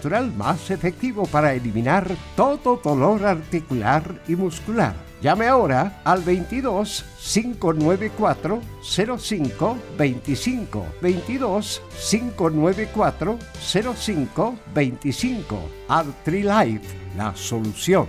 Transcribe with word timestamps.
natural 0.00 0.32
más 0.32 0.70
efectivo 0.70 1.26
para 1.26 1.52
eliminar 1.52 2.08
todo 2.34 2.80
dolor 2.82 3.26
articular 3.26 4.22
y 4.26 4.34
muscular. 4.34 4.94
Llame 5.20 5.46
ahora 5.46 6.00
al 6.04 6.22
22 6.22 7.04
594 7.34 8.62
05 8.82 9.76
25 9.98 10.86
22 11.02 11.82
594 12.10 13.38
05 13.94 14.54
25 14.74 15.58
Artrilife, 15.88 16.96
la 17.18 17.36
solución. 17.36 18.08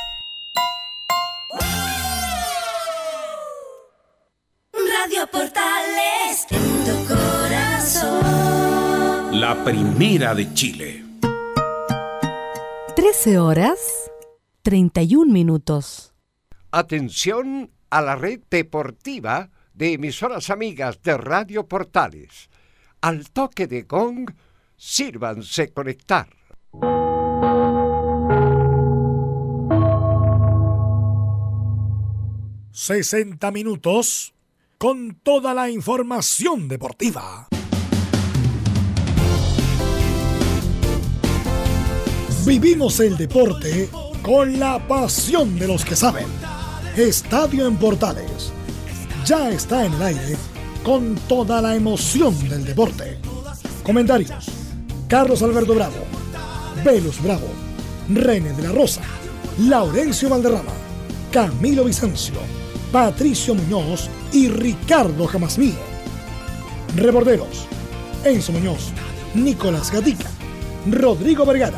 La 9.51 9.65
primera 9.65 10.33
de 10.33 10.53
Chile. 10.53 11.03
13 12.95 13.37
horas 13.37 14.09
31 14.61 15.29
minutos. 15.29 16.13
Atención 16.71 17.69
a 17.89 18.01
la 18.01 18.15
red 18.15 18.39
deportiva 18.49 19.49
de 19.73 19.91
emisoras 19.91 20.49
amigas 20.51 21.01
de 21.01 21.17
Radio 21.17 21.67
Portales. 21.67 22.49
Al 23.01 23.29
toque 23.31 23.67
de 23.67 23.81
gong, 23.81 24.31
sírvanse 24.77 25.73
conectar. 25.73 26.29
...60 32.71 33.51
minutos... 33.51 34.33
...con 34.77 35.19
toda 35.21 35.53
la 35.53 35.69
información 35.69 36.69
deportiva. 36.69 37.49
Vivimos 42.45 42.99
el 42.99 43.17
deporte 43.17 43.87
con 44.23 44.59
la 44.59 44.79
pasión 44.87 45.59
de 45.59 45.67
los 45.67 45.85
que 45.85 45.95
saben. 45.95 46.25
Estadio 46.97 47.67
en 47.67 47.77
Portales. 47.77 48.51
Ya 49.25 49.51
está 49.51 49.85
en 49.85 49.93
el 49.93 50.01
aire 50.01 50.35
con 50.83 51.15
toda 51.27 51.61
la 51.61 51.75
emoción 51.75 52.37
del 52.49 52.65
deporte. 52.65 53.19
Comentarios. 53.83 54.47
Carlos 55.07 55.43
Alberto 55.43 55.75
Bravo. 55.75 56.03
Velus 56.83 57.21
Bravo. 57.21 57.47
René 58.09 58.53
de 58.53 58.63
la 58.63 58.71
Rosa. 58.71 59.01
Laurencio 59.59 60.27
Valderrama. 60.27 60.73
Camilo 61.31 61.83
Vicencio. 61.83 62.35
Patricio 62.91 63.53
Muñoz 63.53 64.09
y 64.33 64.47
Ricardo 64.47 65.27
Jamasmí. 65.27 65.75
Reborderos. 66.95 67.67
Enzo 68.23 68.51
Muñoz. 68.51 68.91
Nicolás 69.35 69.91
Gatica. 69.91 70.29
Rodrigo 70.89 71.45
Vergara. 71.45 71.77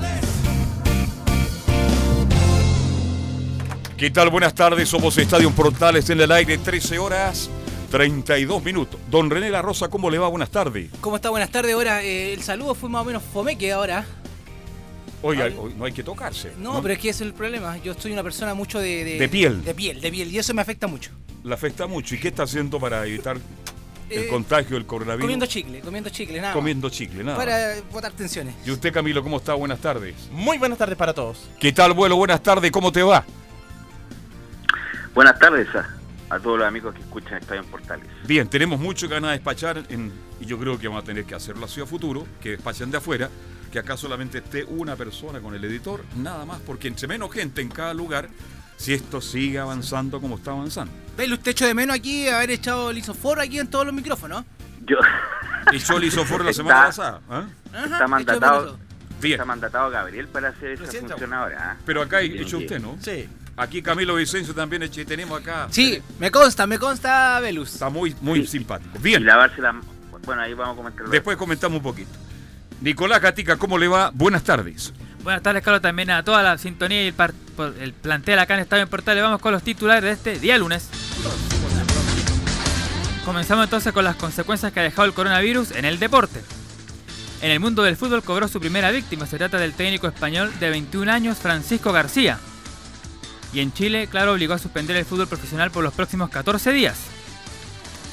¿Qué 4.01 4.09
tal? 4.09 4.31
Buenas 4.31 4.55
tardes, 4.55 4.89
somos 4.89 5.15
Estadio 5.19 5.51
Portales 5.51 6.09
en 6.09 6.19
el 6.19 6.31
aire, 6.31 6.57
13 6.57 6.97
horas 6.97 7.51
32 7.91 8.63
minutos. 8.63 8.99
Don 9.11 9.29
René 9.29 9.51
La 9.51 9.61
Rosa, 9.61 9.89
¿cómo 9.89 10.09
le 10.09 10.17
va? 10.17 10.27
Buenas 10.27 10.49
tardes. 10.49 10.89
¿Cómo 11.01 11.17
está? 11.17 11.29
Buenas 11.29 11.51
tardes. 11.51 11.75
Ahora, 11.75 12.01
eh, 12.01 12.33
el 12.33 12.41
saludo 12.41 12.73
fue 12.73 12.89
más 12.89 13.03
o 13.03 13.05
menos 13.05 13.21
fomeque 13.21 13.71
ahora. 13.71 14.03
Oiga, 15.21 15.51
hoy 15.55 15.75
no 15.77 15.85
hay 15.85 15.91
que 15.91 16.01
tocarse. 16.01 16.51
No, 16.57 16.81
pero 16.81 16.95
es 16.95 16.99
que 16.99 17.09
ese 17.09 17.23
es 17.25 17.27
el 17.29 17.35
problema. 17.35 17.77
Yo 17.77 17.93
soy 17.93 18.11
una 18.11 18.23
persona 18.23 18.55
mucho 18.55 18.79
de, 18.79 19.03
De 19.19 19.29
piel. 19.29 19.63
De 19.63 19.75
piel, 19.75 20.01
de 20.01 20.09
piel. 20.09 20.31
Y 20.33 20.39
eso 20.39 20.51
me 20.55 20.63
afecta 20.63 20.87
mucho. 20.87 21.11
La 21.43 21.53
afecta 21.53 21.85
mucho. 21.85 22.15
¿Y 22.15 22.19
qué 22.19 22.29
está 22.29 22.41
haciendo 22.41 22.79
para 22.79 23.05
evitar 23.05 23.37
el 24.09 24.23
Eh, 24.23 24.27
contagio 24.29 24.77
del 24.77 24.87
coronavirus? 24.87 25.25
Comiendo 25.25 25.45
chicle, 25.45 25.79
comiendo 25.81 26.09
chicle, 26.09 26.41
nada. 26.41 26.53
Comiendo 26.55 26.89
chicle, 26.89 27.23
nada. 27.23 27.37
Para 27.37 27.75
botar 27.91 28.11
tensiones. 28.13 28.55
¿Y 28.65 28.71
usted, 28.71 28.91
Camilo, 28.91 29.21
cómo 29.21 29.37
está? 29.37 29.53
Buenas 29.53 29.79
tardes. 29.79 30.15
Muy 30.31 30.57
buenas 30.57 30.79
tardes 30.79 30.97
para 30.97 31.13
todos. 31.13 31.51
¿Qué 31.59 31.71
tal, 31.71 31.93
vuelo? 31.93 32.15
Buenas 32.15 32.41
tardes, 32.41 32.71
¿cómo 32.71 32.91
te 32.91 33.03
va? 33.03 33.23
Buenas 35.13 35.37
tardes 35.39 35.67
a, 35.75 35.87
a 36.35 36.39
todos 36.39 36.59
los 36.59 36.67
amigos 36.67 36.93
que 36.95 37.01
escuchan 37.01 37.37
Estadio 37.39 37.61
en 37.61 37.67
Portales. 37.67 38.07
Bien, 38.25 38.47
tenemos 38.47 38.79
mucho 38.79 39.07
ganas 39.09 39.31
de 39.31 39.37
despachar 39.37 39.83
en- 39.89 40.11
y 40.39 40.45
yo 40.45 40.57
creo 40.57 40.79
que 40.79 40.87
vamos 40.87 41.03
a 41.03 41.05
tener 41.05 41.25
que 41.25 41.35
hacerlo 41.35 41.65
así 41.65 41.81
a 41.81 41.85
futuro, 41.85 42.25
que 42.41 42.51
despachen 42.51 42.89
de 42.91 42.97
afuera, 42.97 43.29
que 43.71 43.79
acá 43.79 43.97
solamente 43.97 44.39
esté 44.39 44.63
una 44.63 44.95
persona 44.95 45.39
con 45.39 45.53
el 45.55 45.63
editor, 45.63 46.03
nada 46.17 46.45
más, 46.45 46.59
porque 46.61 46.87
entre 46.87 47.07
menos 47.07 47.31
gente 47.31 47.61
en 47.61 47.69
cada 47.69 47.93
lugar, 47.93 48.29
si 48.77 48.93
esto 48.93 49.21
sigue 49.21 49.59
avanzando 49.59 50.19
como 50.19 50.35
está 50.37 50.51
avanzando. 50.51 50.91
Velo, 51.17 51.35
usted 51.35 51.51
echó 51.51 51.65
de 51.65 51.73
menos 51.73 51.95
aquí 51.95 52.27
haber 52.27 52.51
echado 52.51 52.89
el 52.89 52.97
isoforo 52.97 53.41
aquí 53.41 53.59
en 53.59 53.67
todos 53.69 53.85
los 53.85 53.93
micrófonos. 53.93 54.43
Yo 54.85 54.97
Y 55.71 55.77
yo 55.77 55.99
le 55.99 56.07
hizo 56.07 56.25
for 56.25 56.43
la 56.43 56.51
semana 56.53 56.89
Está- 56.89 57.03
pasada. 57.03 57.21
¿ah? 57.29 57.45
Está 57.83 57.97
echó 57.97 58.07
mandatado. 58.07 58.79
Bien, 59.21 59.33
está 59.33 59.45
mandatado 59.45 59.89
Gabriel 59.91 60.27
para 60.27 60.49
hacer 60.49 60.71
esa 60.71 60.85
función 60.99 61.31
ahora. 61.33 61.71
¿ah? 61.73 61.77
pero 61.85 62.01
acá 62.01 62.19
bien. 62.19 62.63
usted, 62.63 62.79
¿no? 62.81 62.97
Sí. 62.99 63.29
Aquí 63.57 63.81
Camilo 63.81 64.15
Vicencio 64.15 64.53
también 64.55 64.89
tenemos 64.89 65.39
acá. 65.41 65.67
Sí, 65.69 66.01
me 66.19 66.31
consta, 66.31 66.65
me 66.65 66.79
consta, 66.79 67.39
Velus. 67.39 67.73
Está 67.73 67.89
muy, 67.89 68.15
muy 68.21 68.41
Sí. 68.41 68.47
simpático. 68.53 68.97
Y 68.97 69.01
Bien, 69.01 69.25
lavarse 69.25 69.61
la... 69.61 69.79
Bueno, 70.25 70.41
ahí 70.41 70.53
vamos 70.53 70.73
a 70.73 70.77
comentar. 70.77 71.07
después 71.09 71.35
comentamos 71.37 71.77
un 71.77 71.83
poquito. 71.83 72.11
Nicolás 72.81 73.21
Gatica, 73.21 73.57
¿cómo 73.57 73.77
le 73.77 73.87
va? 73.87 74.11
Buenas 74.13 74.43
tardes. 74.43 74.93
Buenas 75.23 75.43
tardes, 75.43 75.63
Carlos, 75.63 75.81
también 75.81 76.09
a 76.11 76.23
toda 76.23 76.41
la 76.41 76.57
sintonía 76.57 77.03
y 77.03 77.07
el, 77.07 77.13
par- 77.13 77.33
el 77.79 77.93
plantel 77.93 78.39
acá 78.39 78.55
en 78.55 78.61
Estadio 78.61 78.83
en 78.83 78.89
Portales. 78.89 79.21
Vamos 79.23 79.39
con 79.41 79.51
los 79.51 79.61
titulares 79.63 80.03
de 80.03 80.11
este 80.11 80.39
día 80.39 80.57
lunes. 80.57 80.89
Comenzamos 83.25 83.65
entonces 83.65 83.93
con 83.93 84.03
las 84.03 84.15
consecuencias 84.15 84.71
que 84.71 84.79
ha 84.79 84.83
dejado 84.83 85.05
el 85.05 85.13
coronavirus 85.13 85.71
en 85.71 85.85
el 85.85 85.99
deporte. 85.99 86.41
En 87.41 87.51
el 87.51 87.59
mundo 87.59 87.83
del 87.83 87.95
fútbol 87.97 88.23
cobró 88.23 88.47
su 88.47 88.59
primera 88.59 88.89
víctima. 88.91 89.25
Se 89.27 89.37
trata 89.37 89.57
del 89.59 89.73
técnico 89.73 90.07
español 90.07 90.51
de 90.59 90.69
21 90.69 91.11
años, 91.11 91.37
Francisco 91.37 91.91
García. 91.91 92.39
Y 93.53 93.59
en 93.59 93.73
Chile, 93.73 94.07
claro, 94.07 94.33
obligó 94.33 94.53
a 94.53 94.59
suspender 94.59 94.95
el 94.95 95.05
fútbol 95.05 95.27
profesional 95.27 95.71
por 95.71 95.83
los 95.83 95.93
próximos 95.93 96.29
14 96.29 96.71
días. 96.71 96.97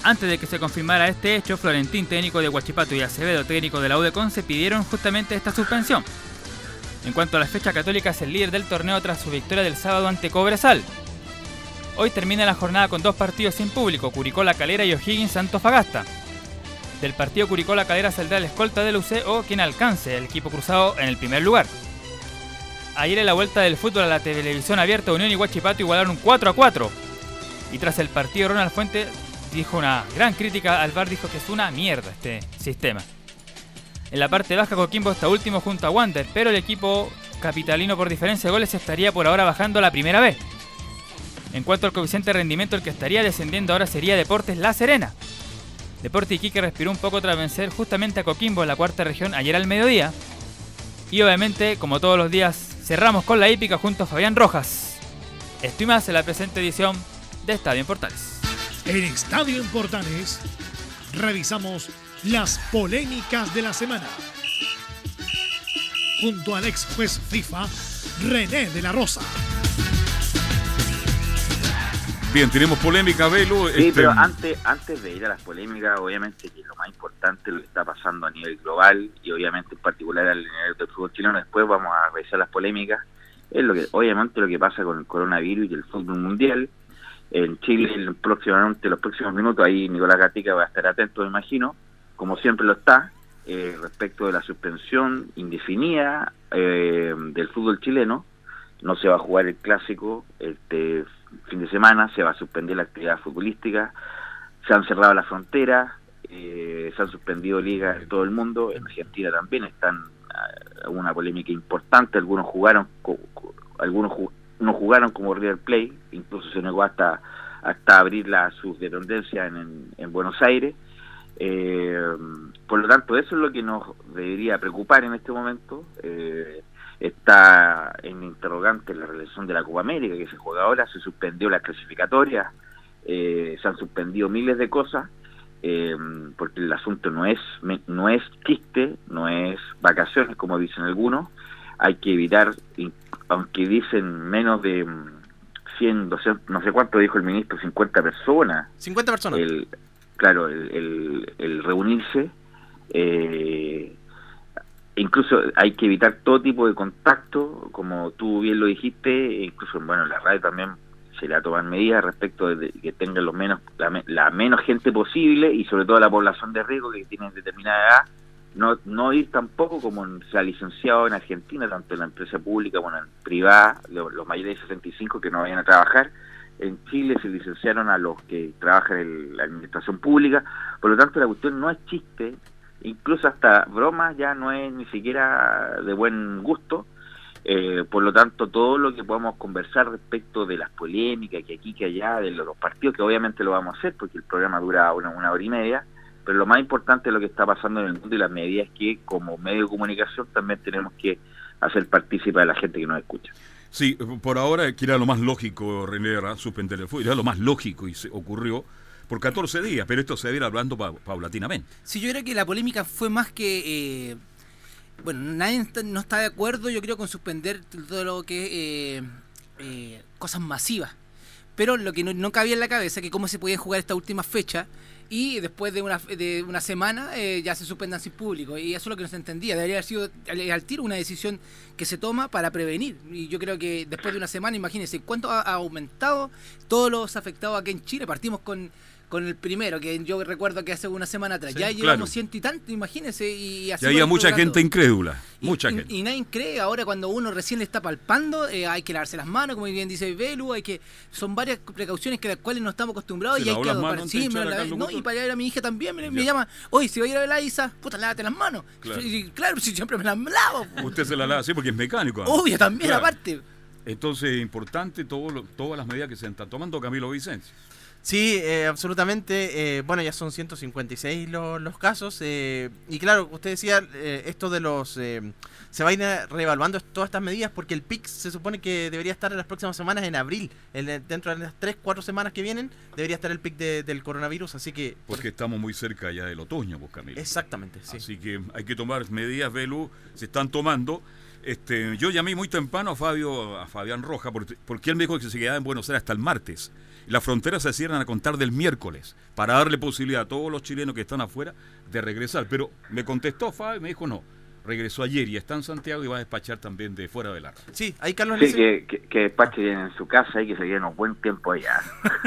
Antes 0.02 0.28
de 0.28 0.38
que 0.38 0.46
se 0.46 0.58
confirmara 0.58 1.08
este 1.08 1.36
hecho, 1.36 1.56
Florentín, 1.56 2.06
técnico 2.06 2.40
de 2.40 2.48
Huachipato, 2.48 2.94
y 2.94 3.00
Acevedo, 3.00 3.44
técnico 3.44 3.80
de 3.80 3.88
la 3.88 3.98
U 3.98 4.12
Conce, 4.12 4.42
pidieron 4.42 4.84
justamente 4.84 5.34
esta 5.34 5.52
suspensión. 5.52 6.04
En 7.04 7.12
cuanto 7.12 7.36
a 7.36 7.40
la 7.40 7.46
fecha 7.46 7.72
católica, 7.72 8.10
es 8.10 8.22
el 8.22 8.32
líder 8.32 8.50
del 8.50 8.64
torneo 8.64 9.00
tras 9.00 9.20
su 9.20 9.30
victoria 9.30 9.64
del 9.64 9.76
sábado 9.76 10.08
ante 10.08 10.30
Cobresal. 10.30 10.82
Hoy 11.96 12.10
termina 12.10 12.46
la 12.46 12.54
jornada 12.54 12.88
con 12.88 13.02
dos 13.02 13.16
partidos 13.16 13.56
sin 13.56 13.70
público, 13.70 14.10
Curicó 14.10 14.44
La 14.44 14.54
Calera 14.54 14.84
y 14.84 14.92
O'Higgins 14.92 15.36
Antofagasta. 15.36 16.04
Del 17.00 17.12
partido 17.12 17.48
Curicó 17.48 17.74
La 17.74 17.86
Calera 17.86 18.12
saldrá 18.12 18.38
el 18.38 18.44
escolta 18.44 18.84
del 18.84 18.96
UC 18.96 19.26
o 19.26 19.42
quien 19.42 19.60
alcance 19.60 20.16
el 20.16 20.24
equipo 20.24 20.50
cruzado 20.50 20.96
en 20.98 21.08
el 21.08 21.16
primer 21.16 21.42
lugar. 21.42 21.66
Ayer 22.98 23.20
en 23.20 23.26
la 23.26 23.32
vuelta 23.34 23.60
del 23.60 23.76
fútbol 23.76 24.02
a 24.02 24.06
la 24.08 24.18
televisión 24.18 24.80
abierta, 24.80 25.12
Unión 25.12 25.30
y 25.30 25.36
Huachipato 25.36 25.82
igualaron 25.82 26.16
4 26.16 26.50
a 26.50 26.52
4. 26.52 26.90
Y 27.70 27.78
tras 27.78 28.00
el 28.00 28.08
partido, 28.08 28.48
Ronald 28.48 28.72
Fuente 28.72 29.06
dijo 29.54 29.78
una 29.78 30.04
gran 30.16 30.32
crítica 30.34 30.82
al 30.82 30.90
VAR, 30.90 31.08
dijo 31.08 31.28
que 31.28 31.36
es 31.36 31.48
una 31.48 31.70
mierda 31.70 32.10
este 32.10 32.40
sistema. 32.58 33.00
En 34.10 34.18
la 34.18 34.28
parte 34.28 34.56
baja, 34.56 34.74
Coquimbo 34.74 35.12
está 35.12 35.28
último 35.28 35.60
junto 35.60 35.86
a 35.86 35.90
Wander, 35.90 36.26
pero 36.34 36.50
el 36.50 36.56
equipo 36.56 37.08
capitalino 37.40 37.96
por 37.96 38.08
diferencia 38.08 38.48
de 38.48 38.52
goles 38.52 38.74
estaría 38.74 39.12
por 39.12 39.28
ahora 39.28 39.44
bajando 39.44 39.80
la 39.80 39.92
primera 39.92 40.18
vez. 40.18 40.36
En 41.52 41.62
cuanto 41.62 41.86
al 41.86 41.92
coeficiente 41.92 42.30
de 42.30 42.38
rendimiento, 42.38 42.74
el 42.74 42.82
que 42.82 42.90
estaría 42.90 43.22
descendiendo 43.22 43.74
ahora 43.74 43.86
sería 43.86 44.16
Deportes 44.16 44.58
La 44.58 44.72
Serena. 44.72 45.14
Deporte 46.02 46.34
Iquique 46.34 46.60
respiró 46.60 46.90
un 46.90 46.96
poco 46.96 47.20
tras 47.20 47.36
vencer 47.36 47.70
justamente 47.70 48.18
a 48.18 48.24
Coquimbo 48.24 48.62
en 48.62 48.68
la 48.68 48.74
cuarta 48.74 49.04
región 49.04 49.34
ayer 49.34 49.54
al 49.54 49.68
mediodía. 49.68 50.12
Y 51.12 51.22
obviamente, 51.22 51.76
como 51.76 52.00
todos 52.00 52.18
los 52.18 52.28
días, 52.28 52.67
cerramos 52.88 53.22
con 53.26 53.38
la 53.38 53.50
hípica 53.50 53.76
junto 53.76 54.04
a 54.04 54.06
Fabián 54.06 54.34
Rojas. 54.34 54.96
Estoy 55.60 55.84
más 55.84 56.08
en 56.08 56.14
la 56.14 56.22
presente 56.22 56.60
edición 56.60 56.96
de 57.44 57.52
Estadio 57.52 57.82
en 57.82 57.86
Portales. 57.86 58.40
En 58.86 59.04
Estadio 59.04 59.60
en 59.60 59.68
Portales 59.68 60.40
revisamos 61.12 61.90
las 62.24 62.58
polémicas 62.72 63.54
de 63.54 63.60
la 63.60 63.74
semana. 63.74 64.08
Junto 66.22 66.56
al 66.56 66.64
ex 66.64 66.86
juez 66.96 67.20
FIFA, 67.28 67.66
René 68.22 68.70
de 68.70 68.80
la 68.80 68.92
Rosa. 68.92 69.20
Bien, 72.38 72.50
tenemos 72.50 72.78
polémica, 72.78 73.26
Velo. 73.26 73.66
Sí, 73.66 73.88
este, 73.88 74.00
pero 74.00 74.12
antes, 74.12 74.64
antes 74.64 75.02
de 75.02 75.12
ir 75.12 75.26
a 75.26 75.30
las 75.30 75.42
polémicas, 75.42 75.98
obviamente 75.98 76.48
que 76.50 76.62
lo 76.62 76.76
más 76.76 76.86
importante 76.86 77.50
es 77.50 77.54
lo 77.54 77.60
que 77.60 77.66
está 77.66 77.84
pasando 77.84 78.28
a 78.28 78.30
nivel 78.30 78.58
global 78.58 79.10
y 79.24 79.32
obviamente 79.32 79.74
en 79.74 79.80
particular 79.80 80.24
al 80.24 80.44
nivel 80.44 80.74
del 80.78 80.86
fútbol 80.86 81.12
chileno. 81.12 81.36
Después 81.36 81.66
vamos 81.66 81.92
a 81.92 82.14
revisar 82.14 82.38
las 82.38 82.48
polémicas. 82.48 83.00
Es 83.50 83.64
lo 83.64 83.74
que, 83.74 83.88
obviamente, 83.90 84.40
lo 84.40 84.46
que 84.46 84.56
pasa 84.56 84.84
con 84.84 85.00
el 85.00 85.06
coronavirus 85.06 85.68
y 85.68 85.74
el 85.74 85.82
fútbol 85.82 86.20
mundial. 86.20 86.68
En 87.32 87.58
Chile, 87.58 87.92
en 87.92 88.14
próximamente, 88.14 88.88
los 88.88 89.00
próximos 89.00 89.34
minutos, 89.34 89.66
ahí 89.66 89.88
Nicolás 89.88 90.18
Gatica 90.18 90.54
va 90.54 90.62
a 90.62 90.66
estar 90.66 90.86
atento, 90.86 91.22
me 91.22 91.26
imagino, 91.26 91.74
como 92.14 92.36
siempre 92.36 92.64
lo 92.64 92.74
está, 92.74 93.10
eh, 93.46 93.76
respecto 93.82 94.26
de 94.26 94.34
la 94.34 94.42
suspensión 94.42 95.32
indefinida 95.34 96.32
eh, 96.52 97.16
del 97.18 97.48
fútbol 97.48 97.80
chileno. 97.80 98.24
No 98.80 98.94
se 98.94 99.08
va 99.08 99.16
a 99.16 99.18
jugar 99.18 99.46
el 99.46 99.56
clásico 99.56 100.24
este 100.38 101.04
fin 101.48 101.60
de 101.60 101.68
semana, 101.68 102.12
se 102.14 102.22
va 102.22 102.30
a 102.30 102.34
suspender 102.34 102.76
la 102.76 102.84
actividad 102.84 103.18
futbolística, 103.18 103.92
se 104.66 104.74
han 104.74 104.84
cerrado 104.84 105.14
las 105.14 105.26
fronteras, 105.26 105.92
eh, 106.28 106.92
se 106.94 107.02
han 107.02 107.08
suspendido 107.08 107.60
ligas 107.60 108.02
en 108.02 108.08
todo 108.08 108.24
el 108.24 108.30
mundo, 108.30 108.72
en 108.72 108.84
Argentina 108.84 109.30
también 109.30 109.64
están 109.64 110.04
ah, 110.34 110.88
una 110.88 111.14
polémica 111.14 111.52
importante, 111.52 112.18
algunos 112.18 112.46
jugaron, 112.46 112.88
algunos 113.78 114.12
no 114.60 114.72
jugaron 114.72 115.10
como 115.10 115.34
River 115.34 115.58
Play, 115.58 115.96
incluso 116.12 116.50
se 116.50 116.62
negó 116.62 116.82
hasta 116.82 117.20
hasta 117.62 117.98
abrir 117.98 118.28
la, 118.28 118.52
en, 118.62 119.56
en, 119.56 119.88
en 119.96 120.12
Buenos 120.12 120.40
Aires. 120.42 120.74
Eh, 121.40 122.00
por 122.66 122.80
lo 122.80 122.88
tanto, 122.88 123.16
eso 123.16 123.34
es 123.34 123.40
lo 123.40 123.52
que 123.52 123.62
nos 123.62 123.96
debería 124.14 124.58
preocupar 124.58 125.04
en 125.04 125.14
este 125.14 125.32
momento. 125.32 125.84
Eh, 126.02 126.62
está 127.00 127.94
en 128.02 128.22
interrogante 128.22 128.94
la 128.94 129.06
relación 129.06 129.46
de 129.46 129.54
la 129.54 129.62
Copa 129.62 129.80
América 129.80 130.16
que 130.16 130.26
se 130.26 130.36
juega 130.36 130.64
ahora, 130.64 130.86
se 130.88 130.98
suspendió 130.98 131.48
la 131.48 131.60
clasificatoria, 131.60 132.52
eh, 133.04 133.56
se 133.60 133.68
han 133.68 133.76
suspendido 133.76 134.28
miles 134.28 134.58
de 134.58 134.68
cosas, 134.68 135.08
eh, 135.62 135.96
porque 136.36 136.60
el 136.60 136.72
asunto 136.72 137.10
no 137.10 137.24
es 137.24 137.38
no 137.86 138.08
es 138.08 138.22
chiste, 138.46 138.96
no 139.08 139.28
es 139.28 139.58
vacaciones 139.80 140.36
como 140.36 140.58
dicen 140.58 140.84
algunos, 140.84 141.28
hay 141.78 141.96
que 141.96 142.12
evitar, 142.12 142.54
aunque 143.28 143.66
dicen 143.66 144.28
menos 144.28 144.62
de 144.62 144.84
mm, 144.84 145.18
100, 145.78 146.08
200, 146.08 146.50
no 146.50 146.62
sé 146.62 146.72
cuánto 146.72 146.98
dijo 146.98 147.18
el 147.18 147.24
ministro, 147.24 147.58
50 147.58 148.02
personas, 148.02 148.68
50 148.78 149.12
personas. 149.12 149.40
el 149.40 149.68
claro 150.16 150.48
el, 150.48 150.70
el, 150.72 151.32
el 151.38 151.62
reunirse 151.62 152.30
eh, 152.90 153.96
incluso 154.98 155.40
hay 155.56 155.72
que 155.72 155.86
evitar 155.86 156.18
todo 156.22 156.40
tipo 156.42 156.66
de 156.68 156.74
contacto 156.74 157.68
como 157.72 158.10
tú 158.12 158.40
bien 158.40 158.60
lo 158.60 158.66
dijiste 158.66 159.44
incluso 159.44 159.80
bueno 159.80 160.02
en 160.04 160.08
la 160.10 160.18
radio 160.20 160.40
también 160.40 160.70
se 161.18 161.26
le 161.26 161.40
tomar 161.40 161.64
medidas 161.64 162.04
respecto 162.04 162.54
de 162.54 162.70
que 162.70 162.92
tengan 162.92 163.24
los 163.24 163.34
menos 163.34 163.60
la, 163.78 164.02
la 164.06 164.30
menos 164.30 164.60
gente 164.60 164.92
posible 164.92 165.52
y 165.52 165.64
sobre 165.64 165.84
todo 165.84 165.98
la 165.98 166.10
población 166.10 166.52
de 166.52 166.62
riesgo 166.62 166.90
que 166.90 167.04
tiene 167.06 167.30
determinada 167.32 167.86
edad 167.88 168.02
no 168.54 168.78
no 168.84 169.12
ir 169.12 169.30
tampoco 169.30 169.80
como 169.80 170.06
se 170.30 170.38
ha 170.38 170.42
licenciado 170.42 171.06
en 171.06 171.12
Argentina 171.14 171.68
tanto 171.68 171.94
en 171.94 172.00
la 172.00 172.06
empresa 172.06 172.38
pública 172.38 172.80
como 172.80 172.96
en 172.96 173.04
privada 173.22 173.80
lo- 173.90 174.10
los 174.10 174.26
mayores 174.26 174.56
de 174.56 174.62
65 174.62 175.20
que 175.20 175.30
no 175.30 175.42
vayan 175.42 175.58
a 175.58 175.64
trabajar. 175.64 176.10
En 176.58 176.82
Chile 176.86 177.14
se 177.22 177.28
licenciaron 177.28 177.88
a 177.88 177.98
los 177.98 178.20
que 178.22 178.50
trabajan 178.58 178.98
en 178.98 179.36
la 179.36 179.44
administración 179.44 179.98
pública, 179.98 180.42
por 180.80 180.90
lo 180.90 180.96
tanto 180.96 181.20
la 181.20 181.26
cuestión 181.28 181.60
no 181.60 181.70
es 181.70 181.78
chiste, 181.86 182.34
incluso 182.82 183.28
hasta 183.28 183.64
bromas 183.64 184.16
ya 184.16 184.34
no 184.34 184.52
es 184.52 184.72
ni 184.72 184.84
siquiera 184.86 185.80
de 185.84 185.92
buen 185.92 186.42
gusto, 186.42 186.86
eh, 187.44 187.84
por 187.88 188.02
lo 188.02 188.12
tanto 188.12 188.48
todo 188.48 188.78
lo 188.78 188.94
que 188.94 189.04
podamos 189.04 189.36
conversar 189.36 189.90
respecto 189.90 190.44
de 190.44 190.56
las 190.58 190.70
polémicas 190.70 191.42
que 191.44 191.54
aquí 191.54 191.72
que 191.72 191.86
allá, 191.86 192.20
de 192.20 192.30
los, 192.30 192.56
partidos, 192.56 192.96
que 192.96 193.02
obviamente 193.02 193.44
lo 193.44 193.52
vamos 193.52 193.74
a 193.74 193.78
hacer 193.78 193.94
porque 193.98 194.18
el 194.18 194.24
programa 194.24 194.60
dura 194.60 194.92
una, 194.92 195.10
una 195.10 195.30
hora 195.32 195.42
y 195.42 195.48
media, 195.48 195.84
pero 196.24 196.38
lo 196.38 196.46
más 196.46 196.58
importante 196.58 197.08
es 197.08 197.12
lo 197.12 197.20
que 197.20 197.26
está 197.26 197.46
pasando 197.46 197.80
en 197.80 197.86
el 197.86 197.92
mundo 197.94 198.14
y 198.14 198.18
las 198.18 198.30
medidas 198.30 198.68
que 198.78 198.98
como 199.04 199.38
medio 199.38 199.62
de 199.62 199.68
comunicación 199.68 200.26
también 200.32 200.60
tenemos 200.62 200.92
que 200.94 201.18
hacer 201.60 201.88
partícipe 201.88 202.40
a 202.40 202.44
la 202.44 202.54
gente 202.54 202.78
que 202.78 202.86
nos 202.86 202.98
escucha. 202.98 203.32
Sí, 203.70 203.98
por 204.22 204.38
ahora, 204.38 204.74
que 204.74 204.84
era 204.84 204.96
lo 204.96 205.06
más 205.06 205.20
lógico, 205.20 205.86
René, 205.86 206.14
era 206.14 206.36
suspender 206.36 206.80
el 206.80 206.88
fútbol. 206.88 207.06
Era 207.06 207.14
lo 207.14 207.24
más 207.24 207.38
lógico 207.38 207.86
y 207.86 207.94
se 207.94 208.08
ocurrió 208.08 208.64
por 209.08 209.20
14 209.20 209.62
días, 209.62 209.86
pero 209.88 210.00
esto 210.00 210.16
se 210.16 210.28
va 210.28 210.32
a 210.32 210.36
ir 210.36 210.42
hablando 210.44 210.76
pa- 210.76 210.92
paulatinamente. 210.92 211.66
Sí, 211.84 211.98
yo 212.00 212.10
creo 212.10 212.22
que 212.24 212.34
la 212.34 212.44
polémica 212.46 212.84
fue 212.84 213.08
más 213.08 213.32
que. 213.32 214.10
eh, 214.12 214.16
bueno, 215.04 215.20
nadie 215.20 215.64
no 215.84 216.00
está 216.00 216.18
de 216.18 216.26
acuerdo, 216.26 216.70
yo 216.70 216.80
creo, 216.82 216.96
con 216.96 217.08
suspender 217.08 217.60
todo 217.88 218.04
lo 218.04 218.22
que. 218.22 218.96
eh, 218.98 219.02
eh, 219.60 220.02
cosas 220.18 220.40
masivas. 220.40 220.92
Pero 221.56 221.76
lo 221.76 221.92
que 221.92 222.04
no, 222.04 222.14
no 222.14 222.30
cabía 222.30 222.54
en 222.54 222.60
la 222.60 222.68
cabeza 222.68 223.00
que 223.00 223.10
cómo 223.10 223.26
se 223.26 223.38
podía 223.38 223.58
jugar 223.58 223.80
esta 223.80 223.94
última 223.96 224.22
fecha 224.22 224.66
y 225.10 225.40
después 225.40 225.72
de 225.74 225.82
una, 225.82 225.98
de 225.98 226.44
una 226.46 226.60
semana 226.60 227.10
eh, 227.16 227.42
ya 227.42 227.54
se 227.56 227.64
suspendan 227.64 227.98
sin 227.98 228.12
público. 228.12 228.56
Y 228.58 228.74
eso 228.74 228.82
es 228.82 228.86
lo 228.90 228.96
que 228.96 229.02
no 229.02 229.08
se 229.08 229.16
entendía. 229.16 229.54
Debería 229.56 229.76
haber 229.76 229.84
sido 229.84 230.10
al, 230.28 230.50
al 230.52 230.62
tiro 230.64 230.82
una 230.84 230.94
decisión 230.96 231.40
que 231.76 231.84
se 231.84 231.98
toma 231.98 232.28
para 232.28 232.50
prevenir. 232.52 232.96
Y 233.10 233.26
yo 233.26 233.38
creo 233.40 233.58
que 233.58 233.86
después 233.90 234.12
de 234.14 234.18
una 234.18 234.28
semana, 234.28 234.56
imagínense 234.56 235.00
cuánto 235.00 235.30
ha, 235.30 235.40
ha 235.40 235.54
aumentado 235.54 236.30
todos 236.68 236.90
los 236.92 237.16
afectados 237.16 237.60
aquí 237.60 237.72
en 237.72 237.84
Chile. 237.84 238.06
Partimos 238.06 238.38
con, 238.40 238.70
con 239.08 239.26
el 239.26 239.36
primero, 239.36 239.80
que 239.80 240.02
yo 240.04 240.22
recuerdo 240.22 240.64
que 240.64 240.72
hace 240.72 240.86
una 240.88 241.06
semana 241.06 241.36
atrás. 241.36 241.52
Sí, 241.54 241.58
ya 241.60 241.68
claro. 241.68 241.78
llevamos 241.82 242.10
ciento 242.10 242.36
y 242.36 242.40
tanto, 242.40 242.70
imagínense. 242.70 243.28
Y, 243.30 243.72
así 243.72 243.84
Y 243.84 243.88
había 243.88 244.04
mucha 244.06 244.32
gente 244.32 244.60
incrédula, 244.60 245.20
Y- 245.40 245.46
mucha 245.46 245.70
y, 245.70 245.74
gente. 245.76 245.94
Y 245.94 246.02
nadie 246.02 246.24
cree 246.30 246.60
ahora 246.60 246.84
cuando 246.84 247.08
uno 247.08 247.30
recién 247.30 247.58
le 247.58 247.64
está 247.64 247.80
palpando, 247.80 248.48
eh, 248.48 248.66
hay 248.66 248.82
que 248.82 248.92
lavarse 248.92 249.16
las 249.16 249.26
manos, 249.26 249.54
como 249.56 249.66
bien 249.66 249.88
dice 249.88 250.14
Belu, 250.14 250.52
hay 250.52 250.62
que 250.62 250.80
son 251.10 251.34
varias 251.34 251.58
precauciones 251.58 252.20
que 252.20 252.28
las 252.28 252.36
cuales 252.38 252.62
no 252.62 252.70
estamos 252.70 252.92
acostumbrados 252.92 253.38
Se 253.40 253.46
y 253.46 253.48
hay 253.48 253.56
que 253.56 253.60
las 253.64 253.72
adoptar. 253.76 253.96
manos 253.96 254.10
Sí, 254.10 254.28
me 254.28 254.44
la 254.44 254.64
no, 254.64 254.90
y 254.90 255.00
para 255.02 255.24
ir 255.24 255.30
a 255.30 255.36
mi 255.36 255.46
hija 255.46 255.60
también 255.62 255.96
me, 255.96 256.10
me 256.10 256.20
Ya. 256.20 256.26
llama, 256.32 256.48
oye, 256.70 256.88
si 256.88 257.00
voy 257.00 257.08
a 257.08 257.12
ir 257.12 257.16
a 257.18 257.20
ver 257.20 257.32
a 257.32 257.40
Isa, 257.40 257.72
puta, 257.80 257.96
lávate 257.96 258.22
las 258.22 258.32
manos. 258.36 258.64
Claro. 258.80 259.00
Y, 259.08 259.30
claro, 259.30 259.58
si 259.58 259.74
siempre 259.74 259.96
me 259.96 260.04
las 260.04 260.18
lavo. 260.18 260.66
Usted 260.84 261.04
se 261.04 261.16
la 261.16 261.26
lava 261.26 261.40
así 261.40 261.54
porque 261.54 261.70
es 261.70 261.74
mecánico. 261.76 262.20
además. 262.22 262.40
Obvio, 262.40 262.58
también, 262.58 262.88
Claro. 262.90 263.06
aparte. 263.06 263.40
Entonces, 263.86 264.38
importante 264.40 265.04
todo 265.04 265.30
lo- 265.30 265.42
todas 265.44 265.78
las 265.78 265.86
medidas 265.86 266.08
que 266.10 266.16
se 266.16 266.26
están 266.26 266.50
tomando 266.50 266.78
Camilo 266.80 267.08
Vicencio. 267.10 267.54
Sí, 268.02 268.38
eh, 268.42 268.66
absolutamente. 268.66 269.76
eh, 269.78 269.82
bueno, 269.82 270.02
ya 270.02 270.12
son 270.12 270.32
156 270.32 271.28
los, 271.28 271.60
los 271.60 271.76
casos. 271.78 272.18
eh, 272.22 272.70
y 272.88 272.98
claro, 272.98 273.28
usted 273.32 273.50
decía 273.50 273.82
eh, 273.94 274.22
esto 274.26 274.48
de 274.50 274.60
los... 274.60 274.96
eh, 274.96 275.32
se 275.70 275.84
va 275.84 275.90
a 275.90 275.92
ir 275.92 276.00
reevaluando 276.30 276.80
todas 276.80 277.08
estas 277.08 277.20
medidas 277.20 277.50
porque 277.54 277.74
el 277.74 277.82
PIC 277.82 278.06
se 278.06 278.30
supone 278.30 278.58
que 278.60 278.90
debería 278.90 279.12
estar 279.12 279.30
en 279.30 279.36
las 279.36 279.46
próximas 279.46 279.76
semanas, 279.76 280.04
en 280.04 280.16
abril. 280.16 280.50
En, 280.72 280.86
dentro 281.06 281.30
de 281.36 281.38
las 281.44 281.52
3, 281.58 281.76
4 281.82 282.02
semanas 282.02 282.32
que 282.32 282.40
vienen, 282.40 282.70
debería 282.96 283.16
estar 283.16 283.30
el 283.30 283.38
PIC 283.40 283.56
de- 283.58 283.82
del 283.82 284.02
coronavirus. 284.02 284.54
Así 284.54 284.72
que... 284.72 284.96
Porque 285.06 285.28
estamos 285.28 285.60
muy 285.60 285.74
cerca 285.74 286.10
ya 286.10 286.24
del 286.24 286.40
otoño, 286.40 286.78
pues 286.78 286.90
Camilo. 286.90 287.20
Exactamente, 287.20 287.80
sí. 287.82 287.98
Así 287.98 288.16
que 288.16 288.40
hay 288.54 288.64
que 288.64 288.74
tomar 288.74 289.10
medidas, 289.10 289.52
Velu, 289.52 289.90
se 290.14 290.24
están 290.24 290.48
tomando. 290.48 291.02
Este, 291.42 291.96
yo 291.98 292.10
llamé 292.10 292.34
muy 292.34 292.48
temprano 292.48 292.92
a 292.92 292.96
Fabio, 292.96 293.58
a 293.58 293.66
Fabián 293.66 294.02
Roja, 294.02 294.32
porque, 294.32 294.56
porque 294.64 294.90
él 294.90 294.96
me 294.96 295.04
dijo 295.04 295.18
que 295.18 295.28
se 295.28 295.38
quedaba 295.38 295.58
en 295.58 295.64
Buenos 295.64 295.88
Aires 295.90 295.98
hasta 296.00 296.14
el 296.14 296.18
martes. 296.18 296.72
Las 297.08 297.24
fronteras 297.24 297.62
se 297.62 297.72
cierran 297.72 298.00
a 298.00 298.04
contar 298.04 298.36
del 298.36 298.52
miércoles, 298.52 299.16
para 299.34 299.54
darle 299.54 299.78
posibilidad 299.78 300.22
a 300.22 300.28
todos 300.28 300.50
los 300.52 300.62
chilenos 300.62 300.94
que 300.94 301.00
están 301.02 301.20
afuera 301.20 301.54
de 301.90 302.00
regresar. 302.00 302.46
Pero 302.48 302.70
me 302.90 303.04
contestó 303.04 303.50
Fabio 303.52 303.78
y 303.78 303.80
me 303.80 303.88
dijo 303.88 304.06
no. 304.06 304.22
regresó 304.64 305.02
ayer 305.02 305.26
y 305.28 305.36
está 305.38 305.54
en 305.54 305.62
Santiago 305.62 306.04
y 306.04 306.08
va 306.08 306.16
a 306.16 306.18
despachar 306.18 306.58
también 306.58 306.94
de 306.94 307.08
fuera 307.08 307.32
del 307.32 307.46
arco. 307.46 307.60
Sí, 307.72 307.94
ahí 308.00 308.12
Carlos 308.12 308.38
Sí, 308.40 308.52
que, 308.52 308.84
que, 308.86 308.98
que 309.08 309.18
despache 309.20 309.72
en 309.72 309.90
su 309.96 310.06
casa 310.06 310.42
y 310.42 310.48
que 310.48 310.56
se 310.56 310.62
queden 310.64 310.84
un 310.84 310.94
buen 310.94 311.14
tiempo 311.16 311.52
allá. 311.52 311.80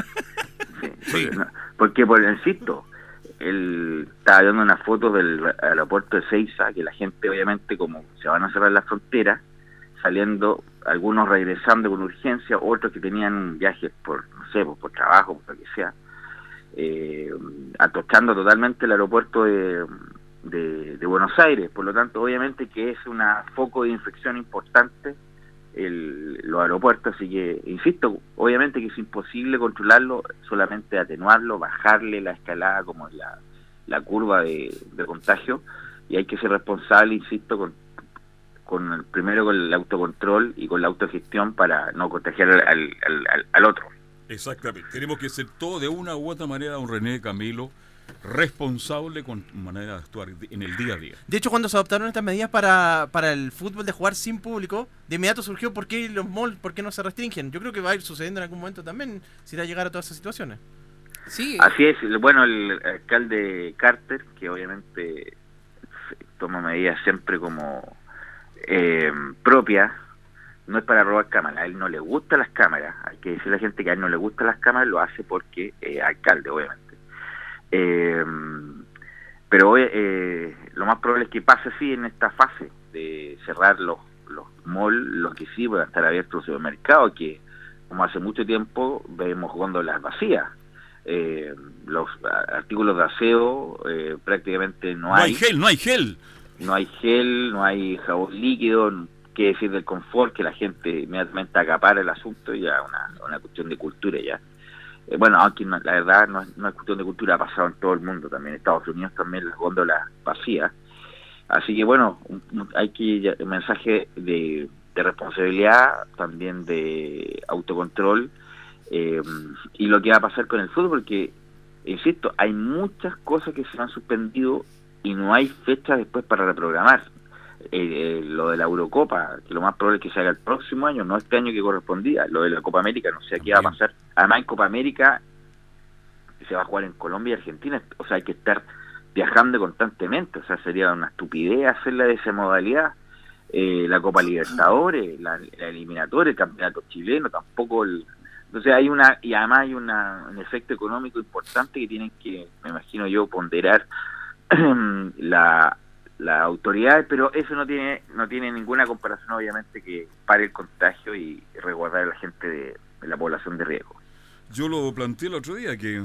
Sí, 0.80 0.90
Sí. 1.02 1.12
porque, 1.28 1.36
no- 1.36 1.46
porque, 1.76 2.06
por 2.06 2.22
insisto, 2.24 2.84
él 3.38 4.08
estaba 4.18 4.42
viendo 4.42 4.62
una 4.62 4.76
foto 4.78 5.12
del 5.12 5.40
aeropuerto 5.62 6.16
de 6.16 6.28
Seiza, 6.28 6.72
que 6.72 6.82
la 6.82 6.92
gente 6.92 7.28
obviamente 7.30 7.76
como 7.78 8.04
se 8.20 8.28
van 8.28 8.42
a 8.42 8.52
cerrar 8.52 8.72
las 8.72 8.84
fronteras, 8.86 9.40
saliendo, 10.02 10.64
algunos 10.84 11.28
regresando 11.28 11.88
con 11.90 12.02
urgencia, 12.02 12.58
otros 12.58 12.92
que 12.92 12.98
tenían 12.98 13.58
viajes 13.58 13.92
por, 14.04 14.24
sé, 14.52 14.64
por, 14.64 14.78
por 14.78 14.92
trabajo, 14.92 15.38
por 15.38 15.54
lo 15.54 15.62
que 15.62 15.68
sea, 15.74 15.92
eh, 16.76 17.30
atochando 17.78 18.34
totalmente 18.34 18.86
el 18.86 18.92
aeropuerto 18.92 19.44
de, 19.44 19.86
Buenos 21.06 21.38
Aires. 21.38 21.70
Por 21.70 21.84
lo 21.84 21.92
tanto, 21.92 22.22
obviamente 22.22 22.68
que 22.68 22.90
es 22.90 23.06
un 23.06 23.20
foco 23.54 23.82
de 23.82 23.90
infección 23.90 24.38
importante 24.38 25.14
el, 25.74 26.40
los 26.42 26.62
aeropuertos, 26.62 27.14
así 27.14 27.28
que, 27.28 27.60
insisto, 27.66 28.18
obviamente 28.36 28.80
que 28.80 28.86
es 28.86 28.98
imposible 28.98 29.58
controlarlo, 29.58 30.22
solamente 30.48 30.98
atenuarlo, 30.98 31.58
bajarle 31.58 32.20
la 32.20 32.32
escalada 32.32 32.82
como 32.84 33.08
la, 33.10 33.38
la 33.86 34.00
curva 34.00 34.42
de, 34.42 34.74
de 34.92 35.04
contagio, 35.04 35.62
y 36.08 36.16
hay 36.16 36.24
que 36.24 36.38
ser 36.38 36.50
responsable, 36.50 37.14
insisto, 37.14 37.58
con, 37.58 37.74
con 38.64 38.92
el, 38.92 39.04
primero 39.04 39.44
con 39.44 39.56
el 39.56 39.72
autocontrol 39.72 40.54
y 40.56 40.66
con 40.68 40.82
la 40.82 40.88
autogestión 40.88 41.54
para 41.54 41.92
no 41.92 42.08
contagiar 42.08 42.50
al, 42.50 42.60
al, 43.06 43.26
al, 43.30 43.46
al 43.52 43.64
otro. 43.64 43.86
Exactamente. 44.28 44.88
Tenemos 44.92 45.18
que 45.18 45.28
ser 45.28 45.46
todo 45.58 45.80
de 45.80 45.88
una 45.88 46.16
u 46.16 46.30
otra 46.30 46.46
manera, 46.46 46.78
un 46.78 46.88
René 46.88 47.20
Camilo, 47.20 47.70
responsable 48.24 49.24
con 49.24 49.44
manera 49.54 49.94
de 49.94 49.98
actuar 49.98 50.28
en 50.50 50.62
el 50.62 50.76
día 50.76 50.94
a 50.94 50.96
día. 50.96 51.14
De 51.26 51.36
hecho, 51.36 51.50
cuando 51.50 51.68
se 51.68 51.76
adoptaron 51.76 52.08
estas 52.08 52.22
medidas 52.22 52.50
para, 52.50 53.08
para 53.10 53.32
el 53.32 53.52
fútbol 53.52 53.84
de 53.84 53.92
jugar 53.92 54.14
sin 54.14 54.40
público, 54.40 54.88
de 55.08 55.16
inmediato 55.16 55.42
surgió 55.42 55.72
por 55.72 55.86
qué 55.86 56.08
los 56.08 56.28
malls, 56.28 56.56
por 56.56 56.74
qué 56.74 56.82
no 56.82 56.90
se 56.90 57.02
restringen. 57.02 57.50
Yo 57.50 57.60
creo 57.60 57.72
que 57.72 57.80
va 57.80 57.90
a 57.90 57.94
ir 57.94 58.02
sucediendo 58.02 58.40
en 58.40 58.44
algún 58.44 58.60
momento 58.60 58.84
también, 58.84 59.22
si 59.44 59.56
va 59.56 59.62
a 59.62 59.66
llegar 59.66 59.86
a 59.86 59.90
todas 59.90 60.06
esas 60.06 60.16
situaciones. 60.16 60.58
Sí, 61.26 61.56
Así 61.60 61.84
es, 61.84 61.96
bueno, 62.20 62.44
el 62.44 62.80
alcalde 62.84 63.74
Carter, 63.76 64.24
que 64.38 64.50
obviamente 64.50 65.36
toma 66.38 66.60
medidas 66.60 66.98
siempre 67.04 67.38
como 67.38 67.96
eh, 68.66 69.12
propias, 69.44 69.92
no 70.72 70.78
es 70.78 70.84
para 70.84 71.04
robar 71.04 71.28
cámaras, 71.28 71.58
a 71.58 71.66
él 71.66 71.78
no 71.78 71.88
le 71.88 71.98
gustan 71.98 72.40
las 72.40 72.48
cámaras, 72.50 72.96
hay 73.04 73.18
que 73.18 73.30
decirle 73.32 73.52
a 73.52 73.56
la 73.56 73.60
gente 73.60 73.84
que 73.84 73.90
a 73.90 73.92
él 73.92 74.00
no 74.00 74.08
le 74.08 74.16
gustan 74.16 74.46
las 74.48 74.58
cámaras, 74.58 74.88
lo 74.88 75.00
hace 75.00 75.22
porque 75.22 75.74
eh, 75.80 76.00
alcalde, 76.00 76.50
obviamente. 76.50 76.96
Eh, 77.70 78.24
pero 79.52 79.68
hoy, 79.68 79.82
eh, 79.84 80.56
lo 80.72 80.86
más 80.86 80.98
probable 81.00 81.26
es 81.26 81.30
que 81.30 81.42
pase 81.42 81.68
así 81.68 81.92
en 81.92 82.06
esta 82.06 82.30
fase 82.30 82.72
de 82.90 83.38
cerrar 83.44 83.78
los, 83.78 83.98
los 84.30 84.46
malls, 84.64 84.96
los 84.96 85.34
que 85.34 85.44
sí 85.54 85.66
van 85.66 85.82
a 85.82 85.84
estar 85.84 86.02
abiertos 86.04 86.36
los 86.36 86.46
supermercados, 86.46 87.12
que 87.12 87.38
como 87.86 88.02
hace 88.02 88.18
mucho 88.18 88.46
tiempo 88.46 89.04
vemos 89.10 89.52
góndolas 89.52 90.00
vacías. 90.00 90.46
Eh, 91.04 91.54
los 91.84 92.08
artículos 92.48 92.96
de 92.96 93.04
aseo 93.04 93.78
eh, 93.86 94.16
prácticamente 94.24 94.94
no, 94.94 95.08
No 95.08 95.14
hay 95.16 95.34
gel, 95.34 95.58
no 95.58 95.66
hay 95.66 95.76
gel. 95.76 96.16
no 96.60 96.72
hay 96.72 96.86
gel, 96.86 97.52
no 97.52 97.62
hay 97.62 97.98
jabón 97.98 98.40
líquido, 98.40 99.06
qué 99.34 99.48
decir 99.48 99.70
del 99.70 99.84
confort, 99.84 100.34
que 100.34 100.42
la 100.42 100.52
gente 100.52 100.90
inmediatamente 100.90 101.58
acapara 101.58 102.00
el 102.00 102.08
asunto, 102.08 102.54
ya 102.54 102.82
una, 102.82 103.10
una 103.26 103.38
cuestión 103.38 103.68
de 103.68 103.76
cultura 103.76 104.18
ya. 104.20 104.40
Eh, 105.08 105.16
bueno, 105.16 105.38
aunque 105.38 105.64
la 105.64 105.78
verdad 105.78 106.28
no 106.28 106.42
es, 106.42 106.56
no 106.56 106.68
es 106.68 106.74
cuestión 106.74 106.98
de 106.98 107.04
cultura, 107.04 107.34
ha 107.34 107.38
pasado 107.38 107.68
en 107.68 107.74
todo 107.74 107.94
el 107.94 108.00
mundo 108.00 108.28
también, 108.28 108.54
en 108.54 108.58
Estados 108.58 108.86
Unidos 108.88 109.12
también 109.14 109.46
las 109.46 109.56
góndolas 109.56 110.08
vacías. 110.24 110.72
Así 111.48 111.76
que 111.76 111.84
bueno, 111.84 112.18
hay 112.74 112.90
que 112.90 113.34
un 113.40 113.48
mensaje 113.48 114.08
de, 114.16 114.68
de 114.94 115.02
responsabilidad, 115.02 116.06
también 116.16 116.64
de 116.64 117.42
autocontrol, 117.48 118.30
eh, 118.90 119.22
y 119.74 119.86
lo 119.86 120.00
que 120.02 120.10
va 120.10 120.16
a 120.16 120.20
pasar 120.20 120.46
con 120.46 120.60
el 120.60 120.68
fútbol, 120.68 120.90
porque, 120.90 121.32
insisto, 121.84 122.32
hay 122.36 122.52
muchas 122.52 123.16
cosas 123.16 123.54
que 123.54 123.64
se 123.64 123.80
han 123.80 123.88
suspendido 123.88 124.64
y 125.02 125.14
no 125.14 125.34
hay 125.34 125.48
fecha 125.48 125.96
después 125.96 126.24
para 126.24 126.46
reprogramar. 126.46 127.04
Eh, 127.70 128.18
eh, 128.18 128.20
lo 128.24 128.50
de 128.50 128.56
la 128.56 128.64
Eurocopa, 128.64 129.36
que 129.46 129.54
lo 129.54 129.60
más 129.60 129.76
probable 129.76 129.98
es 129.98 130.02
que 130.02 130.10
se 130.10 130.20
haga 130.20 130.30
el 130.30 130.38
próximo 130.38 130.86
año, 130.86 131.04
no 131.04 131.16
este 131.16 131.36
año 131.36 131.52
que 131.52 131.60
correspondía. 131.60 132.26
Lo 132.28 132.42
de 132.42 132.50
la 132.50 132.60
Copa 132.60 132.80
América, 132.80 133.10
no 133.12 133.20
sé 133.22 133.40
qué 133.40 133.52
va 133.52 133.60
a 133.60 133.62
pasar. 133.62 133.92
Además, 134.16 134.38
en 134.38 134.44
Copa 134.44 134.66
América 134.66 135.22
se 136.48 136.54
va 136.54 136.62
a 136.62 136.64
jugar 136.64 136.84
en 136.84 136.92
Colombia 136.92 137.32
y 137.32 137.38
Argentina, 137.38 137.80
o 137.98 138.04
sea, 138.04 138.16
hay 138.16 138.22
que 138.22 138.32
estar 138.32 138.62
viajando 139.14 139.58
constantemente, 139.58 140.38
o 140.38 140.44
sea, 140.44 140.56
sería 140.64 140.92
una 140.92 141.08
estupidez 141.08 141.70
hacerla 141.70 142.04
de 142.04 142.14
esa 142.14 142.32
modalidad. 142.32 142.94
Eh, 143.54 143.86
la 143.86 144.00
Copa 144.00 144.22
Libertadores, 144.22 145.20
la, 145.20 145.38
la 145.58 145.66
eliminatoria, 145.68 146.30
el 146.30 146.36
campeonato 146.36 146.82
chileno, 146.88 147.28
tampoco 147.28 147.84
el... 147.84 148.06
Entonces 148.46 148.72
hay 148.72 148.88
una, 148.88 149.18
y 149.22 149.34
además 149.34 149.58
hay 149.60 149.74
una, 149.74 150.26
un 150.30 150.38
efecto 150.38 150.74
económico 150.74 151.18
importante 151.18 151.80
que 151.80 151.88
tienen 151.88 152.10
que, 152.22 152.48
me 152.64 152.70
imagino 152.70 153.06
yo, 153.06 153.26
ponderar 153.26 153.86
la, 155.18 155.76
las 156.22 156.40
autoridades, 156.42 157.04
pero 157.08 157.32
eso 157.32 157.54
no 157.54 157.66
tiene 157.66 158.02
no 158.14 158.28
tiene 158.28 158.52
ninguna 158.52 158.86
comparación, 158.86 159.32
obviamente, 159.32 159.82
que 159.82 160.06
pare 160.24 160.44
el 160.44 160.52
contagio 160.52 161.14
y 161.14 161.42
resguardar 161.60 162.02
a 162.02 162.06
la 162.06 162.14
gente 162.16 162.48
de, 162.48 162.76
la 163.02 163.16
población 163.16 163.58
de 163.58 163.64
riesgo. 163.64 163.96
Yo 164.52 164.68
lo 164.68 164.92
planteé 164.94 165.28
el 165.28 165.34
otro 165.34 165.56
día 165.56 165.76
que 165.76 166.02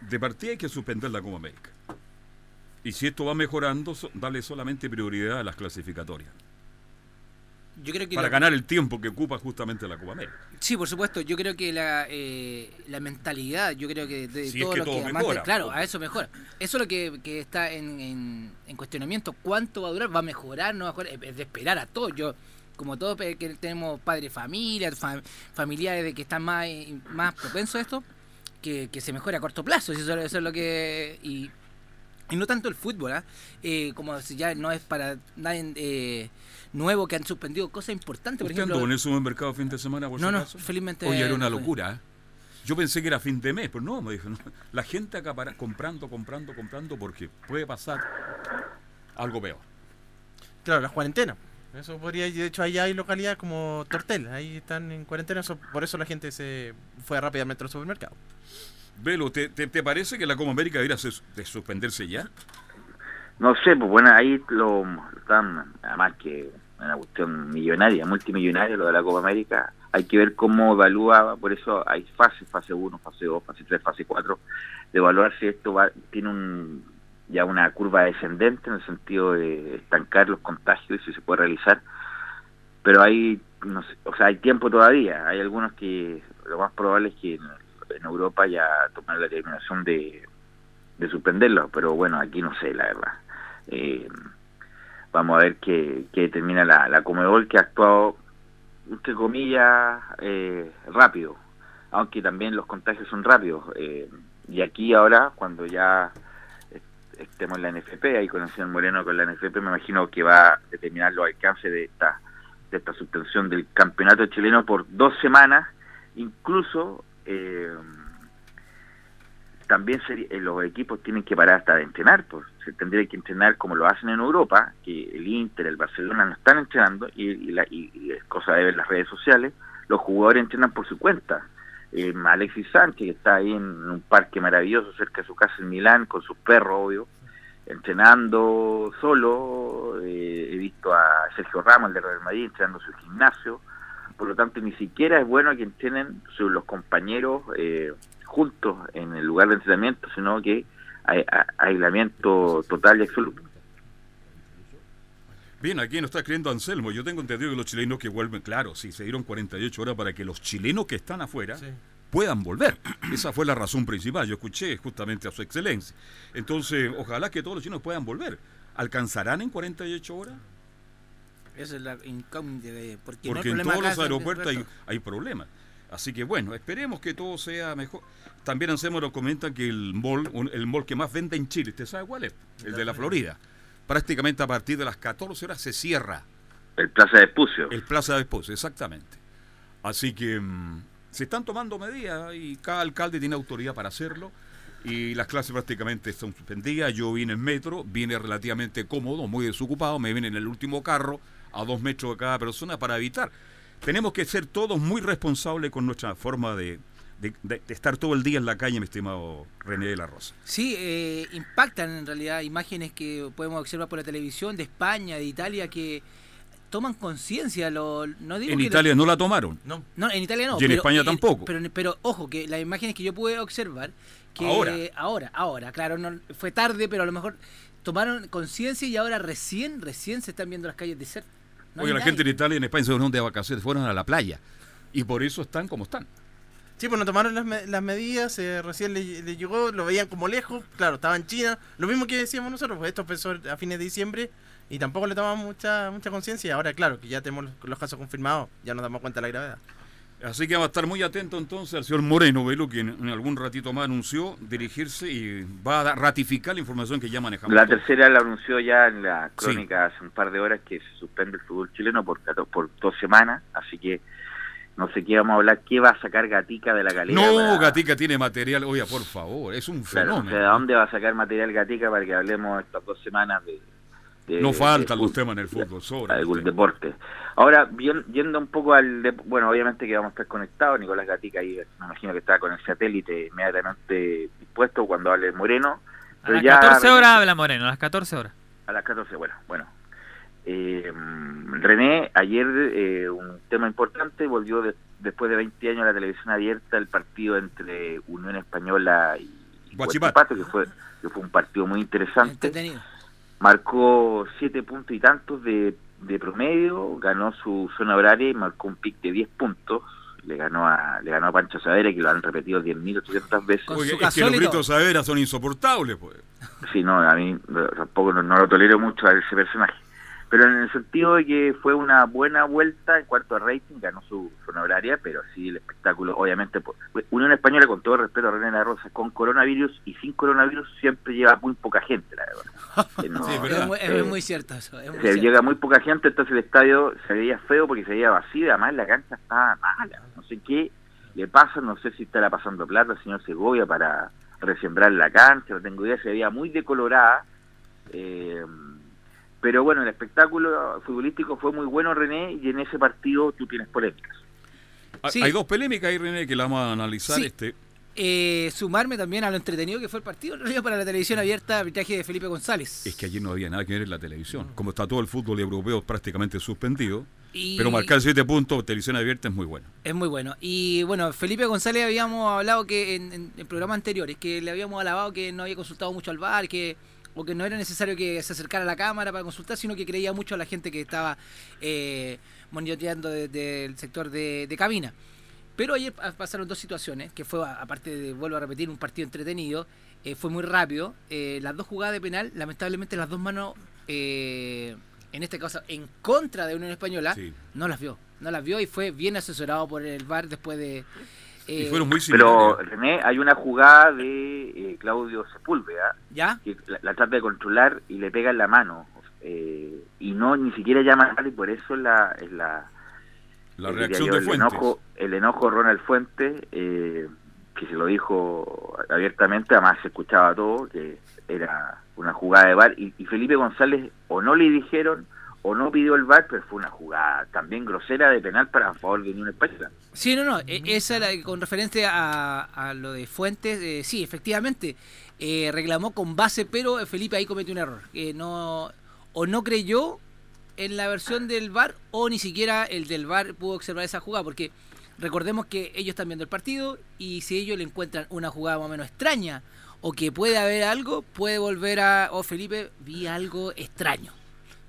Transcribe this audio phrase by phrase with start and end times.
[0.00, 1.70] de partida hay que suspender la Copa América.
[2.82, 6.32] Y si esto va mejorando, darle solamente prioridad a las clasificatorias.
[7.82, 10.36] Yo creo que Para la- ganar el tiempo que ocupa justamente la Copa América.
[10.60, 11.20] Sí, por supuesto.
[11.20, 14.78] Yo creo que la, eh, la mentalidad, yo creo que de Si es todo que
[14.80, 15.42] lo todo que amantes- mejora.
[15.42, 16.28] claro, a eso mejora.
[16.60, 19.32] Eso es lo que, que está en, en, en cuestionamiento.
[19.42, 20.14] ¿Cuánto va a durar?
[20.14, 20.74] ¿Va a mejorar?
[20.74, 21.24] ¿No va a mejorar?
[21.24, 22.12] Es de esperar a todos.
[22.14, 22.34] Yo,
[22.76, 25.22] como todos que tenemos padres de familia, fam-
[25.54, 28.04] familiares de que están más, eh, más propensos a esto,
[28.60, 29.92] que, que se mejore a corto plazo.
[29.92, 31.18] Eso, eso es lo que...
[31.22, 31.50] Y,
[32.32, 33.24] y no tanto el fútbol, ¿ah?
[33.62, 36.30] Eh, como si ya no es para nadie eh,
[36.72, 38.38] nuevo que han suspendido cosas importantes.
[38.44, 40.58] Por ¿Usted ejemplo, andó en el supermercado fin de semana por no, si no, acaso?
[40.58, 41.06] felizmente.
[41.06, 41.58] Oye, era una fue.
[41.58, 41.92] locura.
[41.92, 41.98] ¿eh?
[42.64, 44.38] Yo pensé que era fin de mes, pero no, me dijo, no.
[44.72, 48.00] la gente acapara comprando, comprando, comprando, porque puede pasar
[49.16, 49.58] algo peor.
[50.64, 51.36] Claro, las cuarentenas.
[51.74, 55.82] Eso podría, de hecho, ahí hay localidades como Tortel, ahí están en cuarentena, eso- por
[55.82, 56.74] eso la gente se
[57.04, 58.14] fue rápidamente al supermercado.
[58.98, 62.28] Velo, ¿te, te, parece que la Copa América debería de suspenderse ya?
[63.38, 64.84] No sé, pues bueno, ahí lo
[65.16, 70.34] están, además que una cuestión millonaria, multimillonaria lo de la Copa América, hay que ver
[70.34, 74.38] cómo evalúa, por eso hay fases, fase 1, fase 2, fase 3, fase 4,
[74.92, 76.84] de evaluar si esto va, tiene un,
[77.28, 81.42] ya una curva descendente en el sentido de estancar los contagios y si se puede
[81.42, 81.80] realizar,
[82.82, 87.10] pero hay, no sé, o sea, hay tiempo todavía, hay algunos que lo más probable
[87.10, 87.38] es que
[87.96, 90.22] en Europa ya tomaron la determinación de,
[90.98, 93.12] de suspenderlo, pero bueno, aquí no sé, la verdad.
[93.68, 94.08] Eh,
[95.12, 98.16] vamos a ver qué, qué determina la, la Comebol, que ha actuado,
[98.90, 101.36] entre comillas, eh, rápido,
[101.90, 103.64] aunque también los contagios son rápidos.
[103.76, 104.08] eh,
[104.48, 106.10] y aquí ahora, cuando ya
[106.70, 110.08] est- estemos en la NFP, ahí con el señor Moreno con la NFP, me imagino
[110.08, 112.20] que va a determinar los alcances de esta,
[112.70, 115.68] de esta suspensión del campeonato chileno por dos semanas,
[116.16, 117.04] incluso...
[117.26, 117.72] Eh,
[119.66, 123.16] también sería- eh, los equipos tienen que parar hasta de entrenar, pues se tendría que
[123.16, 127.30] entrenar como lo hacen en Europa, que el Inter, el Barcelona no están entrenando y,
[127.70, 129.52] y es cosa de ver las redes sociales,
[129.88, 131.46] los jugadores entrenan por su cuenta.
[131.92, 135.68] Eh, Alexis Sánchez, que está ahí en un parque maravilloso cerca de su casa en
[135.68, 137.08] Milán, con sus perros, obvio,
[137.66, 140.00] entrenando solo.
[140.02, 143.60] eh, he visto a Sergio Ramos, el de Real Madrid, entrenando en su gimnasio.
[144.16, 147.92] Por lo tanto, ni siquiera es bueno que entrenen los compañeros eh,
[148.24, 150.64] juntos en el lugar de entrenamiento, sino que
[151.04, 153.42] hay a- aislamiento total y absoluto.
[155.60, 156.90] Bien, aquí nos está escribiendo Anselmo.
[156.90, 160.12] Yo tengo entendido que los chilenos que vuelven, claro, sí, se dieron 48 horas para
[160.12, 161.56] que los chilenos que están afuera
[162.10, 162.78] puedan volver.
[163.12, 164.26] Esa fue la razón principal.
[164.26, 165.94] Yo escuché justamente a su excelencia.
[166.34, 168.38] Entonces, ojalá que todos los chilenos puedan volver.
[168.74, 170.34] ¿Alcanzarán en 48 horas?
[171.56, 174.64] Esa es la incógnita, de- porque, no hay Porque en todos acá, los aeropuertos hay,
[174.86, 175.48] hay problemas.
[175.90, 178.00] Así que bueno, esperemos que todo sea mejor.
[178.44, 181.70] También Anselmo nos comenta que el mall, un- el mall que más vende en Chile,
[181.70, 182.34] ¿usted sabe cuál es?
[182.64, 183.38] El de la Florida.
[183.86, 186.24] Prácticamente a partir de las 14 horas se cierra.
[186.76, 187.70] El Plaza de Espucio.
[187.70, 189.18] El Plaza de Esposo, exactamente.
[189.82, 194.32] Así que mm, se están tomando medidas y cada alcalde tiene autoridad para hacerlo.
[194.84, 196.92] Y las clases prácticamente están suspendidas.
[196.94, 199.98] Yo vine en metro, vine relativamente cómodo, muy desocupado.
[199.98, 201.20] Me vine en el último carro,
[201.52, 203.30] a dos metros de cada persona, para evitar.
[203.84, 206.78] Tenemos que ser todos muy responsables con nuestra forma de,
[207.20, 210.06] de- de- de estar todo el día en la calle, mi estimado René de la
[210.06, 210.34] Rosa.
[210.44, 215.24] Sí, eh, impactan en realidad imágenes que podemos observar por la televisión de España, de
[215.24, 216.02] Italia, que
[216.70, 217.70] toman conciencia.
[217.70, 219.58] Lo, no digo En que- Italia no la tomaron.
[219.64, 219.82] No.
[219.96, 220.54] No, en Italia no.
[220.60, 221.44] Y en pero- España tampoco.
[221.44, 223.90] Pero, pero ojo, que las imágenes que yo pude observar,
[224.32, 224.74] que Ahora.
[224.96, 227.36] ahora, ahora, claro, no, fue tarde, pero a lo mejor
[227.82, 231.30] tomaron conciencia y ahora recién, recién se están viendo las calles desiertas.
[231.74, 232.10] No Oye, la nadie.
[232.10, 234.38] gente en Italia y en España se fueron de vacaciones, fueron a la playa.
[234.92, 236.06] Y por eso están como están.
[236.76, 240.08] Sí, pues no tomaron las, me- las medidas, eh, recién le, le llegó, lo veían
[240.08, 243.56] como lejos, claro, estaba en China, lo mismo que decíamos nosotros, pues esto empezó a
[243.56, 244.30] fines de diciembre
[244.68, 247.78] y tampoco le tomamos mucha mucha conciencia y ahora claro que ya tenemos los, los
[247.78, 249.58] casos confirmados, ya nos damos cuenta de la gravedad.
[250.24, 253.36] Así que va a estar muy atento entonces al señor Moreno, Velo, quien en algún
[253.36, 257.54] ratito más anunció dirigirse y va a ratificar la información que ya manejamos.
[257.54, 260.94] La tercera la anunció ya en la crónica hace un par de horas que se
[260.98, 262.20] suspende el fútbol chileno por,
[262.50, 264.00] por dos semanas, así que
[264.76, 267.20] no sé qué vamos a hablar, qué va a sacar Gatica de la calera.
[267.20, 268.64] No, para- Gatica tiene material.
[268.64, 270.30] Oye, por favor, es un Claro, o fenómeno.
[270.30, 273.60] sea, ¿de dónde va a sacar material Gatica para que hablemos estas dos semanas de...
[274.26, 276.14] de- no faltan los temas en el fútbol, sobra.
[276.16, 276.94] algún deporte.
[277.36, 279.02] Ahora, bien, yendo un poco al...
[279.24, 282.52] bueno, obviamente que vamos a estar conectados, Nicolás Gatica ahí, me imagino que está con
[282.52, 285.80] el satélite inmediatamente dispuesto cuando hable Moreno.
[286.24, 288.32] A las ya 14 René- horas habla Moreno, a las 14 horas.
[288.66, 289.66] A las 14, bueno, bueno.
[290.44, 290.92] Eh,
[291.60, 296.30] René, ayer eh, un tema importante, volvió de- después de 20 años a la televisión
[296.30, 299.30] abierta el partido entre Unión Española y
[299.76, 300.12] Guachipato.
[300.12, 300.64] Guachipato, que fue,
[301.00, 302.80] que fue un partido muy interesante Entretenido.
[303.42, 308.76] Marcó siete puntos y tantos de, de promedio, ganó su zona horaria y marcó un
[308.76, 309.82] pick de 10 puntos.
[310.24, 313.68] Le ganó a le ganó a Pancho Savera, que lo han repetido 10.800 veces.
[313.70, 316.16] Oye, es que los gritos Savera son insoportables, pues.
[316.72, 317.36] Sí, no, a mí
[317.76, 319.74] tampoco no, no lo tolero mucho a ese personaje.
[320.32, 324.00] Pero en el sentido de que fue una buena vuelta en cuanto a rating, ganó
[324.08, 326.74] su zona horaria, pero sí el espectáculo, obviamente, por,
[327.10, 330.66] Unión Española, con todo respeto a René de la Rosa, con coronavirus y sin coronavirus
[330.80, 332.88] siempre lleva muy poca gente, la verdad.
[333.10, 333.66] No, Sí, es Es verdad.
[333.66, 334.80] muy, es eh, muy cierto eso.
[334.80, 335.20] Es muy se cierto.
[335.22, 338.48] llega muy poca gente, entonces el estadio se veía feo porque se veía vacío, y
[338.48, 340.00] además la cancha estaba mala.
[340.16, 340.72] No sé qué
[341.14, 345.52] le pasa, no sé si estará pasando plata el señor Segovia para resembrar la cancha,
[345.52, 347.22] no tengo idea, se veía muy decolorada.
[347.92, 348.42] eh,
[349.42, 353.68] pero bueno, el espectáculo futbolístico fue muy bueno, René, y en ese partido tú tienes
[353.68, 354.16] polémicas.
[355.02, 355.22] Hay- Sí.
[355.22, 357.16] Hay dos polémicas ahí, René, que la vamos a analizar.
[357.18, 357.26] Sí.
[357.26, 357.54] Este,
[357.94, 361.58] Eh, sumarme también a lo entretenido que fue el partido realidad para la televisión abierta,
[361.58, 362.86] arbitraje de Felipe González.
[362.86, 364.48] es que allí no había nada que ver en la televisión.
[364.54, 369.28] Como está todo el fútbol europeo prácticamente suspendido, Y- pero marcar siete puntos, televisión abierta
[369.28, 369.66] es muy bueno.
[369.84, 370.34] Es muy bueno.
[370.40, 374.80] Y bueno, Felipe González habíamos hablado que en, en- en programas anteriores, que le habíamos
[374.80, 376.78] alabado que no había consultado mucho al VAR, que
[377.14, 379.84] o que no era necesario que se acercara a la cámara para consultar, sino que
[379.86, 381.18] creía mucho a la gente que estaba
[381.60, 382.18] eh,
[382.50, 384.92] monitoreando desde el sector de, de cabina.
[385.56, 389.04] Pero ayer pa- pasaron dos situaciones, que fue, aparte de, vuelvo a repetir, un partido
[389.04, 389.66] entretenido,
[390.04, 390.94] eh, fue muy rápido.
[391.10, 393.54] Eh, las dos jugadas de penal, lamentablemente las dos manos,
[393.88, 394.76] eh,
[395.12, 397.34] en este caso, en contra de Unión Española, Sí.
[397.54, 397.98] no las vio.
[398.20, 400.84] No las vio y fue bien asesorado por el VAR después de...
[401.46, 402.56] Y eh, fueron muy Pero.
[402.56, 406.38] René, hay una jugada de eh, Claudio Sepúlveda ¿Ya?
[406.44, 408.86] que la, la trata de controlar y le pega en la mano.
[409.20, 412.68] eh, y no ni siquiera llama a y por eso la, es la,
[413.56, 414.52] La reacción de el Fuentes.
[414.52, 417.06] enojo, el enojo de Ronald Fuentes, eh,
[417.54, 422.74] que se lo dijo abiertamente, además se escuchaba todo, que era una jugada de VAR,
[422.76, 425.06] y, y Felipe González o no le dijeron
[425.44, 428.74] o no pidió el VAR, pero fue una jugada también grosera de penal para a
[428.74, 429.70] favor de Unión Española.
[429.92, 434.02] Sí, no, no, e- esa era con referencia a, a lo de Fuentes, eh, sí,
[434.04, 434.76] efectivamente,
[435.18, 438.70] eh, reclamó con base, pero Felipe ahí cometió un error, que no,
[439.12, 439.98] o no creyó
[440.56, 444.22] en la versión del VAR, o ni siquiera el del VAR pudo observar esa jugada,
[444.22, 444.52] porque
[444.98, 448.66] recordemos que ellos están viendo el partido, y si ellos le encuentran una jugada más
[448.66, 449.42] o menos extraña,
[449.80, 454.12] o que puede haber algo, puede volver a, oh Felipe, vi algo extraño.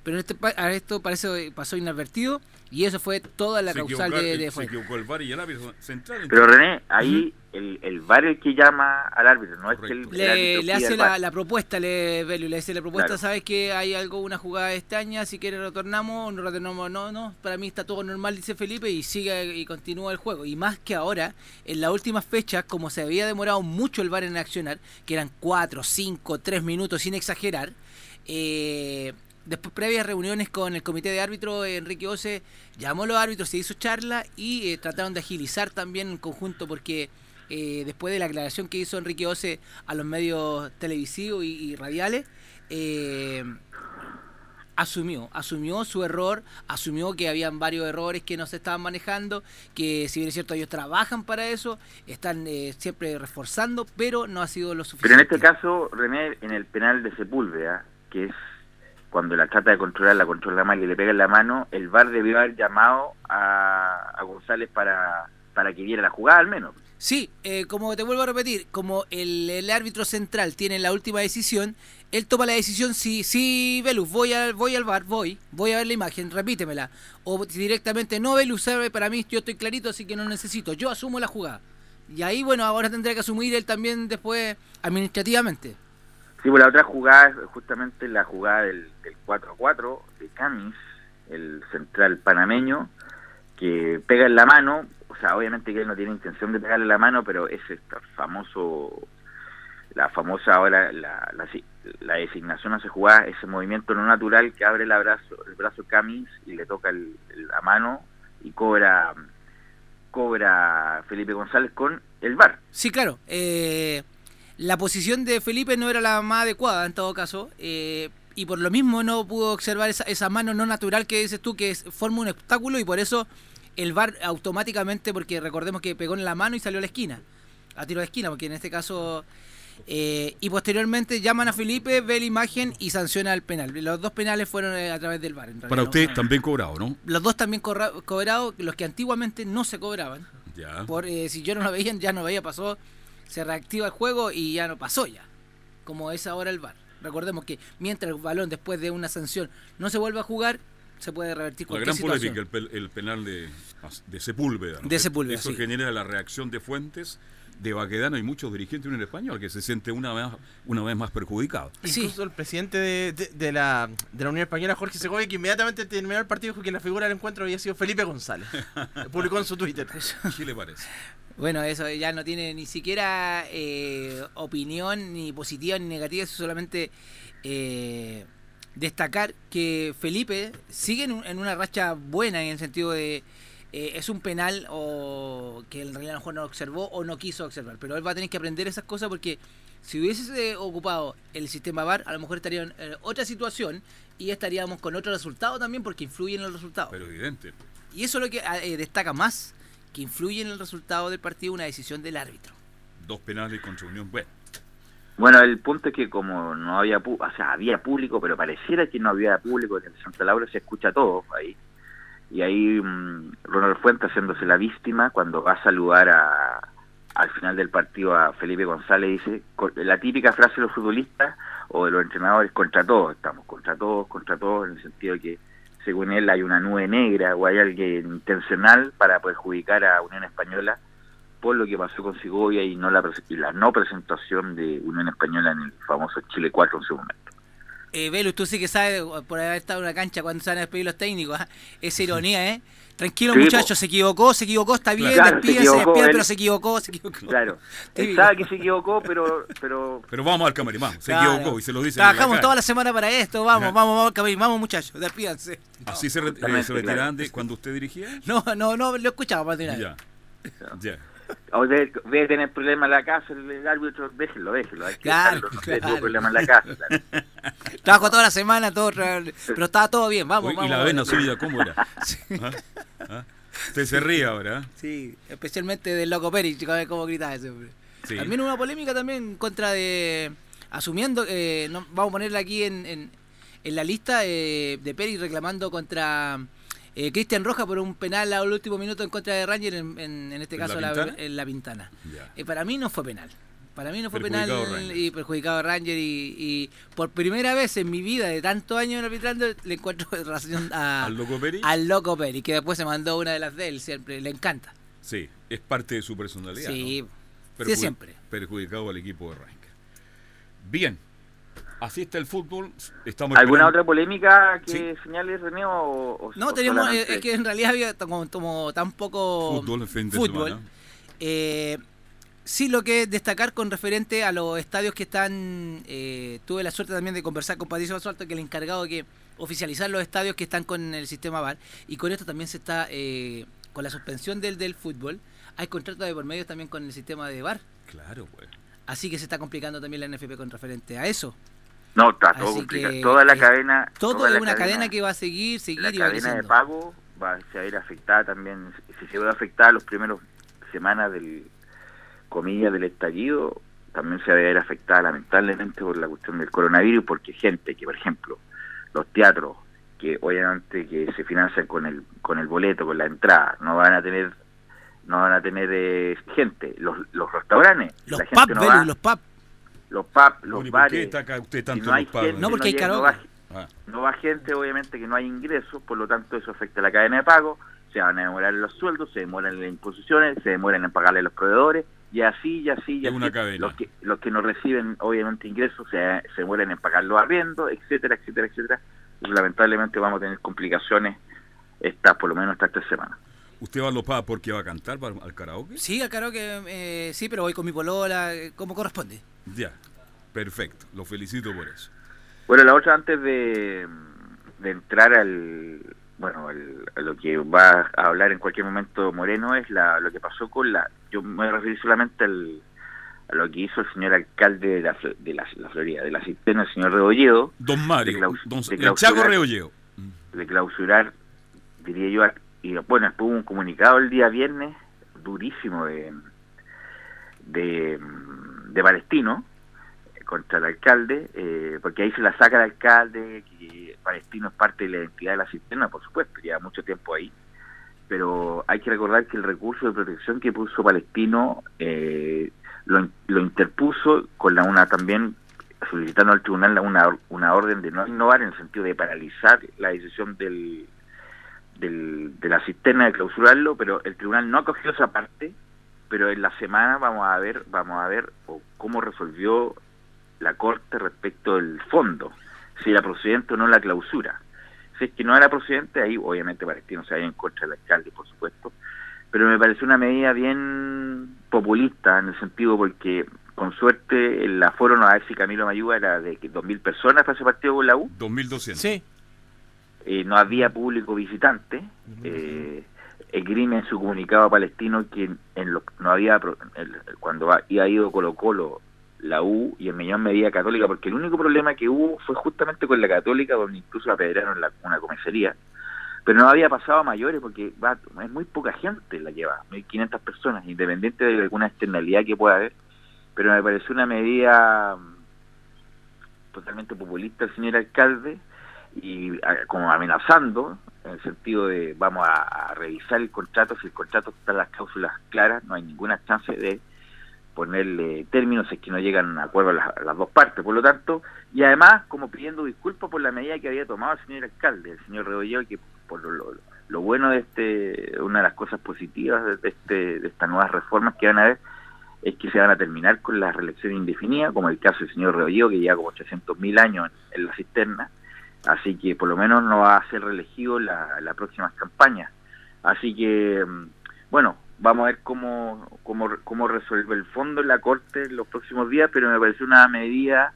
[0.04, 4.12] Pero en este, a esto parece pasó inadvertido y eso fue toda la Se causal
[4.12, 4.76] de, de se Fuentes.
[4.76, 6.28] equivocó el VAR y el árbitro central.
[6.30, 9.94] Pero René, ahí el, el VAR es el que llama al árbitro, no es que
[9.94, 13.20] el, el Le, árbitro le hace la, propuesta, le, Belio, le hace la propuesta, Claro.
[13.20, 17.58] sabes que hay algo, una jugada extraña, si quieres retornamos, no retornamos, no, no, para
[17.58, 20.44] mí está todo normal, dice Felipe, y sigue y continúa el juego.
[20.46, 24.24] Y más que ahora, en las últimas fechas, como se había demorado mucho el VAR
[24.24, 27.72] en accionar, que eran 4, 5, 3 minutos sin exagerar,
[28.26, 29.14] eh,
[29.46, 32.44] después previas reuniones con el comité de árbitros, Enrique Ose
[32.78, 36.68] llamó a los árbitros, se hizo charla y eh, trataron de agilizar también en conjunto
[36.68, 37.10] porque
[37.50, 41.76] eh, después de la aclaración que hizo Enrique Ose a los medios televisivos y, y
[41.76, 42.26] radiales,
[42.70, 43.44] eh,
[44.76, 49.44] asumió, asumió su error, asumió que habían varios errores que no se estaban manejando,
[49.76, 51.78] que si bien es cierto ellos trabajan para eso,
[52.08, 55.22] están eh, siempre reforzando, pero no ha sido lo Pero en suficiente.
[55.22, 58.36] este caso, René, en el penal de Sepúlveda, que es
[59.14, 61.88] cuando la trata de controlar, la controla mal y le pega en la mano, el
[61.88, 66.74] VAR debió haber llamado a, González para, para que viera la jugada al menos.
[66.98, 71.76] Sí, eh, como te vuelvo a repetir, como el, árbitro central tiene la última decisión,
[72.12, 75.78] él toma la decisión, sí, sí, Velus, voy al, voy al bar, voy, voy a
[75.78, 76.90] ver la imagen, repítemela.
[77.24, 80.90] O directamente, no, Velus, sabe, para mí yo estoy clarito, así que no necesito, yo
[80.90, 81.62] asumo la jugada.
[82.10, 85.76] Y ahí, bueno, ahora tendrá que asumir él también después administrativamente.
[86.44, 90.76] Sí, pues la otra jugada es justamente la jugada del, del 4-4 de Camis,
[91.30, 92.90] el central panameño,
[93.58, 96.86] que pega en la mano, o sea, obviamente que él no tiene intención de pegarle
[96.86, 99.08] la mano, pero es este famoso,
[99.96, 101.32] la famosa ahora, la,
[102.18, 106.56] designación hace jugada, ese movimiento no natural que abre el brazo, el brazo Camis y
[106.56, 108.02] le toca la mano
[108.42, 109.14] y cobra
[110.12, 112.60] cobra Felipe González con el VAR.
[112.70, 113.18] Sí, claro.
[113.28, 114.04] eh,
[114.58, 117.50] la posición de Felipe no era la más adecuada en todo caso.
[117.58, 121.40] eh, y por lo mismo no pudo observar esa, esa mano no natural que dices
[121.40, 123.28] tú que es- forma un obstáculo y por eso
[123.76, 127.22] el VAR automáticamente, porque recordemos que pegó en la mano y salió a la esquina.
[127.76, 129.24] A tiro de esquina, porque en este caso...
[129.88, 133.72] eh, y posteriormente llaman a Felipe, ve la imagen y sanciona el penal.
[133.84, 135.52] Los dos penales fueron eh, a través del VAR.
[135.70, 135.84] Para ¿no?
[135.84, 136.96] usted también cobrado, ¿no?
[137.06, 140.28] Los dos también cobrados, los que antiguamente no se cobraban.
[140.56, 140.86] Ya.
[140.86, 142.78] Por, eh, si yo no lo veía, ya no veía, pasó,
[143.28, 145.24] se reactiva el juego y ya no pasó ya.
[145.84, 146.76] Como es ahora el VAR.
[147.02, 150.60] Recordemos que mientras el balón después de una sanción no se vuelve a jugar,
[151.00, 152.34] se puede revertir La cualquier gran situación.
[152.36, 153.50] polémica, el, pe- el penal de,
[154.08, 154.80] de Sepúlveda.
[154.82, 154.88] ¿no?
[154.88, 155.56] De Sepúlveda, Eso sí.
[155.58, 157.20] genera la reacción de Fuentes,
[157.60, 160.28] de Baquedano y muchos dirigentes en español que se siente una vez,
[160.66, 161.72] una vez más perjudicado.
[161.84, 165.86] Incluso el presidente de, de- de la, de la Unión Española, Jorge Segovia, que inmediatamente
[165.86, 168.48] terminó el partido, dijo que la figura del encuentro había sido Felipe González.
[169.12, 169.86] Publicó en su Twitter.
[170.38, 170.88] ¿Qué le parece?
[171.38, 176.92] Bueno, eso ya no tiene ni siquiera eh, opinión ni positiva ni negativa, eso solamente
[177.44, 178.26] eh,
[178.76, 183.24] destacar que Felipe sigue en, un- en una racha buena en el sentido de
[183.72, 187.18] eh, es un penal o que en realidad a lo mejor no observó o no
[187.18, 189.40] quiso observar, pero él va a tener que aprender esas cosas porque
[189.82, 193.82] si hubiese ocupado el sistema VAR, a lo mejor estaría en otra situación
[194.20, 196.92] y estaríamos con otro resultado también porque influye en el resultado.
[196.92, 197.52] Pero evidente.
[197.96, 199.54] Y eso es lo que eh, destaca más,
[199.94, 202.54] que influye en el resultado del partido una decisión del árbitro.
[203.08, 204.10] Dos penales contra Unión.
[204.12, 204.28] Bueno,
[205.18, 209.00] Bueno, el punto es que como no había, o sea, había público, pero pareciera que
[209.00, 211.56] no había público en el Santa Laura, se escucha todo ahí.
[212.32, 216.68] Y ahí mm, Ronald Fuentes haciéndose la víctima cuando va a saludar a,
[217.16, 219.44] al final del partido a Felipe González, dice,
[219.76, 221.38] la típica frase de los futbolistas
[221.70, 225.20] o de los entrenadores, contra todos, estamos contra todos, contra todos, en el sentido de
[225.20, 225.40] que
[225.86, 230.80] según él hay una nube negra o hay alguien intencional para perjudicar a Unión Española
[231.40, 235.10] por lo que pasó con Segovia y no la, y la no presentación de Unión
[235.10, 237.32] Española en el famoso Chile 4 en su momento.
[237.92, 240.60] Eh, Velus, tú sí que sabes, por haber estado en una cancha cuando se van
[240.60, 241.48] a los técnicos, ¿ah?
[241.82, 242.62] esa ironía, ¿eh?
[242.96, 246.34] Tranquilo Sí, muchachos, se equivocó, se equivocó, está bien, Claro, se despídase, equivocó, pero se
[246.34, 247.20] equivocó, se equivocó.
[247.28, 247.58] Claro,
[247.96, 250.98] él sabe que se equivocó, pero pero pero vamos al camarín, vamos.
[251.04, 251.34] Se Claro.
[251.36, 252.00] equivocó y se lo dice.
[252.00, 255.60] la Trabajamos toda la semana para esto, vamos, vamos, vamos, cabrón, vamos muchachos, despídanse.
[255.86, 257.12] Así se, re- eh, se retiraban claro.
[257.14, 258.08] de cuando usted dirigía.
[258.26, 259.78] No, no, no, lo escuchaba vez.
[259.80, 259.96] Ya.
[260.80, 261.00] Ya.
[261.52, 264.86] O debe, debe tener problemas en la casa el, el árbitro, déjelo, déjelo.
[264.86, 265.88] Hay que Claro, dejarlo, no claro.
[265.88, 266.76] tuvo problemas en la casa.
[266.76, 267.26] claro.
[267.84, 270.72] Trabajo toda la semana, todo, pero estaba todo bien, vamos, Oye, vamos.
[270.72, 271.74] ¿Y la vena suya cómo era?
[272.42, 272.52] ¿Ah?
[273.10, 273.24] ¿Ah?
[273.68, 274.60] Usted se ríe ahora.
[274.60, 274.68] ¿eh?
[274.76, 277.70] Sí, especialmente del Loco Pérez, chico, a ver cómo gritaba ese hombre.
[278.04, 278.18] Sí.
[278.18, 280.32] También una polémica también en contra de...
[280.72, 283.12] Asumiendo, eh, no, vamos a ponerla aquí en, en,
[283.64, 286.40] en la lista eh, de Pérez reclamando contra
[286.96, 290.32] eh, Cristian Roja por un penal al último minuto en contra de Ranger, en, en-
[290.34, 291.92] en este ¿En caso La en la Pintana.
[292.14, 292.32] Ya.
[292.36, 293.30] Eh, para mí no fue penal.
[293.76, 294.96] Para mí no fue penal Ranger.
[294.96, 299.04] y perjudicado a Ranger y, y por primera vez en mi vida de tantos años
[299.04, 301.60] arbitrando le encuentro razón a- ¿Al Loco Peri?
[301.64, 304.74] al Loco Peri, que después se mandó una de las de él, siempre le encanta.
[305.02, 306.70] Sí, es parte de su personalidad.
[306.72, 307.04] Sí,
[307.58, 307.66] ¿no?
[307.66, 308.14] sí, siempre.
[308.30, 309.58] Perjudicado al equipo de Rank.
[310.70, 310.98] Bien,
[311.80, 312.72] así está el fútbol.
[313.06, 315.02] Estamos ¿Alguna esperando- otra polémica que Sí.
[315.04, 318.30] señale René o, o- No, o tenemos, eh, solamente- es que en realidad había como,
[318.30, 320.60] como tan poco Fútbol fin de fútbol.
[321.20, 321.78] Eh,
[322.44, 325.84] sí, lo que destacar con referente a los estadios que están.
[325.88, 328.90] eh, tuve la suerte también de conversar con Patricio Basualto, que es el encargado de
[328.90, 329.06] que
[329.38, 331.58] oficializar los estadios que están con el sistema VAR.
[331.88, 332.88] Y con esto también se está.
[332.90, 335.20] eh, con la suspensión del, del fútbol,
[335.58, 337.60] hay contratos de por medio también con el sistema de VAR.
[337.88, 338.48] Claro, pues.
[338.86, 341.34] Así que se está complicando también la NFP con referente a eso.
[341.96, 342.94] No, está todo Así complicado.
[342.94, 343.92] que, Toda la eh, cadena.
[344.00, 346.44] Todo toda es una cadena, que va a seguir, seguir la y va cadena de
[346.44, 350.20] pago va a ir afectada también, si se ve afectada los primeros
[350.72, 351.46] semanas del,
[352.30, 353.62] comillas, del estallido,
[353.94, 357.86] también se va a ver afectada lamentablemente por la cuestión del coronavirus, porque gente que,
[357.86, 358.40] por ejemplo,
[358.94, 359.58] los teatros,
[360.00, 363.94] que obviamente que se financian con el, con el boleto, con la entrada, no van
[363.94, 364.34] a tener
[365.06, 369.20] no van a tener eh, gente, los, los restaurantes, Los la gente no Belu, va,
[369.94, 370.44] los pubs.
[370.44, 372.68] los Bueno, ¿y por qué bares, usted si tanto no hay los gente, No, porque
[372.68, 373.02] hay karaoke.
[373.04, 373.20] va-
[373.56, 376.84] Ah, no va gente, obviamente, que no hay ingresos, por lo tanto eso afecta a
[376.84, 377.60] la cadena de pago,
[377.94, 381.22] se van a demorar los sueldos, se demoran las imposiciones, se demoran en pagarle a
[381.22, 383.16] los proveedores, y así, y así, y así.
[383.16, 383.60] una cadena.
[383.68, 385.98] Los que, los que no reciben, obviamente, ingresos, se,
[386.36, 388.80] se demoran en pagar los arriendos, etcétera, etcétera, etcétera.
[389.22, 391.16] Y lamentablemente vamos a tener complicaciones,
[391.80, 393.20] estas, por lo menos estas tres semanas.
[393.64, 395.78] ¿Usted va a los pubs porque va a cantar para- al karaoke?
[395.78, 399.22] Sí, al karaoke, eh, sí, pero voy con mi polola, eh, como corresponde.
[399.56, 399.72] Ya,
[400.34, 400.86] perfecto.
[400.94, 401.90] Lo felicito por eso.
[402.48, 403.88] Bueno, la otra antes de,
[404.60, 405.80] de entrar al
[406.18, 406.48] bueno
[406.96, 410.50] a lo que va a hablar en cualquier momento Moreno es la, lo que pasó
[410.50, 412.62] con la yo me voy a referir solamente al,
[413.30, 416.24] a lo que hizo el señor alcalde de la, de la, la Florida de la
[416.24, 419.14] cisterna el señor Rebolledo Don Mario, De claus- don, de el clausurar.
[419.16, 419.72] Chaco Reolleo.
[420.34, 421.14] de clausurar
[421.86, 422.24] diría yo
[422.64, 424.76] y bueno después hubo un comunicado el día viernes
[425.24, 426.12] durísimo de
[427.46, 428.00] de,
[428.82, 429.44] Palestino
[430.26, 434.86] contra el alcalde, eh, porque ahí se la saca el alcalde, que Palestino es parte
[434.86, 437.32] de la identidad de la cisterna, por supuesto, lleva mucho tiempo ahí,
[438.08, 442.52] pero hay que recordar que el recurso de protección que puso Palestino eh,
[442.86, 445.36] lo, lo interpuso con la una también
[445.90, 449.90] solicitando al tribunal una, una orden de no innovar en el sentido de paralizar la
[449.90, 450.88] decisión del,
[451.80, 455.54] del, de la cisterna de clausurarlo, pero el tribunal no acogió esa parte,
[456.10, 459.76] pero en la semana vamos a ver, vamos a ver o cómo resolvió
[460.40, 462.32] la corte respecto del fondo,
[462.84, 464.42] si era procedente o no la clausura.
[465.00, 468.12] Si es que no era procedente, ahí obviamente Palestino se va en contra del alcalde,
[468.12, 468.72] por supuesto,
[469.32, 474.98] pero me pareció una medida bien populista en el sentido porque con suerte el aforo
[474.98, 477.76] no a ver si Camilo me ayuda era de que 2.000 personas para ese partido
[477.76, 478.80] con la U 2200.
[478.80, 479.04] Sí.
[480.06, 481.84] Eh, no había público visitante.
[482.24, 482.84] Eh,
[483.32, 486.40] esgrime en su comunicado a Palestino que en, lo- no había,
[487.20, 488.80] cuando ha, ha ido Colo Colo,
[489.20, 492.86] la U y en menor medida Católica, porque el único problema que hubo fue justamente
[492.88, 495.56] con la Católica, donde incluso apedrearon la, una comisaría.
[496.26, 500.20] Pero no había pasado a mayores porque va, es muy poca gente la lleva, 1.500
[500.20, 502.74] personas, independiente de alguna externalidad que pueda haber.
[503.36, 505.16] Pero me pareció una medida mm,
[506.54, 508.38] totalmente populista el señor alcalde
[508.96, 514.32] y como amenazando en el sentido de vamos a, revisar el contrato, si el contrato
[514.32, 516.80] está las cláusulas claras, no hay ninguna chance de
[517.54, 521.22] ponerle términos es que no llegan a acuerdo las, las dos partes, por lo tanto,
[521.54, 525.00] y además como pidiendo disculpas por la medida que había tomado el señor alcalde, el
[525.06, 525.78] señor Rebolledo, que
[526.08, 526.32] por lo,
[526.88, 531.16] lo- bueno de este, una de las cosas positivas de, este, de estas nuevas reformas
[531.16, 531.58] que van a haber,
[532.24, 535.36] es que se van a terminar con la reelección indefinida, como el caso del señor
[535.36, 538.10] Rebolledo, que lleva como 800.000 años en la cisterna,
[538.66, 542.32] así que por lo menos no va a ser reelegido la, la próxima campaña.
[542.84, 543.88] Así que, mm,
[544.30, 548.48] bueno, vamos a ver cómo, cómo, cómo resuelve el fondo en la Corte en los
[548.48, 550.54] próximos días, pero me parece una medida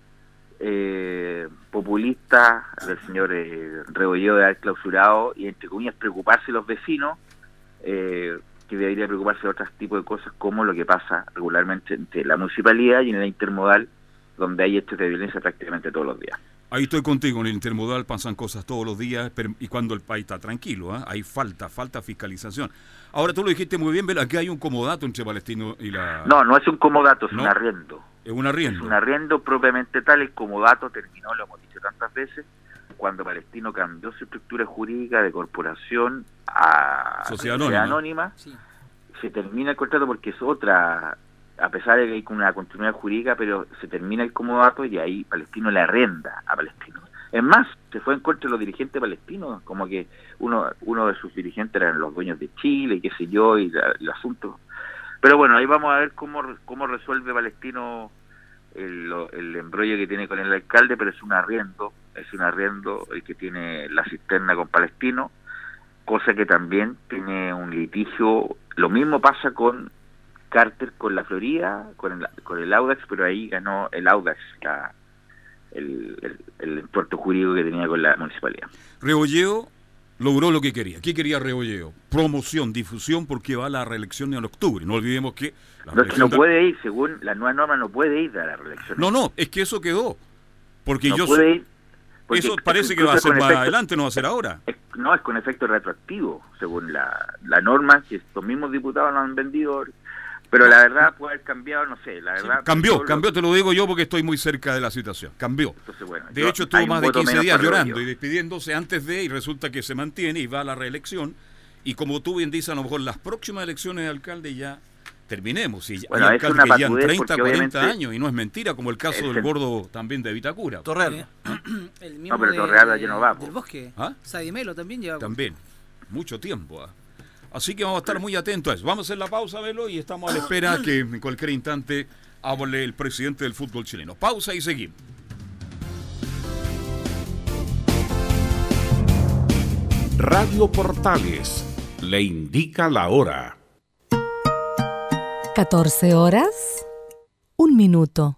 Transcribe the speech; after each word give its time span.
eh, 0.60 1.48
populista 1.72 2.65
del 2.86 3.00
señor 3.06 3.32
eh, 3.34 3.84
Rebolledo 3.88 4.38
de 4.38 4.43
haber 4.43 4.58
clausurado 4.58 5.34
y, 5.36 5.48
entre 5.48 5.70
comillas, 5.70 5.96
preocuparse 5.96 6.52
los 6.52 6.65
vecinos, 6.65 7.17
eh, 7.84 8.38
que 8.67 8.76
debería 8.76 9.08
preocuparse 9.08 9.43
de 9.43 9.50
otros 9.50 9.72
tipos 9.78 10.00
de 10.00 10.06
cosas 10.06 10.34
como 10.38 10.65
lo 10.65 10.74
que 10.74 10.86
pasa 10.86 11.26
regularmente 11.34 11.93
entre 11.93 12.26
la 12.26 12.36
municipalidad 12.36 13.02
y 13.02 13.12
en 13.12 13.20
la 13.20 13.26
intermodal, 13.26 13.88
donde 14.38 14.63
hay 14.63 14.78
hechos 14.78 14.98
de 14.98 15.08
violencia 15.08 15.39
prácticamente 15.39 15.91
todos 15.91 16.06
los 16.06 16.20
días. 16.20 16.38
Ahí 16.69 16.84
estoy 16.84 17.01
contigo, 17.01 17.39
en 17.41 17.47
el 17.47 17.53
intermodal 17.53 18.06
pasan 18.06 18.36
cosas 18.36 18.65
todos 18.65 18.86
los 18.86 18.97
días 18.97 19.32
pero- 19.34 19.51
y 19.60 19.67
cuando 19.69 19.93
el 19.93 20.01
país 20.01 20.23
está 20.23 20.38
tranquilo, 20.38 20.93
¿ah? 20.93 21.06
hay 21.08 21.23
falta, 21.23 21.69
falta 21.69 22.01
fiscalización. 22.01 22.69
Ahora 23.13 23.32
tú 23.34 23.41
lo 23.41 23.49
dijiste 23.49 23.77
muy 23.77 23.93
bien, 23.93 24.06
Vela, 24.06 24.23
aquí 24.23 24.36
hay 24.36 24.49
un 24.49 24.58
comodato 24.58 25.06
entre 25.06 25.23
Palestino 25.23 25.75
y 25.80 25.91
la... 25.91 26.23
No, 26.25 26.43
no 26.43 26.58
es 26.58 26.67
un 26.67 26.75
comodato, 26.77 27.27
es 27.27 27.32
¿No? 27.32 27.43
un 27.43 27.47
arriendo. 27.47 28.03
Es 28.25 28.34
un 28.34 28.45
arriendo. 28.45 28.80
Es 28.80 28.86
un 28.86 28.91
arriendo 28.91 29.39
propiamente 29.39 30.01
tal, 30.01 30.21
el 30.21 30.32
comodato 30.32 30.89
terminó, 30.89 31.34
lo 31.36 31.45
hemos 31.45 31.62
dicho 31.62 31.80
tantas 31.80 32.13
veces, 32.13 32.45
cuando 32.97 33.23
Palestino 33.23 33.71
cambió 33.71 34.12
su 34.12 34.25
estructura 34.25 34.65
jurídica 34.65 35.21
de 35.21 35.32
corporación 35.32 36.25
a 36.47 37.23
Sociedad 37.30 37.58
sociedad 37.58 37.84
anónima. 37.84 38.23
anónima, 38.34 38.34
se 39.21 39.30
termina 39.30 39.71
el 39.71 39.77
contrato 39.77 40.06
porque 40.06 40.32
es 40.32 40.41
otra, 40.41 41.17
a 41.60 41.70
pesar 41.70 41.98
de 41.98 42.06
que 42.08 42.13
hay 42.13 42.26
una 42.30 42.54
continuidad 42.54 42.93
jurídica, 42.93 43.36
pero 43.36 43.65
se 43.82 43.88
termina 43.88 44.24
el 44.24 44.34
comodato 44.34 44.86
y 44.86 44.98
ahí 44.98 45.24
Palestino 45.24 45.72
le 45.72 45.80
arrenda 45.80 46.43
a 46.46 46.56
Palestino. 46.56 47.02
Es 47.32 47.43
más, 47.43 47.67
se 47.91 48.00
fue 48.00 48.13
en 48.13 48.22
contra 48.22 48.48
de 48.48 48.52
los 48.52 48.60
dirigentes 48.60 49.02
palestinos, 49.02 49.62
como 49.63 49.86
que 49.88 50.08
uno 50.39 50.70
uno 50.82 51.08
de 51.08 51.15
sus 51.15 51.34
dirigentes 51.36 51.82
eran 51.82 52.00
los 52.00 52.13
dueños 52.15 52.39
de 52.39 52.50
Chile 52.56 52.96
y 52.96 53.02
qué 53.02 53.10
sé 53.17 53.28
yo, 53.28 53.58
y 53.58 53.70
la- 53.70 53.93
el 54.00 54.10
asunto. 54.10 54.60
Pero 55.20 55.36
bueno, 55.38 55.58
ahí 55.58 55.65
vamos 55.65 55.91
a 55.91 55.98
ver 56.00 56.12
cómo, 56.13 56.41
cómo 56.65 56.88
resuelve 56.88 57.34
Palestino 57.34 58.12
el, 58.76 59.12
el 59.34 59.56
embrollo 59.56 59.98
que 59.98 60.08
tiene 60.08 60.28
con 60.28 60.39
el 60.39 60.54
alcalde, 60.54 60.96
pero 60.96 61.10
es 61.10 61.22
un 61.24 61.34
arriendo, 61.34 61.91
es 62.15 62.32
un 62.34 62.41
arriendo 62.41 63.08
el 63.12 63.24
que 63.24 63.34
tiene 63.34 63.89
la 63.89 64.04
cisterna 64.06 64.56
con 64.56 64.67
Palestino, 64.67 65.32
cosa 66.06 66.34
que 66.34 66.46
también 66.46 66.96
tiene 67.10 67.54
un 67.54 67.72
litigio. 67.72 68.56
Lo 68.76 68.89
mismo 68.89 69.20
pasa 69.20 69.52
con 69.52 69.91
Carter 70.49 70.93
con 70.97 71.15
la 71.15 71.23
Florida, 71.23 71.89
con 71.97 72.12
el, 72.13 72.27
con 72.43 72.60
el 72.62 72.73
Audax, 72.73 73.01
pero 73.10 73.25
ahí 73.25 73.49
ganó 73.49 73.89
el 73.91 74.07
Audax 74.07 74.39
la- 74.62 74.93
el, 75.71 76.17
el, 76.21 76.38
el 76.60 76.77
entuerto 76.79 77.17
jurídico 77.17 77.53
que 77.53 77.63
tenía 77.63 77.88
con 77.88 78.01
la 78.01 78.15
municipalidad. 78.15 78.67
Rebolleo 79.01 79.67
logró 80.19 80.49
lo 80.51 80.62
que 80.62 80.71
quería. 80.73 80.99
¿Qué 81.01 81.13
quería 81.13 81.39
Rebolleo? 81.39 81.93
Promoción, 82.10 82.71
difusión, 82.73 83.27
porque 83.27 83.55
va 83.55 83.65
a 83.67 83.69
la 83.69 83.83
reelección 83.86 84.33
en 84.33 84.45
octubre. 84.45 84.86
No 84.86 84.95
olvidemos 84.95 85.33
que... 85.33 85.53
la 85.86 85.93
No, 85.93 86.27
da- 86.29 86.38
puede 86.38 86.69
ir, 86.69 86.77
según 86.81 87.17
la 87.21 87.36
nueva 87.36 87.53
norma, 87.53 87.75
no 87.77 87.89
puede 87.89 88.21
ir 88.21 88.38
a 88.39 88.45
la 88.45 88.55
reelección. 88.55 88.97
no, 88.97 89.12
no, 89.12 89.31
es 89.36 89.49
que 89.49 89.62
eso 89.62 89.81
quedó. 89.81 90.17
Porque 90.86 91.10
No 91.10 91.17
yo... 91.17 91.25
puede 91.27 91.55
ir, 91.55 91.65
porque 92.25 92.39
Eso 92.39 92.55
parece 92.63 92.95
que 92.95 93.03
va 93.03 93.13
a 93.13 93.17
ser 93.19 93.33
más 93.33 93.43
efecto- 93.43 93.60
adelante, 93.60 93.95
no 93.97 94.03
va 94.03 94.07
a 94.07 94.12
ser 94.12 94.25
ahora. 94.25 94.62
es- 94.65 94.75
no, 94.95 95.13
es 95.13 95.21
con 95.21 95.38
efecto 95.38 95.67
retroactivo, 95.67 96.43
según 96.60 96.91
la, 96.91 97.36
la 97.45 97.62
norma, 97.62 98.01
que 98.10 98.15
estos 98.15 98.43
mismos 98.43 98.71
diputados 98.71 99.13
lo 99.13 99.19
han 99.19 99.36
vendido. 99.36 99.83
Pero 100.49 100.67
la 100.67 100.77
verdad 100.79 101.13
puede 101.17 101.33
haber 101.36 101.45
cambiado, 101.45 101.86
no 101.88 101.97
sé, 102.05 102.21
la 102.21 102.33
verdad. 102.33 102.62
Cambió, 102.63 103.03
cambió, 103.03 103.33
te 103.33 103.41
lo 103.41 103.53
digo 103.53 103.73
yo 103.73 103.86
porque 103.86 104.03
estoy 104.03 104.23
muy 104.23 104.38
cerca 104.38 104.73
de 104.73 104.79
la 104.81 104.89
situación. 104.91 105.33
Cambió. 105.38 105.73
Entonces, 105.77 106.07
bueno, 106.07 106.25
De 106.31 106.41
yo- 106.41 106.47
hecho, 106.47 106.63
estuvo 106.63 106.88
más 106.88 107.01
de 107.01 107.07
voto 107.07 107.19
15 107.19 107.31
menos 107.33 107.43
días 107.43 107.62
llorando 107.62 107.99
y 107.99 108.05
despidiéndose 108.05 108.73
antes 108.73 109.05
de, 109.05 109.23
y 109.23 109.27
resulta 109.27 109.69
que 109.69 109.83
se 109.83 109.93
mantiene 109.93 110.39
y 110.39 110.47
va 110.47 110.62
a 110.62 110.63
la 110.63 110.75
reelección. 110.75 111.36
Y 111.83 111.95
como 111.95 112.21
tú 112.21 112.38
bien 112.38 112.49
dices, 112.51 112.69
a 112.69 112.75
lo 112.75 112.83
mejor 112.83 113.01
las 113.01 113.17
próximas 113.17 113.63
elecciones 113.63 114.05
de 114.05 114.10
alcalde 114.10 114.55
ya 114.55 114.79
terminemos. 115.27 115.89
Y 115.89 116.05
Bueno, 116.07 116.27
hay 116.27 116.38
es 116.38 116.43
alcaldes 116.45 116.63
que 116.71 116.77
llevan 116.77 116.91
patudez 116.93 117.05
30, 117.05 117.17
porque 117.25 117.41
40 117.41 117.43
obviamente 117.43 117.77
años 117.79 118.13
y 118.13 118.19
no 118.19 118.27
es 118.27 118.33
mentira, 118.33 118.73
como 118.73 118.89
el 118.89 118.97
caso 118.97 119.25
el 119.25 119.33
del 119.33 119.43
gordo 119.43 119.89
también 119.91 120.23
de 120.23 120.31
Vitacura. 120.31 120.79
Torreal. 120.81 121.27
El 121.99 122.19
mismo 122.19 122.39
pero 122.39 122.51
de- 122.53 122.57
Torrealba 122.57 122.95
ya 122.97 123.07
no 123.07 123.19
va. 123.19 123.33
Del 123.33 123.51
bosque. 123.51 123.91
¿Ah? 123.97 124.13
Sadimelo 124.21 124.73
también 124.73 125.01
lleva. 125.01 125.19
También. 125.19 125.55
Mucho 126.10 126.39
tiempo. 126.39 126.81
ah. 126.83 126.89
Así 127.58 127.74
que 127.74 127.84
vamos 127.84 127.98
a 127.98 128.02
estar 128.02 128.20
muy 128.20 128.36
atentos 128.36 128.72
a 128.72 128.76
eso. 128.76 128.86
Vamos 128.86 129.06
a 129.06 129.08
hacer 129.08 129.17
la 129.17 129.26
pausa, 129.26 129.60
Velo, 129.62 129.89
y 129.89 129.98
estamos 129.98 130.30
a 130.30 130.34
la 130.36 130.41
espera 130.41 130.80
que 130.86 131.00
en 131.00 131.20
cualquier 131.20 131.50
instante 131.50 132.08
hable 132.43 132.84
el 132.84 132.93
presidente 132.93 133.46
del 133.46 133.56
fútbol 133.56 133.84
chileno. 133.84 134.13
Pausa 134.13 134.54
y 134.54 134.62
seguimos. 134.62 134.96
Radio 140.20 140.72
Portales 140.72 141.65
le 142.02 142.22
indica 142.22 142.91
la 142.91 143.10
hora. 143.10 143.58
14 145.56 146.13
horas, 146.13 146.86
un 147.56 147.76
minuto. 147.76 148.38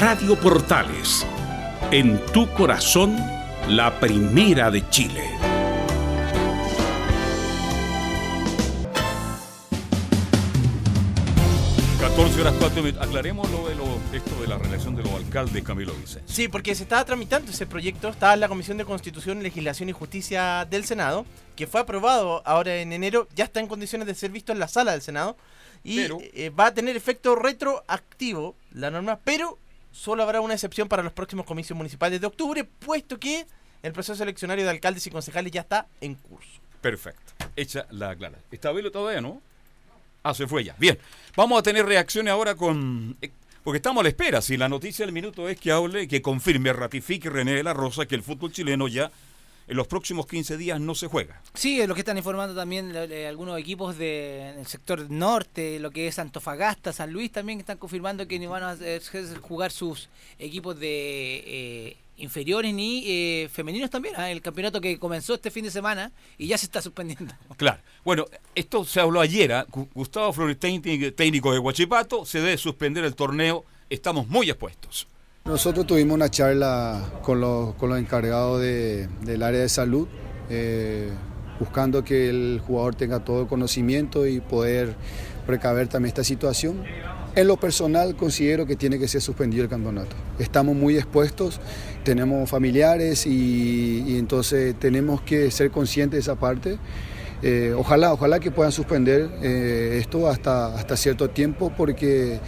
Radio 0.00 0.36
Portales. 0.36 1.26
En 1.90 2.18
tu 2.32 2.48
corazón, 2.54 3.16
la 3.68 3.98
primera 3.98 4.70
de 4.70 4.88
Chile. 4.90 5.24
Ca- 12.00 12.08
14 12.08 12.40
horas 12.40 12.54
4 12.58 12.82
minutos. 12.82 13.06
Aclaremos 13.06 13.50
lo 13.50 13.68
de 13.68 13.74
lo, 13.74 13.84
esto 14.12 14.40
de 14.40 14.46
la 14.48 14.58
relación 14.58 14.94
de 14.94 15.02
los 15.02 15.12
alcaldes, 15.12 15.62
Camilo 15.64 15.92
Vicente. 15.94 16.30
Sí, 16.32 16.48
porque 16.48 16.74
se 16.74 16.84
estaba 16.84 17.04
tramitando 17.04 17.50
ese 17.50 17.66
proyecto, 17.66 18.08
estaba 18.08 18.34
en 18.34 18.40
la 18.40 18.48
Comisión 18.48 18.76
de 18.78 18.84
Constitución, 18.84 19.42
Legislación 19.42 19.88
y 19.88 19.92
Justicia 19.92 20.64
del 20.68 20.84
Senado, 20.84 21.26
que 21.56 21.66
fue 21.66 21.80
aprobado 21.80 22.42
ahora 22.46 22.76
en 22.76 22.92
enero, 22.92 23.28
ya 23.34 23.44
está 23.44 23.60
en 23.60 23.66
condiciones 23.66 24.06
de 24.06 24.14
ser 24.14 24.30
visto 24.30 24.52
en 24.52 24.58
la 24.60 24.68
sala 24.68 24.92
del 24.92 25.02
Senado 25.02 25.36
y 25.82 25.96
Pero- 26.02 26.18
eh, 26.20 26.50
va 26.50 26.66
a 26.66 26.74
tener 26.74 26.96
efecto 26.96 27.34
retroactivo 27.34 28.54
la 28.72 28.90
norma, 28.90 29.18
pero 29.24 29.58
solo 29.90 30.22
habrá 30.22 30.40
una 30.40 30.54
excepción 30.54 30.88
para 30.88 31.02
los 31.02 31.12
próximos 31.12 31.46
comicios 31.46 31.76
municipales 31.76 32.20
de 32.20 32.26
octubre, 32.26 32.64
puesto 32.64 33.18
que 33.18 33.46
el 33.82 33.92
proceso 33.92 34.22
eleccionario 34.22 34.64
de 34.64 34.70
alcaldes 34.70 35.06
y 35.06 35.10
concejales 35.10 35.52
ya 35.52 35.60
está 35.62 35.86
en 36.00 36.14
curso. 36.14 36.60
Perfecto. 36.80 37.32
Hecha 37.56 37.86
la 37.90 38.14
clara. 38.16 38.38
¿Está 38.50 38.72
Velo 38.72 38.90
todavía, 38.90 39.20
no? 39.20 39.40
Ah, 40.22 40.34
se 40.34 40.46
fue 40.46 40.64
ya. 40.64 40.74
Bien, 40.78 40.98
vamos 41.36 41.58
a 41.58 41.62
tener 41.62 41.86
reacciones 41.86 42.32
ahora 42.32 42.54
con... 42.54 43.16
eh, 43.20 43.30
Porque 43.64 43.78
estamos 43.78 44.00
a 44.00 44.04
la 44.04 44.08
espera. 44.08 44.40
Si 44.40 44.56
la 44.56 44.68
noticia 44.68 45.04
del 45.04 45.12
minuto 45.12 45.48
es 45.48 45.58
que 45.58 45.70
hable, 45.72 46.08
que 46.08 46.22
confirme, 46.22 46.72
ratifique 46.72 47.30
René 47.30 47.54
de 47.54 47.62
la 47.62 47.72
Rosa 47.74 48.06
que 48.06 48.14
el 48.14 48.22
fútbol 48.22 48.52
chileno 48.52 48.88
ya 48.88 49.10
en 49.68 49.76
los 49.76 49.86
próximos 49.86 50.26
15 50.26 50.56
días 50.56 50.80
no 50.80 50.94
se 50.94 51.06
juega. 51.06 51.40
Sí, 51.54 51.80
es 51.80 51.86
lo 51.88 51.94
que 51.94 52.00
están 52.00 52.16
informando 52.16 52.54
también 52.54 52.92
eh, 52.94 53.26
algunos 53.26 53.58
equipos 53.58 53.96
del 53.98 54.66
sector 54.66 55.10
norte, 55.10 55.78
lo 55.78 55.90
que 55.90 56.08
es 56.08 56.18
Antofagasta, 56.18 56.92
San 56.92 57.12
Luis 57.12 57.30
también 57.30 57.58
que 57.58 57.62
están 57.62 57.78
confirmando 57.78 58.26
que 58.26 58.38
no 58.38 58.50
van 58.50 58.62
a 58.64 58.76
jugar 59.42 59.70
sus 59.70 60.08
equipos 60.38 60.78
de 60.80 61.42
eh, 61.46 61.96
inferiores 62.16 62.72
ni 62.74 63.04
eh, 63.06 63.48
femeninos 63.52 63.90
también. 63.90 64.14
ah, 64.16 64.30
El 64.30 64.40
campeonato 64.42 64.80
que 64.80 64.98
comenzó 64.98 65.34
este 65.34 65.50
fin 65.50 65.64
de 65.64 65.70
semana 65.70 66.10
y 66.38 66.46
ya 66.48 66.58
se 66.58 66.66
está 66.66 66.80
suspendiendo. 66.82 67.34
Claro. 67.56 67.80
Bueno, 68.04 68.24
esto 68.54 68.84
se 68.84 69.00
habló 69.00 69.20
ayer. 69.20 69.52
¿ah? 69.52 69.66
Gu- 69.70 69.88
Gustavo 69.94 70.32
Flores, 70.32 70.58
técnico 70.58 71.12
técnico 71.12 71.52
de 71.52 71.58
Huachipato, 71.58 72.24
se 72.24 72.40
debe 72.40 72.56
suspender 72.56 73.04
el 73.04 73.14
torneo. 73.14 73.64
Estamos 73.90 74.28
muy 74.28 74.48
expuestos. 74.48 75.06
Nosotros 75.48 75.86
tuvimos 75.86 76.14
una 76.14 76.28
charla 76.28 77.00
con 77.22 77.40
los, 77.40 77.74
con 77.76 77.88
los 77.88 77.98
encargados 77.98 78.60
de- 78.60 79.08
del 79.24 79.42
área 79.42 79.60
de 79.62 79.68
salud, 79.70 80.06
eh, 80.50 81.08
buscando 81.58 82.04
que 82.04 82.28
el 82.28 82.60
jugador 82.66 82.94
tenga 82.94 83.24
todo 83.24 83.40
el 83.40 83.46
conocimiento 83.48 84.26
y 84.26 84.40
poder 84.40 84.94
precaver 85.46 85.88
también 85.88 86.08
esta 86.10 86.22
situación. 86.22 86.82
En 87.34 87.46
lo 87.46 87.56
personal 87.56 88.14
considero 88.14 88.66
que 88.66 88.76
tiene 88.76 88.98
que 88.98 89.08
ser 89.08 89.22
suspendido 89.22 89.62
el 89.62 89.70
campeonato. 89.70 90.14
Estamos 90.38 90.76
muy 90.76 90.96
expuestos, 90.98 91.60
tenemos 92.04 92.48
familiares 92.50 93.24
y, 93.26 94.04
y 94.06 94.18
entonces 94.18 94.74
tenemos 94.78 95.22
que 95.22 95.50
ser 95.50 95.70
conscientes 95.70 96.18
de 96.18 96.20
esa 96.20 96.34
parte. 96.38 96.76
Eh, 97.40 97.72
ojalá, 97.74 98.12
ojalá 98.12 98.38
que 98.40 98.50
puedan 98.50 98.72
suspender 98.72 99.30
eh, 99.40 99.96
esto 100.00 100.28
hasta, 100.28 100.74
hasta 100.74 100.96
cierto 100.96 101.30
tiempo 101.30 101.72
porque 101.74 102.40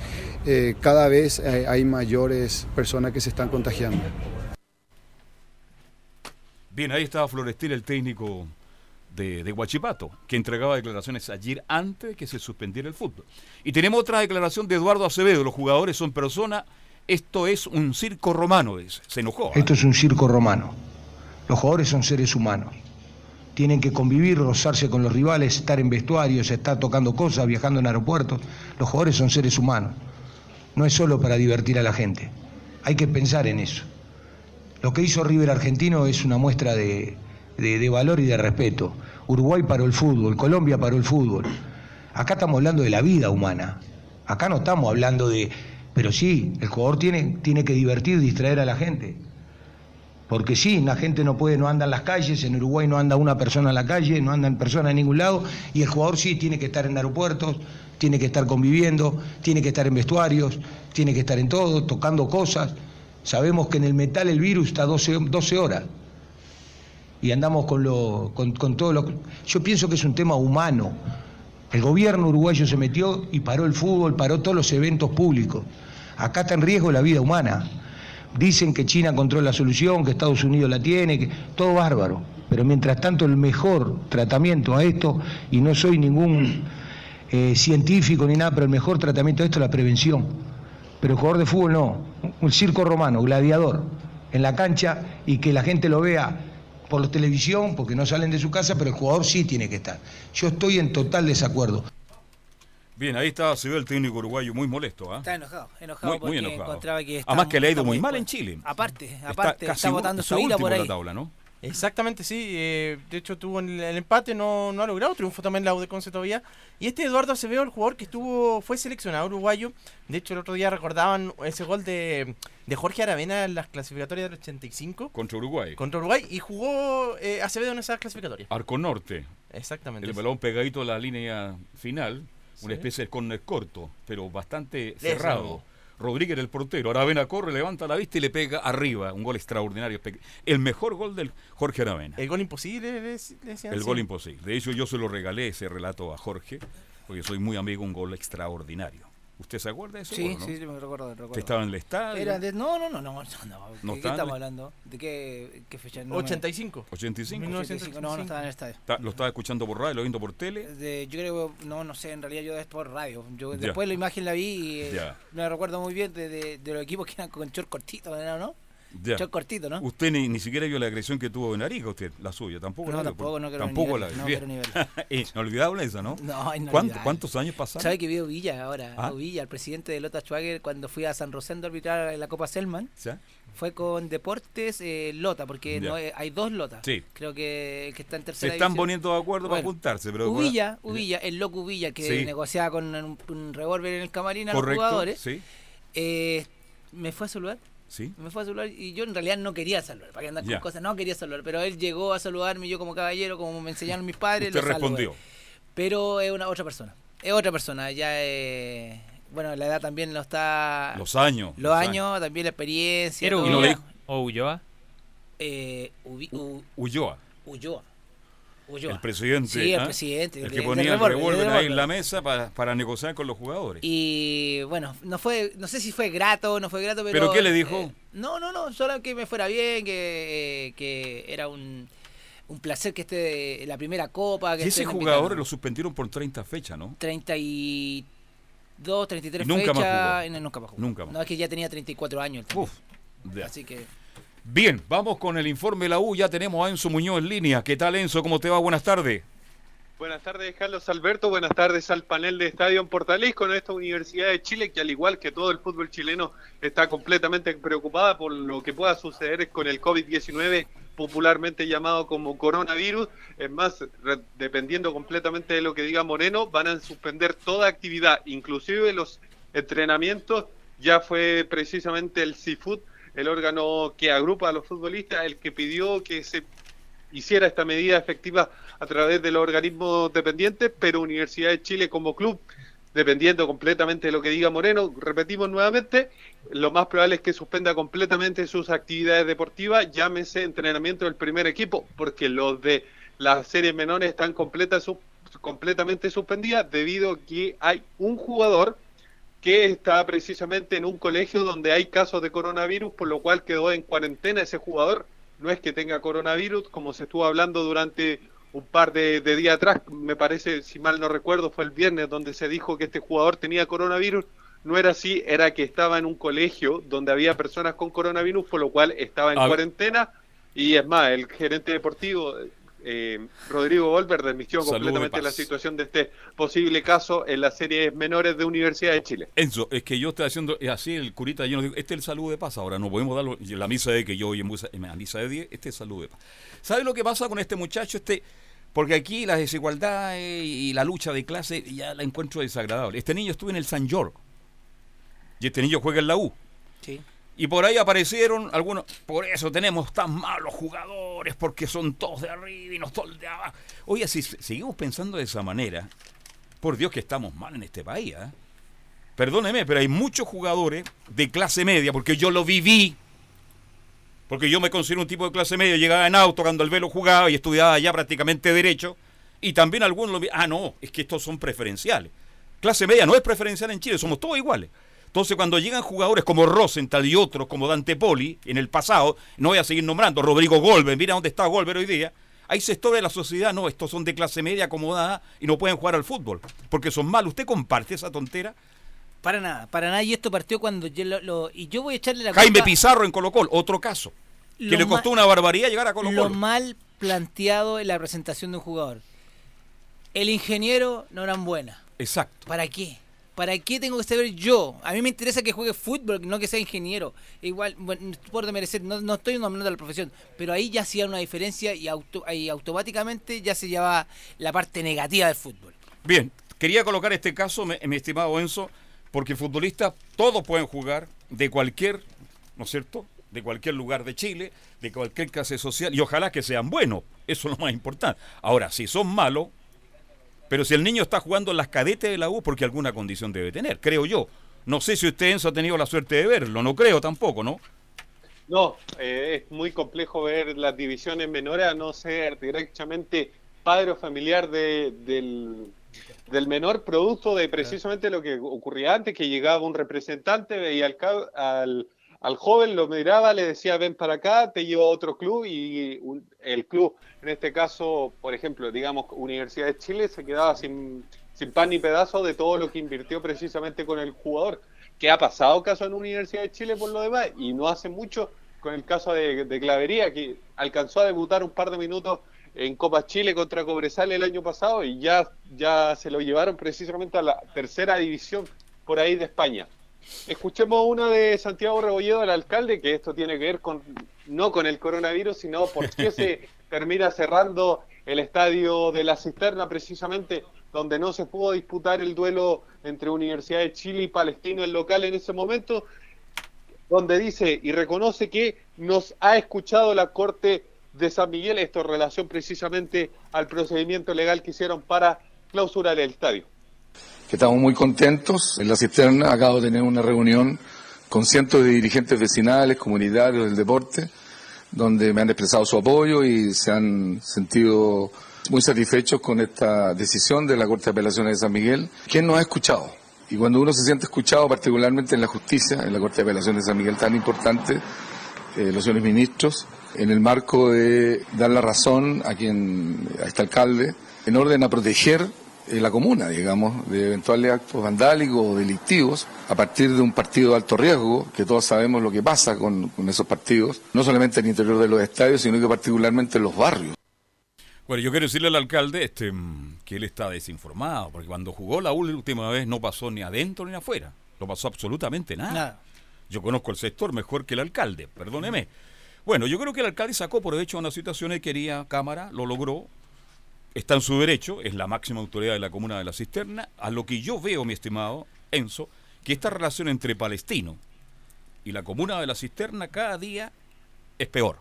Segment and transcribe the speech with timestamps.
[0.46, 4.02] eh, cada vez eh, hay mayores personas que se están contagiando.
[6.70, 8.46] Bien, ahí estaba Florestil, el técnico
[9.14, 13.26] de, de Huachipato, que entregaba declaraciones ayer antes de que se suspendiera el fútbol.
[13.64, 16.64] Y tenemos otra declaración de Eduardo Acevedo, los jugadores son personas,
[17.06, 19.02] esto es un circo romano, dice.
[19.06, 19.48] se enojó.
[19.48, 19.58] ¿ah?
[19.58, 20.72] Esto es un circo romano.
[21.48, 22.72] Los jugadores son seres humanos.
[23.54, 27.88] Tienen que convivir, rozarse con los rivales, estar en vestuarios, estar tocando cosas, viajando en
[27.88, 28.40] aeropuertos.
[28.78, 29.92] Los jugadores son seres humanos.
[30.74, 32.30] No es solo para divertir a la gente.
[32.82, 33.84] Hay que pensar en eso.
[34.82, 37.18] Lo que hizo River Argentino es una muestra de,
[37.56, 38.96] de- valor y de respeto.
[39.26, 41.46] Uruguay paró el fútbol, Colombia paró el fútbol.
[42.14, 43.86] Acá estamos hablando de la vida humana.
[44.24, 45.50] Acá no estamos hablando de...
[45.92, 49.16] Pero sí, el jugador tiene, tiene que divertir, distraer a la gente.
[50.30, 53.16] Porque sí, la gente no puede, no anda en las calles, en Uruguay no anda
[53.16, 55.42] una persona en la calle, no andan personas en ningún lado,
[55.74, 57.56] y el jugador sí tiene que estar en aeropuertos,
[57.98, 60.60] tiene que estar conviviendo, tiene que estar en vestuarios,
[60.92, 62.74] tiene que estar en todo, tocando cosas.
[63.24, 65.82] Sabemos que en el metal el virus está 12, 12 horas.
[67.20, 69.12] Y andamos con, lo, con todo lo...
[69.48, 70.92] Yo pienso que es un tema humano.
[71.72, 75.64] El gobierno uruguayo se metió y paró el fútbol, paró todos los eventos públicos.
[76.16, 77.68] Acá está en riesgo la vida humana.
[78.38, 82.22] Dicen que China encontró la solución, que Estados Unidos la tiene, que todo bárbaro.
[82.48, 85.20] Pero mientras tanto el mejor tratamiento a esto,
[85.50, 86.62] y no soy ningún
[87.30, 90.26] eh, científico ni nada, pero el mejor tratamiento a esto es la prevención.
[91.00, 91.96] Pero el jugador de fútbol no,
[92.40, 93.84] un circo romano, gladiador,
[94.32, 96.40] en la cancha y que la gente lo vea
[96.88, 99.76] por la televisión, porque no salen de su casa, pero el jugador sí tiene que
[99.76, 99.98] estar.
[100.34, 101.84] Yo estoy en total desacuerdo.
[103.00, 105.10] Bien, ahí está Acevedo, el técnico uruguayo, muy molesto.
[105.10, 105.18] ¿ah?
[105.18, 106.64] Está enojado, enojado Muy- muy porque enojado.
[106.64, 108.58] encontraba que Además que le ha ido está muy muy mal en Chile.
[108.62, 110.80] Aparte, Está aparte, está, casi u- botando está su último por ahí.
[110.80, 111.30] la tabla, ¿no?
[111.62, 112.48] Exactamente, sí.
[112.56, 115.14] eh, de hecho, tuvo el, el empate, no, no ha logrado.
[115.14, 116.42] Triunfo también la U de Conce todavía.
[116.78, 119.72] Y este Eduardo Acevedo, el jugador que estuvo fue seleccionado uruguayo.
[120.08, 122.34] De hecho, el otro día recordaban ese gol de,
[122.66, 125.74] de Jorge Aravena en las clasificatorias del 85 Contra Uruguay.
[125.74, 126.26] contra Uruguay.
[126.30, 128.50] Y jugó eh, Acevedo en esas clasificatorias.
[128.50, 129.24] Arco Norte.
[129.52, 130.06] Exactamente.
[130.06, 132.26] El balón pegadito a la línea final,
[132.62, 135.62] una especie de córner corto, pero bastante cerrado.
[135.98, 140.00] Rodríguez el portero, Aravena corre, levanta la vista y le pega arriba, un gol extraordinario.
[140.46, 142.16] El mejor gol del Jorge Aravena.
[142.16, 143.74] El gol imposible, le, le decían.
[143.74, 143.84] El sí.
[143.84, 144.40] gol imposible.
[144.42, 146.58] De hecho, yo se lo regalé ese relato a Jorge,
[147.06, 149.09] porque soy muy amigo, un gol extraordinario.
[149.40, 150.44] ¿Usted se acuerda de ese Sí, no?
[150.46, 151.32] sí, sí, me recuerdo, me recuerdo.
[151.32, 152.20] Que estaba en el estadio.
[152.22, 153.24] Era de- no, no, no, no, no, no.
[153.82, 154.72] ¿No ¿De estaba qué estamos el- hablando?
[154.84, 156.04] ¿De qué, qué fecha?
[156.04, 156.86] No me- 85.
[156.90, 157.46] 85.
[157.58, 158.74] 85, no, no estaba en el estadio.
[158.84, 160.68] Ta- Lo estaba escuchando por radio, lo viendo por tele.
[160.74, 163.24] De- yo creo, no, no sé, en realidad yo de esto por radio.
[163.36, 163.58] Yo Ya.
[163.60, 165.18] después la imagen la vi y eh, Ya.
[165.32, 168.54] me recuerdo muy bien de, de, de los equipos que eran con short cortito, ¿no?
[169.02, 169.16] Ya.
[169.28, 169.80] Cortito, ¿no?
[169.82, 172.90] Usted ni, ni siquiera vio la agresión que tuvo en Arica, usted, la suya, tampoco
[172.90, 174.40] No, la vio, tampoco, por- no quiero Tampoco nivel, la vio.
[174.46, 174.60] no.
[175.10, 176.16] Inolvidable esa, ¿no?
[176.22, 177.00] No, ¿Cuánto- inolvidable.
[177.04, 177.82] ¿Cuántos años pasaron?
[177.82, 178.94] ¿Sabe que vio Villa ahora?
[178.96, 179.10] ¿Ah?
[179.12, 182.46] Villa, el presidente de Lota Schwager, cuando fui a San Rosendo a arbitrar la Copa
[182.46, 182.88] Selman,
[183.54, 186.80] fue con Deportes eh, Lota, porque no, eh, hay dos Lotas.
[186.84, 187.02] Sí.
[187.12, 188.76] Creo que el que está en Se tercera están división.
[188.82, 190.30] poniendo de acuerdo para Bueno, juntarse, pero...
[190.30, 192.24] Ubilla, Ubilla, el loco Ubilla, que Sí.
[192.24, 195.40] negociaba con un, un revólver en el camarín a los jugadores, sí,
[195.94, 196.46] eh,
[196.92, 197.58] me fue a saludar.
[197.90, 198.14] Sí.
[198.16, 200.62] Me fue a saludar y yo en realidad no quería saludar, para que andar con
[200.62, 203.70] cosas, no quería saludar, pero él llegó a saludarme y yo como caballero, como me
[203.70, 205.14] enseñaron mis padres, Usted lo respondió.
[205.74, 210.20] Pero es una otra persona, es otra persona, ya eh, bueno, la edad también lo
[210.20, 210.94] está...
[210.96, 211.52] Los años.
[211.58, 213.26] Los años, también la experiencia.
[213.26, 214.62] ¿Era Ulloa dijo- o Ulloa?
[215.38, 215.92] Eh,
[216.76, 217.16] Ulloa,
[217.46, 217.82] Ulloa.
[218.70, 218.92] Ulloa.
[218.92, 219.48] el presidente.
[219.48, 219.84] Sí, el ¿ah?
[219.84, 220.42] presidente.
[220.42, 223.80] El que ponía el revólver, ahí en la mesa para, para negociar con los jugadores.
[223.84, 227.12] Y bueno, no fue, no sé si fue grato o no fue grato, pero.
[227.12, 227.76] ¿Pero qué le dijo?
[227.76, 231.88] eh, no, no, no, solo que me fuera bien, que, eh, que era un,
[232.48, 234.56] un placer que esté en la primera copa.
[234.56, 235.34] Que Y ese jugador invitando.
[235.36, 236.94] lo suspendieron por 30 fechas, ¿no?
[236.98, 240.12] 32, 33 Y nunca más fechas.
[240.14, 240.24] jugó.
[240.24, 240.82] y no, nunca más jugó.
[240.82, 241.14] Nunca más.
[241.14, 242.46] No, es que ya tenía 34 años.
[243.34, 243.46] Ya.
[243.46, 243.84] Así que.
[244.44, 246.16] Bien, vamos con el informe de la U.
[246.16, 247.62] Ya tenemos a Enzo Muñoz en línea.
[247.62, 248.22] ¿Qué tal, Enzo?
[248.22, 248.58] ¿Cómo te va?
[248.58, 249.22] Buenas tardes.
[249.98, 251.28] Buenas tardes, Carlos Alberto.
[251.28, 254.90] Buenas tardes al panel de Estadio en Portales con esta Universidad de Chile que al
[254.90, 256.32] igual que todo el fútbol chileno
[256.62, 260.66] está completamente preocupada por lo que pueda suceder con el COVID-19
[260.96, 263.08] popularmente llamado como coronavirus.
[263.36, 263.84] Es más,
[264.36, 269.20] dependiendo completamente de lo que diga Moreno, van a suspender toda actividad, inclusive los
[269.52, 270.46] entrenamientos.
[270.78, 272.80] Ya fue precisamente el CIFUT,
[273.14, 276.44] el órgano que agrupa a los futbolistas, el que pidió que se
[277.12, 282.14] hiciera esta medida efectiva a través de los organismos dependientes, pero Universidad de Chile como
[282.14, 282.40] club,
[282.94, 286.10] dependiendo completamente de lo que diga Moreno, repetimos nuevamente,
[286.50, 291.86] lo más probable es que suspenda completamente sus actividades deportivas, llámese entrenamiento del primer equipo,
[291.96, 292.84] porque los de
[293.18, 294.78] las series menores están completa,
[295.40, 298.78] completamente suspendidas debido a que hay un jugador
[299.40, 303.72] que está precisamente en un colegio donde hay casos de coronavirus, por lo cual quedó
[303.72, 305.06] en cuarentena ese jugador.
[305.38, 308.20] No es que tenga coronavirus, como se estuvo hablando durante
[308.52, 312.08] un par de, de días atrás, me parece, si mal no recuerdo, fue el viernes
[312.08, 314.24] donde se dijo que este jugador tenía coronavirus.
[314.64, 318.60] No era así, era que estaba en un colegio donde había personas con coronavirus, por
[318.60, 320.10] lo cual estaba en cuarentena.
[320.54, 322.34] Y es más, el gerente deportivo,
[322.84, 328.36] eh, Rodrigo Volver, desmintió completamente la situación de este posible caso en las series menores
[328.36, 329.28] de Universidad de Chile.
[329.36, 331.98] Enzo, es que yo estoy haciendo es así, el curita yo no digo, este es
[331.98, 334.48] el saludo de paz, ahora no podemos darlo, la misa de que yo hoy en
[334.48, 336.20] misa- en la misa de 10, este es el saludo de paz.
[336.62, 337.96] ¿Sabe lo que pasa con este muchacho?
[337.98, 338.22] Este,
[338.72, 342.98] porque aquí las desigualdades y la lucha de clase ya la encuentro desagradable.
[342.98, 344.14] Este niño estuvo en el San York
[345.40, 346.32] y este niño juega en la U.
[346.82, 347.00] Sí.
[347.40, 352.28] Y por ahí aparecieron algunos, por eso tenemos tan malos jugadores, porque son todos de
[352.28, 353.54] arriba y nos todos de abajo.
[353.86, 355.88] Oye, si seguimos pensando de esa manera,
[356.60, 358.12] por Dios que estamos mal en este país.
[358.12, 358.30] ¿eh?
[359.16, 362.94] Perdóneme, pero hay muchos jugadores de clase media, porque yo lo viví,
[364.28, 366.90] porque yo me considero un tipo de clase media, llegaba en auto cuando el velo
[366.90, 368.98] jugaba y estudiaba ya prácticamente derecho,
[369.40, 372.12] y también algunos lo ah, no, es que estos son preferenciales.
[372.60, 374.68] Clase media no es preferencial en Chile, somos todos iguales.
[375.10, 379.48] Entonces, cuando llegan jugadores como Rosenthal y otros como Dante Poli en el pasado, no
[379.48, 382.12] voy a seguir nombrando, Rodrigo Golber, mira dónde está Golber hoy día.
[382.46, 385.76] Hay sectores de la sociedad, no, estos son de clase media acomodada y no pueden
[385.76, 387.30] jugar al fútbol porque son malos.
[387.30, 388.54] ¿Usted comparte esa tontera?
[389.20, 390.02] Para nada, para nada.
[390.04, 392.64] Y esto partió cuando yo lo, lo- y yo voy a echarle la Jaime culpa
[392.64, 394.12] Pizarro en Colo Colo, otro caso.
[394.58, 396.34] Que Lo le costó una barbaridad llegar a Colo lo Colo.
[396.34, 399.00] mal planteado en la presentación de un jugador.
[400.14, 401.82] El ingeniero no eran buena.
[401.98, 402.46] Exacto.
[402.46, 402.98] ¿Para qué?
[403.34, 404.76] ¿Para qué tengo que saber yo?
[404.82, 407.14] A mí me interesa que juegue fútbol, no que sea ingeniero.
[407.40, 411.18] Igual, bueno, por demerecer, no, no estoy nombrando la profesión, pero ahí ya hacía una
[411.18, 414.06] diferencia y, auto- y automáticamente ya se llevaba
[414.38, 415.72] la parte negativa del fútbol.
[416.04, 418.68] Bien, quería colocar este caso, mi estimado Enzo,
[419.10, 422.02] porque futbolistas todos pueden jugar de cualquier,
[422.56, 423.06] ¿no es cierto?
[423.30, 427.48] De cualquier lugar de Chile, de cualquier clase social, y ojalá que sean buenos, eso
[427.48, 428.20] es lo más importante.
[428.42, 429.48] Ahora, si son malos,
[430.50, 433.32] pero si el niño está jugando en las cadetes de la U, porque alguna condición
[433.32, 434.26] debe tener, creo yo.
[434.66, 437.60] No sé si usted, Enzo, ha tenido la suerte de verlo, no creo tampoco, ¿no?
[438.48, 443.30] No, eh, es muy complejo ver las divisiones menores a no ser directamente
[443.62, 445.68] padre o familiar de- del,
[446.32, 450.96] del menor, producto de precisamente lo que ocurría antes, que llegaba un representante, veía al,
[451.36, 451.86] al,
[452.20, 456.00] al joven, lo miraba, le decía ven para acá, te llevo a otro club y
[456.40, 461.52] el club, en este caso, por ejemplo, digamos Universidad de Chile, se quedaba sin, sin
[461.52, 464.60] pan ni pedazo de todo lo que invirtió precisamente con el jugador
[464.98, 468.30] que ha pasado caso en Universidad de Chile por lo demás y no hace mucho
[468.60, 472.20] con el caso de, de Clavería que alcanzó a debutar un par de minutos
[472.54, 477.16] en Copa Chile contra Cobresal el año pasado y ya, ya se lo llevaron precisamente
[477.16, 478.44] a la tercera división
[478.84, 479.66] por ahí de España.
[480.26, 483.82] Escuchemos una de Santiago Rebolledo, el alcalde, que esto tiene que ver con
[484.26, 489.68] no con el coronavirus, sino por qué se termina cerrando el estadio de la Cisterna,
[489.68, 494.72] precisamente donde no se pudo disputar el duelo entre Universidad de Chile y Palestino, el
[494.72, 495.84] local en ese momento,
[496.88, 501.88] donde dice y reconoce que nos ha escuchado la Corte de San Miguel, esto en
[501.88, 505.20] relación precisamente al procedimiento legal que hicieron para
[505.50, 506.49] clausurar el estadio.
[507.30, 508.58] Que estamos muy contentos.
[508.58, 510.58] En la cisterna acabo de tener una reunión
[511.08, 514.10] con cientos de dirigentes vecinales, comunitarios del deporte,
[514.72, 518.10] donde me han expresado su apoyo y se han sentido
[518.50, 521.88] muy satisfechos con esta decisión de la Corte de Apelaciones de San Miguel.
[522.08, 522.90] ¿Quién nos ha escuchado?
[523.30, 526.64] Y cuando uno se siente escuchado, particularmente en la justicia, en la Corte de Apelaciones
[526.64, 527.80] de San Miguel tan importante,
[528.56, 533.42] eh, los señores ministros, en el marco de dar la razón a quien, a este
[533.42, 533.94] alcalde,
[534.26, 535.28] en orden a proteger
[535.70, 540.50] eh, la comuna, digamos, de eventuales actos vandálicos o delictivos a partir de un partido
[540.50, 544.40] de alto riesgo, que todos sabemos lo que pasa con, con esos partidos, no solamente
[544.40, 546.94] en el interior de los estadios, sino que particularmente en los barrios.
[547.90, 551.80] Bueno, yo quiero decirle al alcalde este, mm, que él está desinformado, porque cuando jugó
[551.80, 555.52] la última vez no pasó ni adentro ni afuera, no pasó absolutamente nada.
[555.52, 555.80] Nada.
[556.28, 558.68] Yo conozco el sector mejor que el alcalde, perdóneme.
[559.26, 562.46] Bueno, yo creo que el alcalde sacó por hecho una situación, él quería cámara, lo
[562.46, 562.86] logró,
[563.74, 566.90] está en su derecho, es la máxima autoridad de la comuna de la cisterna, a
[566.90, 568.88] lo que yo veo, mi estimado Enzo,
[569.24, 570.76] que esta relación entre palestino
[571.64, 573.52] y la comuna de la cisterna cada día
[574.18, 574.58] es peor.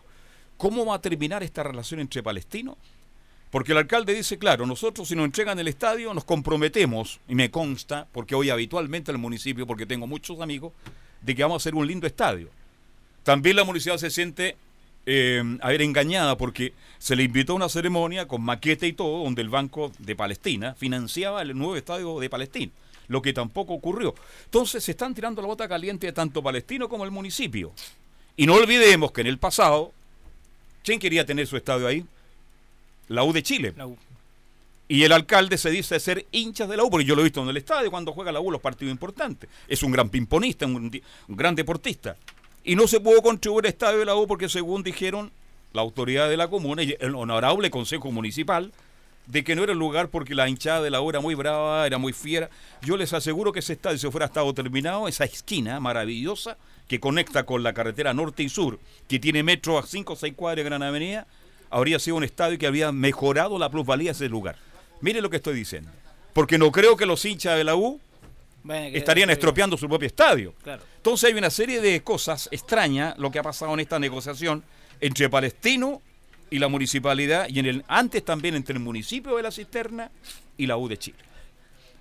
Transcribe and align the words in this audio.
¿Cómo 0.56 0.84
va 0.84 0.96
a 0.96 1.00
terminar 1.00 1.42
esta 1.42 1.62
relación 1.62 2.00
entre 2.00 2.22
palestinos? 2.22 2.76
Porque 3.50 3.72
el 3.72 3.78
alcalde 3.78 4.14
dice, 4.14 4.38
claro, 4.38 4.64
nosotros 4.66 5.08
si 5.08 5.16
nos 5.16 5.24
entregan 5.24 5.58
el 5.58 5.68
estadio 5.68 6.14
nos 6.14 6.24
comprometemos, 6.24 7.20
y 7.26 7.34
me 7.34 7.50
consta, 7.50 8.06
porque 8.12 8.34
hoy 8.34 8.50
habitualmente 8.50 9.10
al 9.10 9.18
municipio, 9.18 9.66
porque 9.66 9.86
tengo 9.86 10.06
muchos 10.06 10.40
amigos, 10.40 10.72
de 11.20 11.34
que 11.34 11.42
vamos 11.42 11.56
a 11.56 11.62
hacer 11.62 11.74
un 11.74 11.86
lindo 11.86 12.06
estadio. 12.06 12.48
También 13.24 13.56
la 13.56 13.64
municipalidad 13.64 14.00
se 14.00 14.10
siente 14.10 14.56
eh, 15.06 15.42
a 15.60 15.68
ver 15.68 15.82
engañada 15.82 16.36
porque 16.36 16.72
se 16.98 17.16
le 17.16 17.24
invitó 17.24 17.54
a 17.54 17.56
una 17.56 17.68
ceremonia 17.68 18.28
con 18.28 18.42
maqueta 18.42 18.86
y 18.86 18.92
todo, 18.92 19.24
donde 19.24 19.42
el 19.42 19.48
Banco 19.48 19.90
de 19.98 20.14
Palestina 20.14 20.74
financiaba 20.74 21.42
el 21.42 21.56
nuevo 21.56 21.76
estadio 21.76 22.20
de 22.20 22.28
Palestina, 22.28 22.72
lo 23.08 23.22
que 23.22 23.32
tampoco 23.32 23.74
ocurrió. 23.74 24.14
Entonces 24.44 24.84
se 24.84 24.90
están 24.90 25.14
tirando 25.14 25.40
la 25.40 25.48
bota 25.48 25.66
caliente 25.68 26.12
tanto 26.12 26.42
palestino 26.42 26.88
como 26.88 27.04
el 27.04 27.10
municipio. 27.10 27.72
Y 28.36 28.46
no 28.46 28.54
olvidemos 28.54 29.12
que 29.12 29.22
en 29.22 29.26
el 29.28 29.38
pasado, 29.38 29.92
¿quién 30.84 30.98
quería 30.98 31.24
tener 31.24 31.46
su 31.46 31.56
estadio 31.56 31.86
ahí? 31.86 32.04
La 33.08 33.24
U 33.24 33.32
de 33.32 33.42
Chile. 33.42 33.74
Y 34.86 35.04
el 35.04 35.12
alcalde 35.12 35.56
se 35.56 35.70
dice 35.70 35.98
ser 36.00 36.26
hinchas 36.32 36.68
de 36.68 36.76
la 36.76 36.84
U, 36.84 36.90
porque 36.90 37.04
yo 37.04 37.14
lo 37.14 37.22
he 37.22 37.24
visto 37.24 37.42
en 37.42 37.48
el 37.48 37.56
estadio 37.56 37.90
cuando 37.90 38.12
juega 38.12 38.32
la 38.32 38.40
U 38.40 38.50
los 38.50 38.60
partidos 38.60 38.92
importantes. 38.92 39.48
Es 39.68 39.82
un 39.82 39.92
gran 39.92 40.08
pimponista, 40.08 40.66
un, 40.66 40.90
un 41.28 41.36
gran 41.36 41.54
deportista. 41.54 42.16
Y 42.64 42.76
no 42.76 42.86
se 42.86 43.00
pudo 43.00 43.22
contribuir 43.22 43.66
al 43.66 43.70
estadio 43.70 43.98
de 44.00 44.04
la 44.04 44.16
U 44.16 44.26
porque 44.26 44.48
según 44.48 44.82
dijeron 44.82 45.32
la 45.72 45.82
autoridad 45.82 46.28
de 46.28 46.36
la 46.36 46.48
comuna 46.48 46.82
y 46.82 46.96
el 47.00 47.14
honorable 47.14 47.70
consejo 47.70 48.10
municipal, 48.10 48.72
de 49.26 49.44
que 49.44 49.54
no 49.54 49.62
era 49.62 49.72
el 49.72 49.78
lugar 49.78 50.08
porque 50.08 50.34
la 50.34 50.48
hinchada 50.48 50.82
de 50.82 50.90
la 50.90 51.00
U 51.00 51.10
era 51.10 51.20
muy 51.20 51.34
brava, 51.34 51.86
era 51.86 51.98
muy 51.98 52.12
fiera. 52.12 52.50
Yo 52.82 52.96
les 52.96 53.12
aseguro 53.12 53.52
que 53.52 53.60
ese 53.60 53.74
estadio, 53.74 53.98
si 53.98 54.10
fuera 54.10 54.26
estado 54.26 54.52
terminado, 54.52 55.06
esa 55.08 55.24
esquina 55.24 55.78
maravillosa 55.80 56.58
que 56.88 57.00
conecta 57.00 57.46
con 57.46 57.62
la 57.62 57.72
carretera 57.72 58.12
norte 58.12 58.42
y 58.42 58.48
sur, 58.48 58.80
que 59.08 59.20
tiene 59.20 59.42
metro 59.42 59.78
a 59.78 59.86
5 59.86 60.12
o 60.12 60.16
6 60.16 60.34
cuadras 60.34 60.56
de 60.56 60.64
Gran 60.64 60.82
Avenida, 60.82 61.26
habría 61.70 62.00
sido 62.00 62.16
un 62.16 62.24
estadio 62.24 62.58
que 62.58 62.66
había 62.66 62.90
mejorado 62.90 63.58
la 63.58 63.70
plusvalía 63.70 64.10
de 64.10 64.16
ese 64.16 64.28
lugar. 64.28 64.56
Mire 65.00 65.20
lo 65.20 65.30
que 65.30 65.36
estoy 65.36 65.54
diciendo. 65.54 65.90
Porque 66.32 66.58
no 66.58 66.72
creo 66.72 66.96
que 66.96 67.06
los 67.06 67.24
hinchas 67.24 67.56
de 67.56 67.64
la 67.64 67.76
U 67.76 68.00
Bueno, 68.62 68.90
que- 68.92 68.98
estarían 68.98 69.28
que- 69.28 69.34
estropeando 69.34 69.76
su 69.76 69.88
propio 69.88 70.06
estadio. 70.06 70.54
Claro. 70.62 70.82
Entonces 70.96 71.30
hay 71.30 71.38
una 71.38 71.50
serie 71.50 71.80
de 71.80 72.02
cosas 72.02 72.48
extrañas 72.52 73.16
lo 73.18 73.30
que 73.30 73.38
ha 73.38 73.42
pasado 73.42 73.72
en 73.74 73.80
esta 73.80 73.98
negociación 73.98 74.62
entre 75.00 75.28
Palestino 75.30 76.02
y 76.50 76.58
la 76.58 76.68
municipalidad 76.68 77.48
y 77.48 77.58
en 77.58 77.66
el 77.66 77.84
antes 77.88 78.24
también 78.24 78.54
entre 78.54 78.74
el 78.74 78.80
municipio 78.80 79.36
de 79.36 79.42
la 79.42 79.50
Cisterna 79.50 80.10
y 80.56 80.66
la 80.66 80.76
U 80.76 80.88
de 80.88 80.98
Chile. 80.98 81.18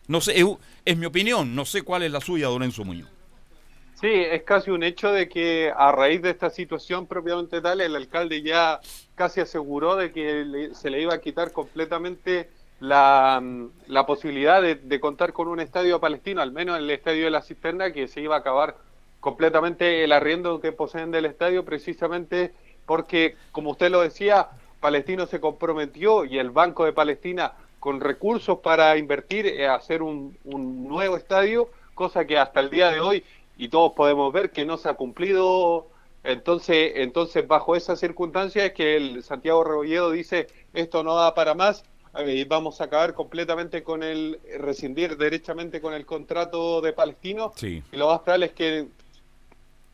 No 0.08 0.22
sé, 0.22 0.40
es, 0.40 0.46
es 0.86 0.98
mi 0.98 1.06
opinión, 1.06 1.54
no 1.56 1.66
sé 1.66 1.84
cuál 1.84 2.04
es 2.04 2.12
la 2.12 2.20
suya, 2.20 2.48
don 2.48 2.64
Enzo 2.64 2.84
Muñoz. 2.84 3.08
Sí, 4.02 4.08
es 4.08 4.44
casi 4.44 4.72
un 4.72 4.82
hecho 4.82 5.12
de 5.12 5.28
que 5.30 5.72
a 5.76 5.92
raíz 5.92 6.22
de 6.22 6.30
esta 6.32 6.50
situación 6.50 7.06
propiamente 7.06 7.62
tal, 7.62 7.82
el 7.82 7.96
alcalde 7.96 8.42
ya 8.42 8.80
casi 9.14 9.42
aseguró 9.42 9.98
de 9.98 10.12
que 10.12 10.46
le- 10.46 10.74
se 10.74 10.90
le 10.90 11.02
iba 11.02 11.14
a 11.14 11.20
quitar 11.22 11.52
completamente 11.52 12.50
la, 12.80 13.40
mm, 13.42 13.70
la 13.88 14.06
posibilidad 14.06 14.62
de, 14.62 14.76
de 14.76 15.00
contar 15.00 15.34
con 15.34 15.48
un 15.48 15.60
estadio 15.60 16.00
palestino, 16.00 16.42
al 16.42 16.52
menos 16.52 16.78
el 16.78 16.90
estadio 16.90 17.26
de 17.26 17.32
la 17.32 17.42
cisterna, 17.42 17.92
que 17.92 18.08
se 18.08 18.22
iba 18.22 18.36
a 18.36 18.40
acabar 18.40 18.76
completamente 19.20 20.04
el 20.04 20.12
arriendo 20.12 20.62
que 20.62 20.72
poseen 20.72 21.12
del 21.12 21.26
estadio, 21.26 21.66
precisamente 21.66 22.54
porque, 22.86 23.36
como 23.52 23.72
usted 23.72 23.92
lo 23.92 24.02
decía, 24.02 24.50
Palestino 24.80 25.26
se 25.26 25.40
comprometió 25.40 26.26
y 26.26 26.40
el 26.40 26.52
Banco 26.52 26.86
de 26.86 26.94
Palestina 26.94 27.54
con 27.80 28.02
recursos 28.02 28.60
para 28.60 28.98
invertir 28.98 29.46
eh, 29.46 29.68
hacer 29.68 30.02
un, 30.02 30.38
un 30.44 30.88
nuevo 30.88 31.18
estadio, 31.18 31.70
cosa 31.94 32.26
que 32.26 32.38
hasta 32.38 32.60
el 32.60 32.70
día 32.70 32.92
de 32.92 33.00
hoy, 33.00 33.24
y 33.58 33.70
todos 33.70 33.94
podemos 33.94 34.32
ver 34.34 34.52
que 34.52 34.66
no 34.66 34.78
se 34.78 34.90
ha 34.90 34.94
cumplido. 34.94 35.88
Entonces, 36.24 36.94
entonces 36.96 37.48
bajo 37.48 37.76
esas 37.76 38.00
circunstancias 38.00 38.66
es 38.66 38.74
que 38.74 38.98
el 38.98 39.24
Santiago 39.24 39.64
Rebolledo 39.64 40.12
dice 40.12 40.48
esto 40.74 41.04
no 41.04 41.16
da 41.16 41.34
para 41.34 41.54
más, 41.56 41.84
vamos 42.48 42.82
a 42.82 42.86
acabar 42.86 43.14
completamente 43.14 43.84
con 43.84 44.04
el 44.04 44.40
rescindir 44.60 45.18
derechamente 45.18 45.80
con 45.82 45.94
el 45.94 46.06
contrato 46.06 46.82
de 46.82 46.94
Palestino 46.94 47.54
Sí. 47.56 47.84
y 47.92 47.98
lo 47.98 48.08
más 48.08 48.20
probable 48.22 48.48
es 48.48 48.52
que 48.54 48.88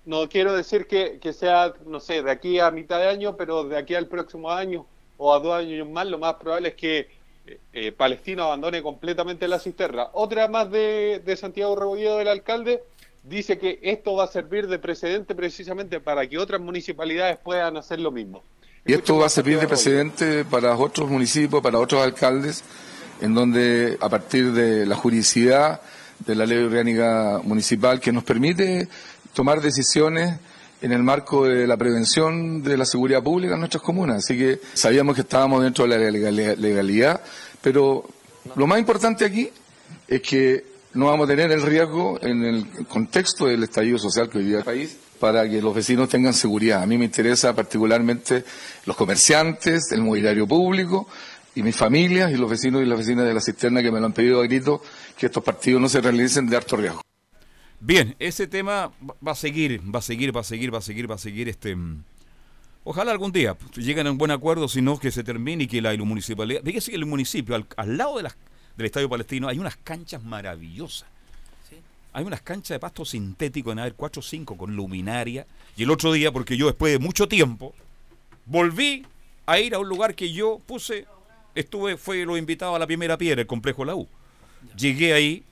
no 0.05 0.29
quiero 0.29 0.55
decir 0.55 0.87
que, 0.87 1.19
que 1.19 1.33
sea, 1.33 1.73
no 1.85 1.99
sé, 1.99 2.21
de 2.21 2.31
aquí 2.31 2.59
a 2.59 2.69
mitad 2.71 2.99
de 2.99 3.07
año, 3.07 3.35
pero 3.37 3.63
de 3.63 3.77
aquí 3.77 3.95
al 3.95 4.07
próximo 4.07 4.51
año 4.51 4.85
o 5.17 5.33
a 5.33 5.39
dos 5.39 5.53
años 5.53 5.89
más, 5.89 6.05
lo 6.07 6.19
más 6.19 6.35
probable 6.35 6.69
es 6.69 6.75
que 6.75 7.07
eh, 7.47 7.59
eh, 7.73 7.91
Palestino 7.91 8.43
abandone 8.43 8.81
completamente 8.83 9.47
la 9.47 9.59
cisterna. 9.59 10.09
Otra 10.13 10.47
más 10.47 10.69
de, 10.69 11.21
de 11.25 11.35
Santiago 11.35 11.75
Rebolledo, 11.75 12.17
del 12.17 12.27
alcalde, 12.27 12.83
dice 13.23 13.57
que 13.57 13.79
esto 13.81 14.13
va 14.15 14.25
a 14.25 14.27
servir 14.27 14.67
de 14.67 14.77
precedente 14.77 15.33
precisamente 15.33 15.99
para 15.99 16.27
que 16.27 16.37
otras 16.37 16.61
municipalidades 16.61 17.37
puedan 17.37 17.75
hacer 17.77 17.99
lo 17.99 18.11
mismo. 18.11 18.43
Y 18.87 18.93
esto 18.93 19.17
va 19.17 19.25
a 19.25 19.29
servir 19.29 19.59
de 19.59 19.67
precedente 19.67 20.45
para 20.45 20.75
otros 20.75 21.09
municipios, 21.09 21.61
para 21.63 21.79
otros 21.79 22.03
alcaldes, 22.03 22.63
en 23.19 23.33
donde 23.33 23.97
a 23.99 24.09
partir 24.09 24.51
de 24.53 24.85
la 24.85 24.95
juridicidad 24.95 25.81
de 26.25 26.35
la 26.35 26.45
ley 26.45 26.59
orgánica 26.63 27.39
municipal 27.43 27.99
que 27.99 28.11
nos 28.11 28.23
permite 28.23 28.87
tomar 29.33 29.59
decisiones 29.59 30.39
en 30.83 30.91
el 30.91 31.01
marco 31.01 31.45
de 31.45 31.65
la 31.65 31.77
prevención 31.77 32.61
de 32.61 32.77
la 32.77 32.85
seguridad 32.85 33.23
pública 33.23 33.55
en 33.55 33.59
nuestras 33.61 33.81
comunas. 33.81 34.17
Así 34.17 34.37
que 34.37 34.59
sabíamos 34.75 35.15
que 35.15 35.21
estábamos 35.21 35.63
dentro 35.63 35.87
de 35.87 35.97
la 35.97 36.11
legal- 36.11 36.61
legalidad, 36.61 37.21
pero 37.61 38.05
lo 38.55 38.67
más 38.67 38.77
importante 38.77 39.25
aquí 39.25 39.49
es 40.07 40.21
que 40.21 40.63
no 40.93 41.07
vamos 41.07 41.25
a 41.25 41.31
tener 41.31 41.51
el 41.51 41.63
riesgo 41.63 42.19
en 42.21 42.43
el 42.43 42.67
contexto 42.87 43.47
del 43.47 43.63
estallido 43.63 43.97
social 43.97 44.29
que 44.29 44.37
hoy 44.37 44.43
vive 44.43 44.59
el 44.59 44.63
país 44.63 44.97
para 45.19 45.49
que 45.49 45.61
los 45.61 45.73
vecinos 45.73 46.09
tengan 46.09 46.33
seguridad. 46.33 46.81
A 46.83 46.85
mí 46.85 46.97
me 46.97 47.05
interesa 47.05 47.53
particularmente 47.55 48.43
los 48.85 48.95
comerciantes, 48.95 49.91
el 49.91 50.01
mobiliario 50.01 50.47
público 50.47 51.07
y 51.55 51.63
mis 51.63 51.75
familias 51.75 52.31
y 52.31 52.35
los 52.37 52.49
vecinos 52.49 52.81
y 52.81 52.85
las 52.85 52.97
vecinas 52.97 53.25
de 53.25 53.33
la 53.33 53.41
cisterna 53.41 53.81
que 53.81 53.91
me 53.91 53.99
lo 53.99 54.05
han 54.07 54.13
pedido 54.13 54.41
a 54.41 54.43
grito 54.43 54.81
que 55.17 55.27
estos 55.27 55.43
partidos 55.43 55.81
no 55.81 55.87
se 55.89 56.01
realicen 56.01 56.47
de 56.47 56.57
alto 56.57 56.75
riesgo. 56.77 57.01
Bien, 57.79 58.15
ese 58.19 58.47
tema 58.47 58.91
va- 59.25 59.31
a 59.31 59.35
seguir, 59.35 59.81
va 59.93 59.99
a 59.99 60.01
seguir, 60.01 60.35
va 60.35 60.41
a 60.41 60.43
seguir, 60.43 60.73
va 60.73 60.79
a 60.79 60.81
seguir, 60.81 61.09
va 61.11 61.15
a 61.15 61.19
seguir. 61.19 61.49
Este, 61.49 61.75
mm, 61.75 62.03
ojalá 62.83 63.11
algún 63.11 63.31
día 63.31 63.55
lleguen 63.75 64.07
a 64.07 64.11
un 64.11 64.17
buen 64.17 64.31
acuerdo, 64.31 64.67
si 64.67 64.81
no 64.81 64.97
que 64.99 65.11
se 65.11 65.23
termine 65.23 65.65
y 65.65 65.67
que 65.67 65.81
la 65.81 65.95
municipalidad. 65.97 66.61
Fíjese 66.63 66.91
que 66.91 66.97
el 66.97 67.05
municipio, 67.05 67.55
al, 67.55 67.65
al 67.77 67.97
lado 67.97 68.17
de 68.17 68.23
del 68.75 68.85
Estadio 68.87 69.07
Palestino, 69.09 69.47
hay 69.47 69.57
unas 69.59 69.77
canchas 69.77 70.23
maravillosas. 70.23 71.07
Hay 72.15 72.23
unas 72.23 72.41
canchas 72.43 72.75
de 72.75 72.79
pasto 72.79 73.03
sintético 73.03 73.73
en 73.73 73.79
haber 73.79 73.93
4 73.93 74.21
o 74.21 74.23
5 74.23 74.55
con 74.55 74.73
luminaria. 74.73 75.45
Y 75.75 75.83
el 75.83 75.91
otro 75.91 76.13
día, 76.13 76.31
porque 76.31 76.55
yo 76.55 76.67
después 76.67 76.93
de 76.93 76.97
mucho 76.97 77.27
tiempo, 77.27 77.75
volví 78.45 79.05
a 79.45 79.59
ir 79.59 79.75
a 79.75 79.79
un 79.79 79.89
lugar 79.89 80.15
que 80.15 80.31
yo 80.31 80.61
puse, 80.65 81.07
estuve, 81.55 81.97
fue 81.97 82.25
lo 82.25 82.37
invitado 82.37 82.73
a 82.73 82.79
la 82.79 82.87
primera 82.87 83.17
piedra, 83.17 83.41
el 83.41 83.47
complejo 83.47 83.83
La 83.83 83.95
U. 83.95 84.07
Llegué 84.77 85.11
ahí, 85.11 85.43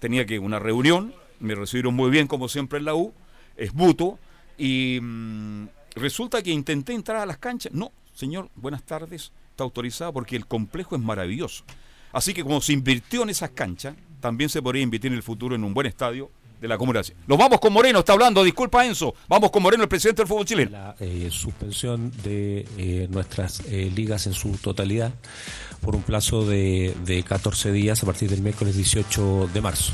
tenía 0.00 0.26
que 0.26 0.40
una 0.40 0.58
reunión, 0.58 1.14
me 1.38 1.54
recibieron 1.54 1.94
muy 1.94 2.10
bien 2.10 2.26
como 2.26 2.48
siempre 2.48 2.80
en 2.80 2.86
la 2.86 2.96
U, 2.96 3.14
es 3.56 3.72
mutuo, 3.72 4.18
y 4.58 4.98
mm, 5.00 5.68
resulta 5.94 6.42
que 6.42 6.50
intenté 6.50 6.92
entrar 6.92 7.18
a 7.18 7.26
las 7.26 7.38
canchas. 7.38 7.72
No, 7.72 7.92
señor, 8.14 8.50
buenas 8.56 8.82
tardes, 8.82 9.30
está 9.50 9.62
autorizado 9.62 10.12
porque 10.12 10.34
el 10.34 10.46
complejo 10.46 10.96
es 10.96 11.02
maravilloso. 11.02 11.62
Así 12.10 12.34
que 12.34 12.42
como 12.42 12.60
se 12.60 12.72
invirtió 12.72 13.22
en 13.22 13.30
esas 13.30 13.50
canchas, 13.50 13.94
también 14.24 14.48
se 14.48 14.62
podría 14.62 14.82
invertir 14.82 15.10
en 15.10 15.18
el 15.18 15.22
futuro 15.22 15.54
en 15.54 15.62
un 15.64 15.74
buen 15.74 15.86
estadio 15.86 16.30
de 16.58 16.66
la 16.66 16.78
Comuna. 16.78 17.02
Nos 17.26 17.36
vamos 17.36 17.60
con 17.60 17.74
Moreno, 17.74 17.98
está 17.98 18.14
hablando, 18.14 18.42
disculpa 18.42 18.86
Enzo, 18.86 19.14
vamos 19.28 19.50
con 19.50 19.62
Moreno, 19.62 19.82
el 19.82 19.88
presidente 19.90 20.22
del 20.22 20.28
fútbol 20.28 20.46
chileno. 20.46 20.94
eh, 20.98 21.28
suspensión 21.30 22.10
de 22.22 22.66
eh, 22.78 23.06
nuestras 23.10 23.60
eh, 23.66 23.92
ligas 23.94 24.26
en 24.26 24.32
su 24.32 24.52
totalidad. 24.56 25.12
por 25.82 25.94
un 25.94 26.02
plazo 26.02 26.46
de, 26.46 26.94
de 27.04 27.22
14 27.22 27.70
días 27.70 28.02
a 28.02 28.06
partir 28.06 28.30
del 28.30 28.40
miércoles 28.40 28.74
18 28.74 29.50
de 29.52 29.60
marzo. 29.60 29.92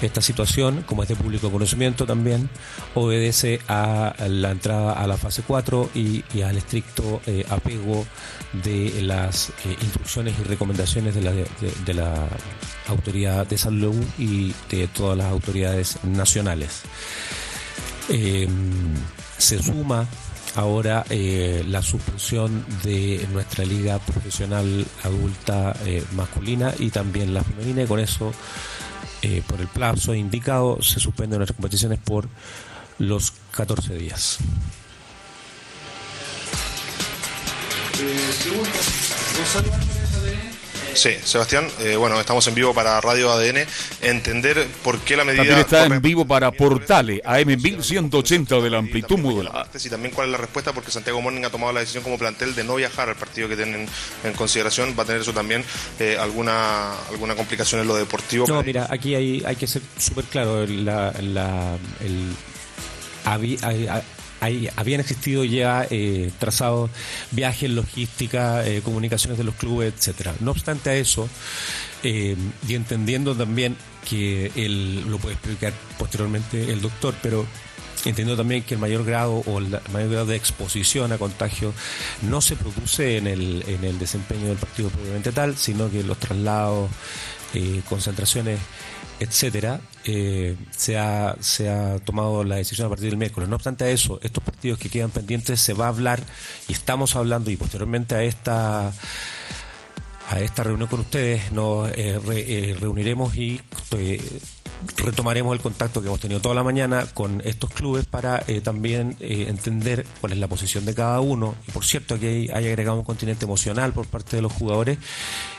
Esta 0.00 0.20
situación, 0.20 0.84
como 0.86 1.02
es 1.02 1.08
de 1.08 1.16
público 1.16 1.50
conocimiento 1.50 2.06
también, 2.06 2.48
obedece 2.94 3.58
a 3.66 4.14
la 4.28 4.52
entrada 4.52 4.92
a 4.92 5.04
la 5.08 5.16
fase 5.16 5.42
4 5.44 5.90
y, 5.96 6.22
al 6.42 6.56
estricto 6.56 7.20
apego 7.48 8.06
de 8.52 9.02
las 9.02 9.50
eh, 9.64 9.76
instrucciones 9.82 10.34
y 10.38 10.42
recomendaciones 10.42 11.14
de 11.14 11.22
la, 11.22 11.32
de, 11.32 11.46
de 11.84 11.94
la 11.94 12.28
autoridad 12.88 13.46
de 13.46 13.58
salud 13.58 13.96
y 14.18 14.54
de 14.70 14.88
todas 14.88 15.16
las 15.18 15.26
autoridades 15.26 15.98
nacionales. 16.04 16.82
Eh, 18.08 18.48
se 19.36 19.62
suma 19.62 20.06
ahora 20.56 21.04
eh, 21.10 21.62
la 21.68 21.82
suspensión 21.82 22.64
de 22.82 23.26
nuestra 23.32 23.64
liga 23.64 23.98
profesional 23.98 24.86
adulta 25.04 25.76
eh, 25.84 26.02
masculina 26.12 26.72
y 26.78 26.90
también 26.90 27.34
la 27.34 27.44
femenina 27.44 27.82
y 27.82 27.86
con 27.86 28.00
eso 28.00 28.32
por 29.48 29.60
el 29.60 29.66
plazo 29.66 30.14
indicado 30.14 30.80
se 30.80 31.00
suspenden 31.00 31.38
nuestras 31.38 31.56
competiciones 31.56 31.98
por 31.98 32.28
los 32.98 33.32
14 33.50 33.94
días. 33.96 34.38
Sí, 40.94 41.10
Sebastián, 41.22 41.68
eh, 41.80 41.94
bueno, 41.94 42.18
estamos 42.18 42.44
en 42.48 42.56
vivo 42.56 42.74
para 42.74 43.00
Radio 43.00 43.30
ADN. 43.30 43.64
Entender 44.02 44.66
por 44.82 44.98
qué 45.00 45.16
la 45.16 45.22
medida. 45.24 45.42
También 45.44 45.60
está 45.60 45.84
en 45.86 46.02
vivo 46.02 46.26
para 46.26 46.50
Portale, 46.50 47.22
AM 47.24 47.46
1180 47.56 48.56
de 48.60 48.70
la 48.70 48.78
amplitud 48.78 49.16
modulada. 49.18 49.68
y 49.84 49.88
también 49.88 50.12
cuál 50.12 50.26
es 50.28 50.32
la 50.32 50.38
respuesta, 50.38 50.72
porque 50.72 50.90
Santiago 50.90 51.20
Morning 51.22 51.44
ha 51.44 51.50
tomado 51.50 51.72
la 51.72 51.80
decisión 51.80 52.02
como 52.02 52.18
plantel 52.18 52.54
de 52.56 52.64
no 52.64 52.74
viajar 52.74 53.08
al 53.10 53.14
partido 53.16 53.48
que 53.48 53.54
tienen 53.54 53.86
en 54.24 54.32
consideración. 54.32 54.96
Va 54.98 55.04
a 55.04 55.06
tener 55.06 55.20
eso 55.22 55.32
también 55.32 55.64
eh, 56.00 56.16
alguna 56.18 56.94
alguna 57.10 57.36
complicación 57.36 57.80
en 57.80 57.86
lo 57.86 57.94
deportivo. 57.94 58.46
No, 58.48 58.60
mira, 58.64 58.88
aquí 58.90 59.14
hay, 59.14 59.42
hay 59.46 59.54
que 59.54 59.68
ser 59.68 59.82
súper 59.98 60.24
claro. 60.24 60.66
La, 60.66 61.12
la- 61.20 61.76
el, 62.00 62.32
hay- 64.40 64.68
habían 64.76 65.00
existido 65.00 65.44
ya 65.44 65.86
eh, 65.90 66.30
trazados, 66.38 66.90
viajes, 67.30 67.70
logística, 67.70 68.66
eh, 68.66 68.80
comunicaciones 68.82 69.38
de 69.38 69.44
los 69.44 69.54
clubes, 69.54 69.92
etcétera. 69.96 70.34
No 70.40 70.50
obstante 70.52 70.90
a 70.90 70.94
eso, 70.94 71.28
eh, 72.02 72.36
y 72.68 72.74
entendiendo 72.74 73.34
también 73.34 73.76
que 74.08 74.50
él 74.54 75.04
lo 75.08 75.18
puede 75.18 75.34
explicar 75.34 75.72
posteriormente 75.98 76.72
el 76.72 76.80
doctor, 76.80 77.14
pero 77.22 77.46
Entiendo 78.04 78.36
también 78.36 78.62
que 78.62 78.74
el 78.74 78.80
mayor 78.80 79.04
grado 79.04 79.42
o 79.44 79.58
el 79.58 79.70
mayor 79.92 80.08
grado 80.10 80.26
de 80.26 80.36
exposición 80.36 81.10
a 81.10 81.18
contagio 81.18 81.74
no 82.22 82.40
se 82.40 82.54
produce 82.54 83.16
en 83.16 83.26
el, 83.26 83.64
en 83.66 83.82
el 83.82 83.98
desempeño 83.98 84.46
del 84.46 84.56
partido 84.56 84.88
propiamente 84.88 85.32
tal, 85.32 85.56
sino 85.56 85.90
que 85.90 86.04
los 86.04 86.16
traslados, 86.16 86.88
eh, 87.54 87.82
concentraciones, 87.88 88.58
etcétera, 89.20 89.80
eh, 90.04 90.56
se, 90.70 90.96
ha, 90.96 91.36
se 91.40 91.68
ha 91.68 91.98
tomado 91.98 92.44
la 92.44 92.56
decisión 92.56 92.86
a 92.86 92.90
partir 92.90 93.10
del 93.10 93.18
miércoles. 93.18 93.48
No 93.48 93.56
obstante 93.56 93.90
eso, 93.92 94.20
estos 94.22 94.42
partidos 94.44 94.78
que 94.78 94.88
quedan 94.88 95.10
pendientes 95.10 95.60
se 95.60 95.72
va 95.74 95.86
a 95.86 95.88
hablar 95.88 96.20
y 96.68 96.72
estamos 96.72 97.16
hablando 97.16 97.50
y 97.50 97.56
posteriormente 97.56 98.14
a 98.14 98.22
esta 98.22 98.92
a 100.30 100.40
esta 100.40 100.62
reunión 100.62 100.88
con 100.88 101.00
ustedes 101.00 101.52
nos 101.52 101.90
eh, 101.92 102.20
re- 102.22 102.44
eh, 102.70 102.76
reuniremos 102.78 103.34
y 103.34 103.60
retomaremos 104.98 105.54
el 105.54 105.60
contacto 105.62 106.02
que 106.02 106.08
hemos 106.08 106.20
tenido 106.20 106.40
toda 106.40 106.54
la 106.54 106.62
mañana 106.62 107.06
con 107.14 107.40
estos 107.46 107.70
clubes 107.70 108.04
para 108.04 108.44
también 108.62 109.16
entender 109.20 110.06
cuál 110.20 110.34
es 110.34 110.38
la 110.38 110.46
posición 110.46 110.84
de 110.84 110.94
cada 110.94 111.20
uno. 111.20 111.54
Y 111.66 111.72
por 111.72 111.84
cierto, 111.84 112.14
aquí 112.14 112.26
hay, 112.26 112.48
hay 112.50 112.66
agregado 112.68 112.98
un 112.98 113.04
continente 113.04 113.46
emocional 113.46 113.92
por 113.94 114.06
parte 114.06 114.36
de 114.36 114.42
los 114.42 114.52
jugadores 114.52 114.98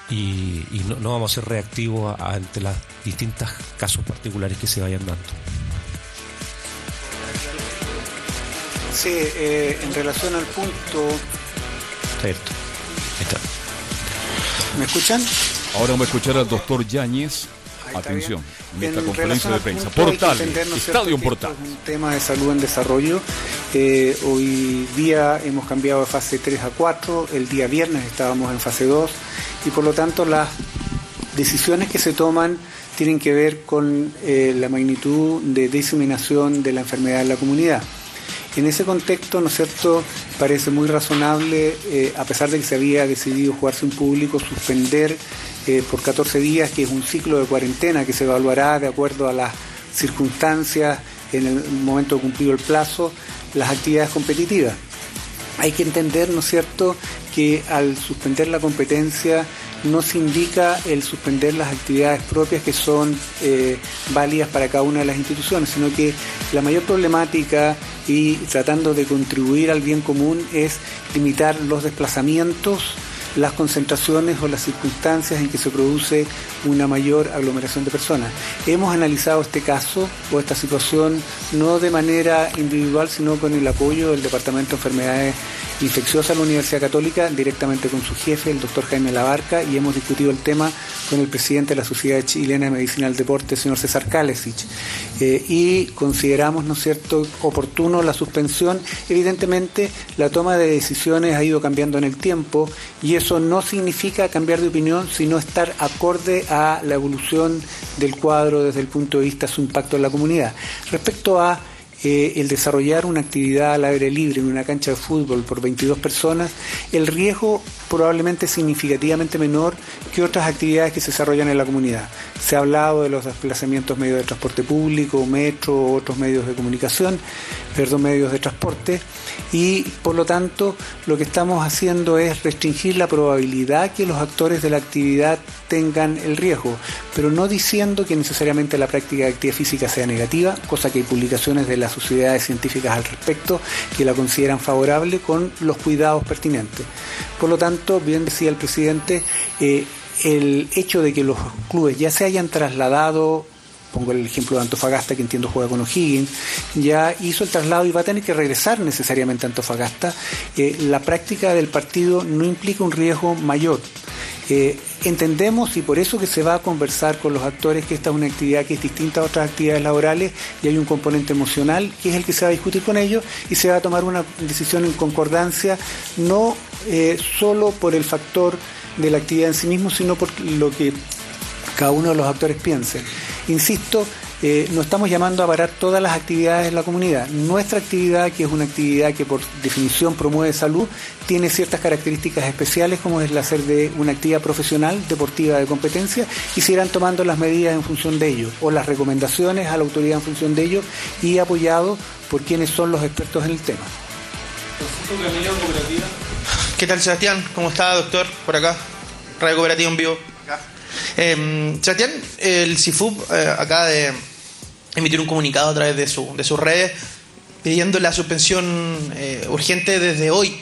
y, 0.09 0.65
y 0.71 0.83
no, 0.87 0.95
no 0.95 1.11
vamos 1.13 1.31
a 1.31 1.35
ser 1.35 1.45
reactivos 1.45 2.19
ante 2.19 2.61
los 2.61 2.75
distintos 3.05 3.49
casos 3.77 4.03
particulares 4.03 4.57
que 4.57 4.67
se 4.67 4.81
vayan 4.81 5.05
dando. 5.05 5.23
Sí, 8.93 9.13
eh, 9.13 9.79
en 9.81 9.93
relación 9.93 10.35
al 10.35 10.43
punto, 10.45 11.07
Cierto. 12.21 12.51
Ahí 13.17 13.23
está. 13.23 13.37
¿me 14.77 14.85
escuchan? 14.85 15.21
Ahora 15.75 15.91
vamos 15.91 16.07
a 16.07 16.09
escuchar 16.09 16.37
al 16.37 16.47
doctor 16.47 16.85
Yáñez. 16.85 17.47
Atención, 17.95 18.41
en 18.77 18.83
esta 18.83 18.99
En 18.99 19.05
conferencia 19.05 19.51
de 19.51 19.59
prensa. 19.59 19.89
Portales, 19.89 20.41
Estadio 20.75 21.17
que 21.17 21.23
Portal. 21.23 21.51
esto 21.51 21.63
es 21.63 21.69
un 21.69 21.77
tema 21.77 22.13
de 22.13 22.19
salud 22.19 22.51
en 22.51 22.59
desarrollo. 22.59 23.19
Eh, 23.73 24.17
hoy 24.25 24.87
día 24.95 25.39
hemos 25.43 25.67
cambiado 25.67 26.01
de 26.01 26.05
fase 26.05 26.39
3 26.39 26.61
a 26.61 26.69
4, 26.69 27.27
el 27.33 27.47
día 27.49 27.67
viernes 27.67 28.05
estábamos 28.05 28.51
en 28.51 28.59
fase 28.59 28.85
2 28.85 29.11
y 29.65 29.69
por 29.69 29.83
lo 29.83 29.93
tanto 29.93 30.25
las 30.25 30.49
decisiones 31.35 31.89
que 31.89 31.99
se 31.99 32.13
toman 32.13 32.57
tienen 32.97 33.19
que 33.19 33.33
ver 33.33 33.61
con 33.61 34.11
eh, 34.23 34.53
la 34.57 34.67
magnitud 34.67 35.41
de 35.41 35.69
diseminación 35.69 36.63
de 36.63 36.73
la 36.73 36.81
enfermedad 36.81 37.21
en 37.21 37.29
la 37.29 37.35
comunidad. 37.35 37.81
En 38.55 38.65
ese 38.65 38.83
contexto, 38.83 39.39
¿no 39.39 39.47
es 39.47 39.55
cierto?, 39.55 40.03
parece 40.37 40.71
muy 40.71 40.87
razonable, 40.87 41.75
eh, 41.87 42.13
a 42.17 42.25
pesar 42.25 42.49
de 42.49 42.57
que 42.57 42.65
se 42.65 42.75
había 42.75 43.07
decidido 43.07 43.53
jugarse 43.53 43.85
un 43.85 43.91
público, 43.91 44.39
suspender 44.39 45.15
por 45.89 46.01
14 46.01 46.39
días, 46.39 46.71
que 46.71 46.83
es 46.83 46.89
un 46.89 47.03
ciclo 47.03 47.39
de 47.39 47.45
cuarentena 47.45 48.05
que 48.05 48.13
se 48.13 48.23
evaluará 48.23 48.79
de 48.79 48.87
acuerdo 48.87 49.27
a 49.27 49.33
las 49.33 49.53
circunstancias 49.93 50.99
en 51.31 51.47
el 51.47 51.63
momento 51.83 52.15
de 52.15 52.21
cumplido 52.21 52.53
el 52.53 52.59
plazo, 52.59 53.11
las 53.53 53.69
actividades 53.69 54.09
competitivas. 54.11 54.73
Hay 55.57 55.71
que 55.71 55.83
entender, 55.83 56.29
¿no 56.29 56.39
es 56.39 56.45
cierto?, 56.45 56.95
que 57.35 57.63
al 57.69 57.97
suspender 57.97 58.47
la 58.47 58.59
competencia 58.59 59.45
no 59.83 60.01
se 60.01 60.17
indica 60.17 60.79
el 60.85 61.03
suspender 61.03 61.53
las 61.53 61.71
actividades 61.71 62.21
propias 62.23 62.63
que 62.63 62.73
son 62.73 63.17
eh, 63.41 63.77
válidas 64.09 64.49
para 64.49 64.67
cada 64.67 64.83
una 64.83 64.99
de 64.99 65.05
las 65.05 65.17
instituciones, 65.17 65.69
sino 65.69 65.93
que 65.93 66.13
la 66.53 66.61
mayor 66.61 66.83
problemática 66.83 67.75
y 68.07 68.35
tratando 68.35 68.93
de 68.93 69.05
contribuir 69.05 69.71
al 69.71 69.81
bien 69.81 70.01
común 70.01 70.45
es 70.53 70.77
limitar 71.13 71.59
los 71.61 71.83
desplazamientos, 71.83 72.95
las 73.35 73.53
concentraciones 73.53 74.41
o 74.41 74.47
las 74.47 74.63
circunstancias 74.63 75.39
en 75.39 75.49
que 75.49 75.57
se 75.57 75.69
produce 75.69 76.25
una 76.65 76.87
mayor 76.87 77.29
aglomeración 77.29 77.85
de 77.85 77.91
personas. 77.91 78.31
Hemos 78.67 78.93
analizado 78.93 79.41
este 79.41 79.61
caso 79.61 80.09
o 80.31 80.39
esta 80.39 80.55
situación 80.55 81.21
no 81.53 81.79
de 81.79 81.91
manera 81.91 82.49
individual, 82.57 83.09
sino 83.09 83.35
con 83.35 83.53
el 83.53 83.67
apoyo 83.67 84.11
del 84.11 84.23
Departamento 84.23 84.71
de 84.71 84.75
Enfermedades 84.75 85.35
Infecciosas 85.81 86.29
de 86.29 86.35
la 86.35 86.41
Universidad 86.41 86.81
Católica, 86.81 87.29
directamente 87.29 87.87
con 87.87 88.01
su 88.01 88.13
jefe, 88.13 88.51
el 88.51 88.59
doctor 88.59 88.83
Jaime 88.83 89.13
Labarca, 89.13 89.63
y 89.63 89.77
hemos 89.77 89.95
discutido 89.95 90.29
el 90.29 90.37
tema 90.37 90.69
con 91.09 91.21
el 91.21 91.27
presidente 91.27 91.69
de 91.69 91.77
la 91.77 91.85
Sociedad 91.85 92.21
Chilena 92.21 92.65
de 92.65 92.71
Medicina 92.71 93.07
del 93.07 93.15
Deporte, 93.15 93.55
el 93.55 93.61
señor 93.61 93.77
César 93.77 94.09
Kalesic. 94.09 94.55
Eh, 95.21 95.45
y 95.47 95.85
consideramos, 95.87 96.65
¿no 96.65 96.73
es 96.73 96.83
cierto?, 96.83 97.25
oportuno 97.41 98.03
la 98.03 98.13
suspensión. 98.13 98.79
Evidentemente, 99.07 99.89
la 100.17 100.29
toma 100.29 100.57
de 100.57 100.69
decisiones 100.69 101.35
ha 101.35 101.43
ido 101.45 101.61
cambiando 101.61 101.97
en 101.97 102.03
el 102.03 102.17
tiempo 102.17 102.69
y 103.01 103.15
eso 103.15 103.39
no 103.39 103.61
significa 103.61 104.27
cambiar 104.27 104.59
de 104.59 104.67
opinión, 104.67 105.07
sino 105.09 105.37
estar 105.37 105.73
acorde 105.79 106.45
a 106.49 106.81
la 106.83 106.95
evolución 106.95 107.61
del 107.97 108.17
cuadro 108.17 108.63
desde 108.63 108.81
el 108.81 108.87
punto 108.87 109.19
de 109.19 109.25
vista 109.25 109.47
de 109.47 109.53
su 109.53 109.61
impacto 109.61 109.95
en 109.95 110.01
la 110.01 110.09
comunidad. 110.09 110.53
Respecto 110.91 111.39
a 111.39 111.59
eh, 112.03 112.33
el 112.37 112.47
desarrollar 112.47 113.05
una 113.05 113.21
actividad 113.21 113.73
al 113.73 113.85
aire 113.85 114.09
libre 114.09 114.41
en 114.41 114.47
una 114.47 114.63
cancha 114.63 114.91
de 114.91 114.97
fútbol 114.97 115.43
por 115.43 115.61
22 115.61 115.97
personas, 115.97 116.51
el 116.91 117.07
riesgo 117.07 117.61
probablemente 117.89 118.47
significativamente 118.47 119.37
menor 119.37 119.75
que 120.13 120.23
otras 120.23 120.47
actividades 120.47 120.93
que 120.93 121.01
se 121.01 121.11
desarrollan 121.11 121.49
en 121.49 121.57
la 121.57 121.65
comunidad. 121.65 122.07
Se 122.39 122.55
ha 122.55 122.59
hablado 122.59 123.03
de 123.03 123.09
los 123.09 123.25
desplazamientos 123.25 123.97
medios 123.97 124.17
de 124.17 124.23
transporte 124.23 124.63
público, 124.63 125.25
metro, 125.25 125.93
otros 125.93 126.17
medios 126.17 126.47
de 126.47 126.53
comunicación, 126.53 127.19
perdón, 127.75 128.03
medios 128.03 128.31
de 128.31 128.39
transporte, 128.39 129.01
y 129.51 129.81
por 130.03 130.15
lo 130.15 130.25
tanto 130.25 130.75
lo 131.07 131.17
que 131.17 131.23
estamos 131.23 131.65
haciendo 131.65 132.17
es 132.17 132.43
restringir 132.43 132.97
la 132.97 133.07
probabilidad 133.07 133.91
que 133.93 134.05
los 134.05 134.17
actores 134.17 134.61
de 134.61 134.69
la 134.69 134.77
actividad 134.77 135.39
tengan 135.67 136.17
el 136.17 136.37
riesgo, 136.37 136.75
pero 137.15 137.31
no 137.31 137.47
diciendo 137.47 138.05
que 138.05 138.15
necesariamente 138.15 138.77
la 138.77 138.87
práctica 138.87 139.25
de 139.25 139.31
actividad 139.31 139.55
física 139.55 139.89
sea 139.89 140.07
negativa, 140.07 140.55
cosa 140.67 140.91
que 140.91 140.99
hay 140.99 141.03
publicaciones 141.03 141.67
de 141.67 141.77
las 141.77 141.91
sociedades 141.91 142.43
científicas 142.43 142.97
al 142.97 143.03
respecto 143.03 143.59
que 143.97 144.05
la 144.05 144.13
consideran 144.13 144.59
favorable 144.59 145.19
con 145.19 145.51
los 145.61 145.77
cuidados 145.77 146.23
pertinentes. 146.23 146.85
Por 147.39 147.49
lo 147.49 147.57
tanto, 147.57 147.78
bien 148.03 148.25
decía 148.25 148.49
el 148.49 148.55
presidente, 148.55 149.23
eh, 149.59 149.85
el 150.23 150.67
hecho 150.75 151.01
de 151.01 151.13
que 151.13 151.23
los 151.23 151.37
clubes 151.69 151.97
ya 151.97 152.11
se 152.11 152.25
hayan 152.25 152.49
trasladado 152.49 153.45
pongo 153.91 154.11
el 154.11 154.25
ejemplo 154.25 154.57
de 154.57 154.63
Antofagasta, 154.63 155.15
que 155.15 155.21
entiendo 155.21 155.49
juega 155.51 155.69
con 155.69 155.81
O'Higgins, 155.81 156.29
ya 156.75 157.15
hizo 157.21 157.43
el 157.43 157.49
traslado 157.49 157.85
y 157.85 157.91
va 157.91 158.01
a 158.01 158.03
tener 158.03 158.23
que 158.23 158.33
regresar 158.33 158.79
necesariamente 158.79 159.45
a 159.45 159.49
Antofagasta. 159.49 160.13
Eh, 160.57 160.77
la 160.81 160.99
práctica 160.99 161.53
del 161.53 161.67
partido 161.67 162.23
no 162.23 162.45
implica 162.45 162.83
un 162.83 162.91
riesgo 162.91 163.35
mayor. 163.35 163.81
Eh, 164.49 164.77
entendemos 165.03 165.77
y 165.77 165.81
por 165.81 165.99
eso 165.99 166.17
que 166.17 166.27
se 166.27 166.43
va 166.43 166.55
a 166.55 166.59
conversar 166.59 167.17
con 167.19 167.33
los 167.33 167.43
actores 167.43 167.85
que 167.85 167.95
esta 167.95 168.09
es 168.09 168.15
una 168.15 168.25
actividad 168.27 168.65
que 168.65 168.75
es 168.75 168.81
distinta 168.81 169.21
a 169.21 169.23
otras 169.23 169.49
actividades 169.49 169.83
laborales 169.83 170.31
y 170.61 170.67
hay 170.67 170.77
un 170.77 170.85
componente 170.85 171.33
emocional 171.33 171.91
que 172.01 172.09
es 172.09 172.15
el 172.15 172.25
que 172.25 172.33
se 172.33 172.45
va 172.45 172.49
a 172.49 172.51
discutir 172.51 172.83
con 172.83 172.97
ellos 172.97 173.23
y 173.49 173.55
se 173.55 173.69
va 173.69 173.77
a 173.77 173.81
tomar 173.81 174.03
una 174.03 174.23
decisión 174.39 174.85
en 174.85 174.93
concordancia, 174.93 175.77
no 176.17 176.55
eh, 176.87 177.17
solo 177.39 177.71
por 177.71 177.95
el 177.95 178.03
factor 178.03 178.57
de 178.97 179.09
la 179.09 179.17
actividad 179.17 179.49
en 179.49 179.53
sí 179.53 179.67
mismo, 179.67 179.89
sino 179.89 180.15
por 180.15 180.29
lo 180.41 180.71
que 180.71 180.93
cada 181.77 181.91
uno 181.91 182.09
de 182.09 182.15
los 182.15 182.27
actores 182.27 182.57
piense. 182.61 183.01
Insisto, 183.47 184.05
eh, 184.41 184.69
no 184.71 184.81
estamos 184.81 185.09
llamando 185.09 185.43
a 185.43 185.47
parar 185.47 185.69
todas 185.69 186.01
las 186.01 186.13
actividades 186.15 186.69
en 186.69 186.75
la 186.75 186.83
comunidad. 186.83 187.27
Nuestra 187.27 187.79
actividad, 187.79 188.31
que 188.31 188.43
es 188.43 188.51
una 188.51 188.63
actividad 188.63 189.13
que 189.13 189.25
por 189.25 189.41
definición 189.61 190.15
promueve 190.15 190.53
salud, 190.53 190.87
tiene 191.27 191.49
ciertas 191.49 191.81
características 191.81 192.45
especiales, 192.45 192.99
como 193.01 193.19
es 193.19 193.31
la 193.31 193.43
ser 193.43 193.61
de 193.63 193.91
una 193.97 194.13
actividad 194.13 194.41
profesional, 194.41 194.97
deportiva 195.09 195.57
de 195.57 195.65
competencia, 195.65 196.25
y 196.55 196.61
se 196.61 196.71
irán 196.71 196.87
tomando 196.87 197.25
las 197.25 197.37
medidas 197.37 197.73
en 197.73 197.83
función 197.83 198.17
de 198.17 198.29
ello, 198.29 198.49
o 198.61 198.71
las 198.71 198.85
recomendaciones 198.85 199.67
a 199.67 199.75
la 199.75 199.83
autoridad 199.83 200.19
en 200.19 200.23
función 200.23 200.55
de 200.55 200.63
ello, 200.63 200.81
y 201.21 201.37
apoyado 201.39 201.97
por 202.29 202.41
quienes 202.41 202.69
son 202.69 202.91
los 202.91 203.03
expertos 203.03 203.43
en 203.43 203.51
el 203.51 203.59
tema. 203.59 203.79
¿Qué 206.77 206.87
tal 206.87 207.01
Sebastián? 207.01 207.43
¿Cómo 207.53 207.69
está, 207.69 207.95
doctor? 207.95 208.25
Por 208.45 208.55
acá. 208.55 208.77
Radio 209.41 209.55
Cooperativa 209.57 209.89
en 209.89 209.97
vivo. 209.97 210.17
Eh, 211.17 211.77
Sebastián, 211.81 212.11
el 212.37 212.77
CIFUB 212.77 213.33
eh, 213.33 213.55
acaba 213.57 213.85
de 213.87 214.13
emitir 214.95 215.19
un 215.19 215.27
comunicado 215.27 215.69
a 215.69 215.73
través 215.73 215.95
de, 215.95 216.07
su, 216.07 216.35
de 216.35 216.43
sus 216.43 216.59
redes 216.59 216.91
pidiendo 217.63 217.99
la 217.99 218.13
suspensión 218.13 218.97
eh, 219.15 219.45
urgente 219.49 219.99
desde 219.99 220.31
hoy 220.31 220.57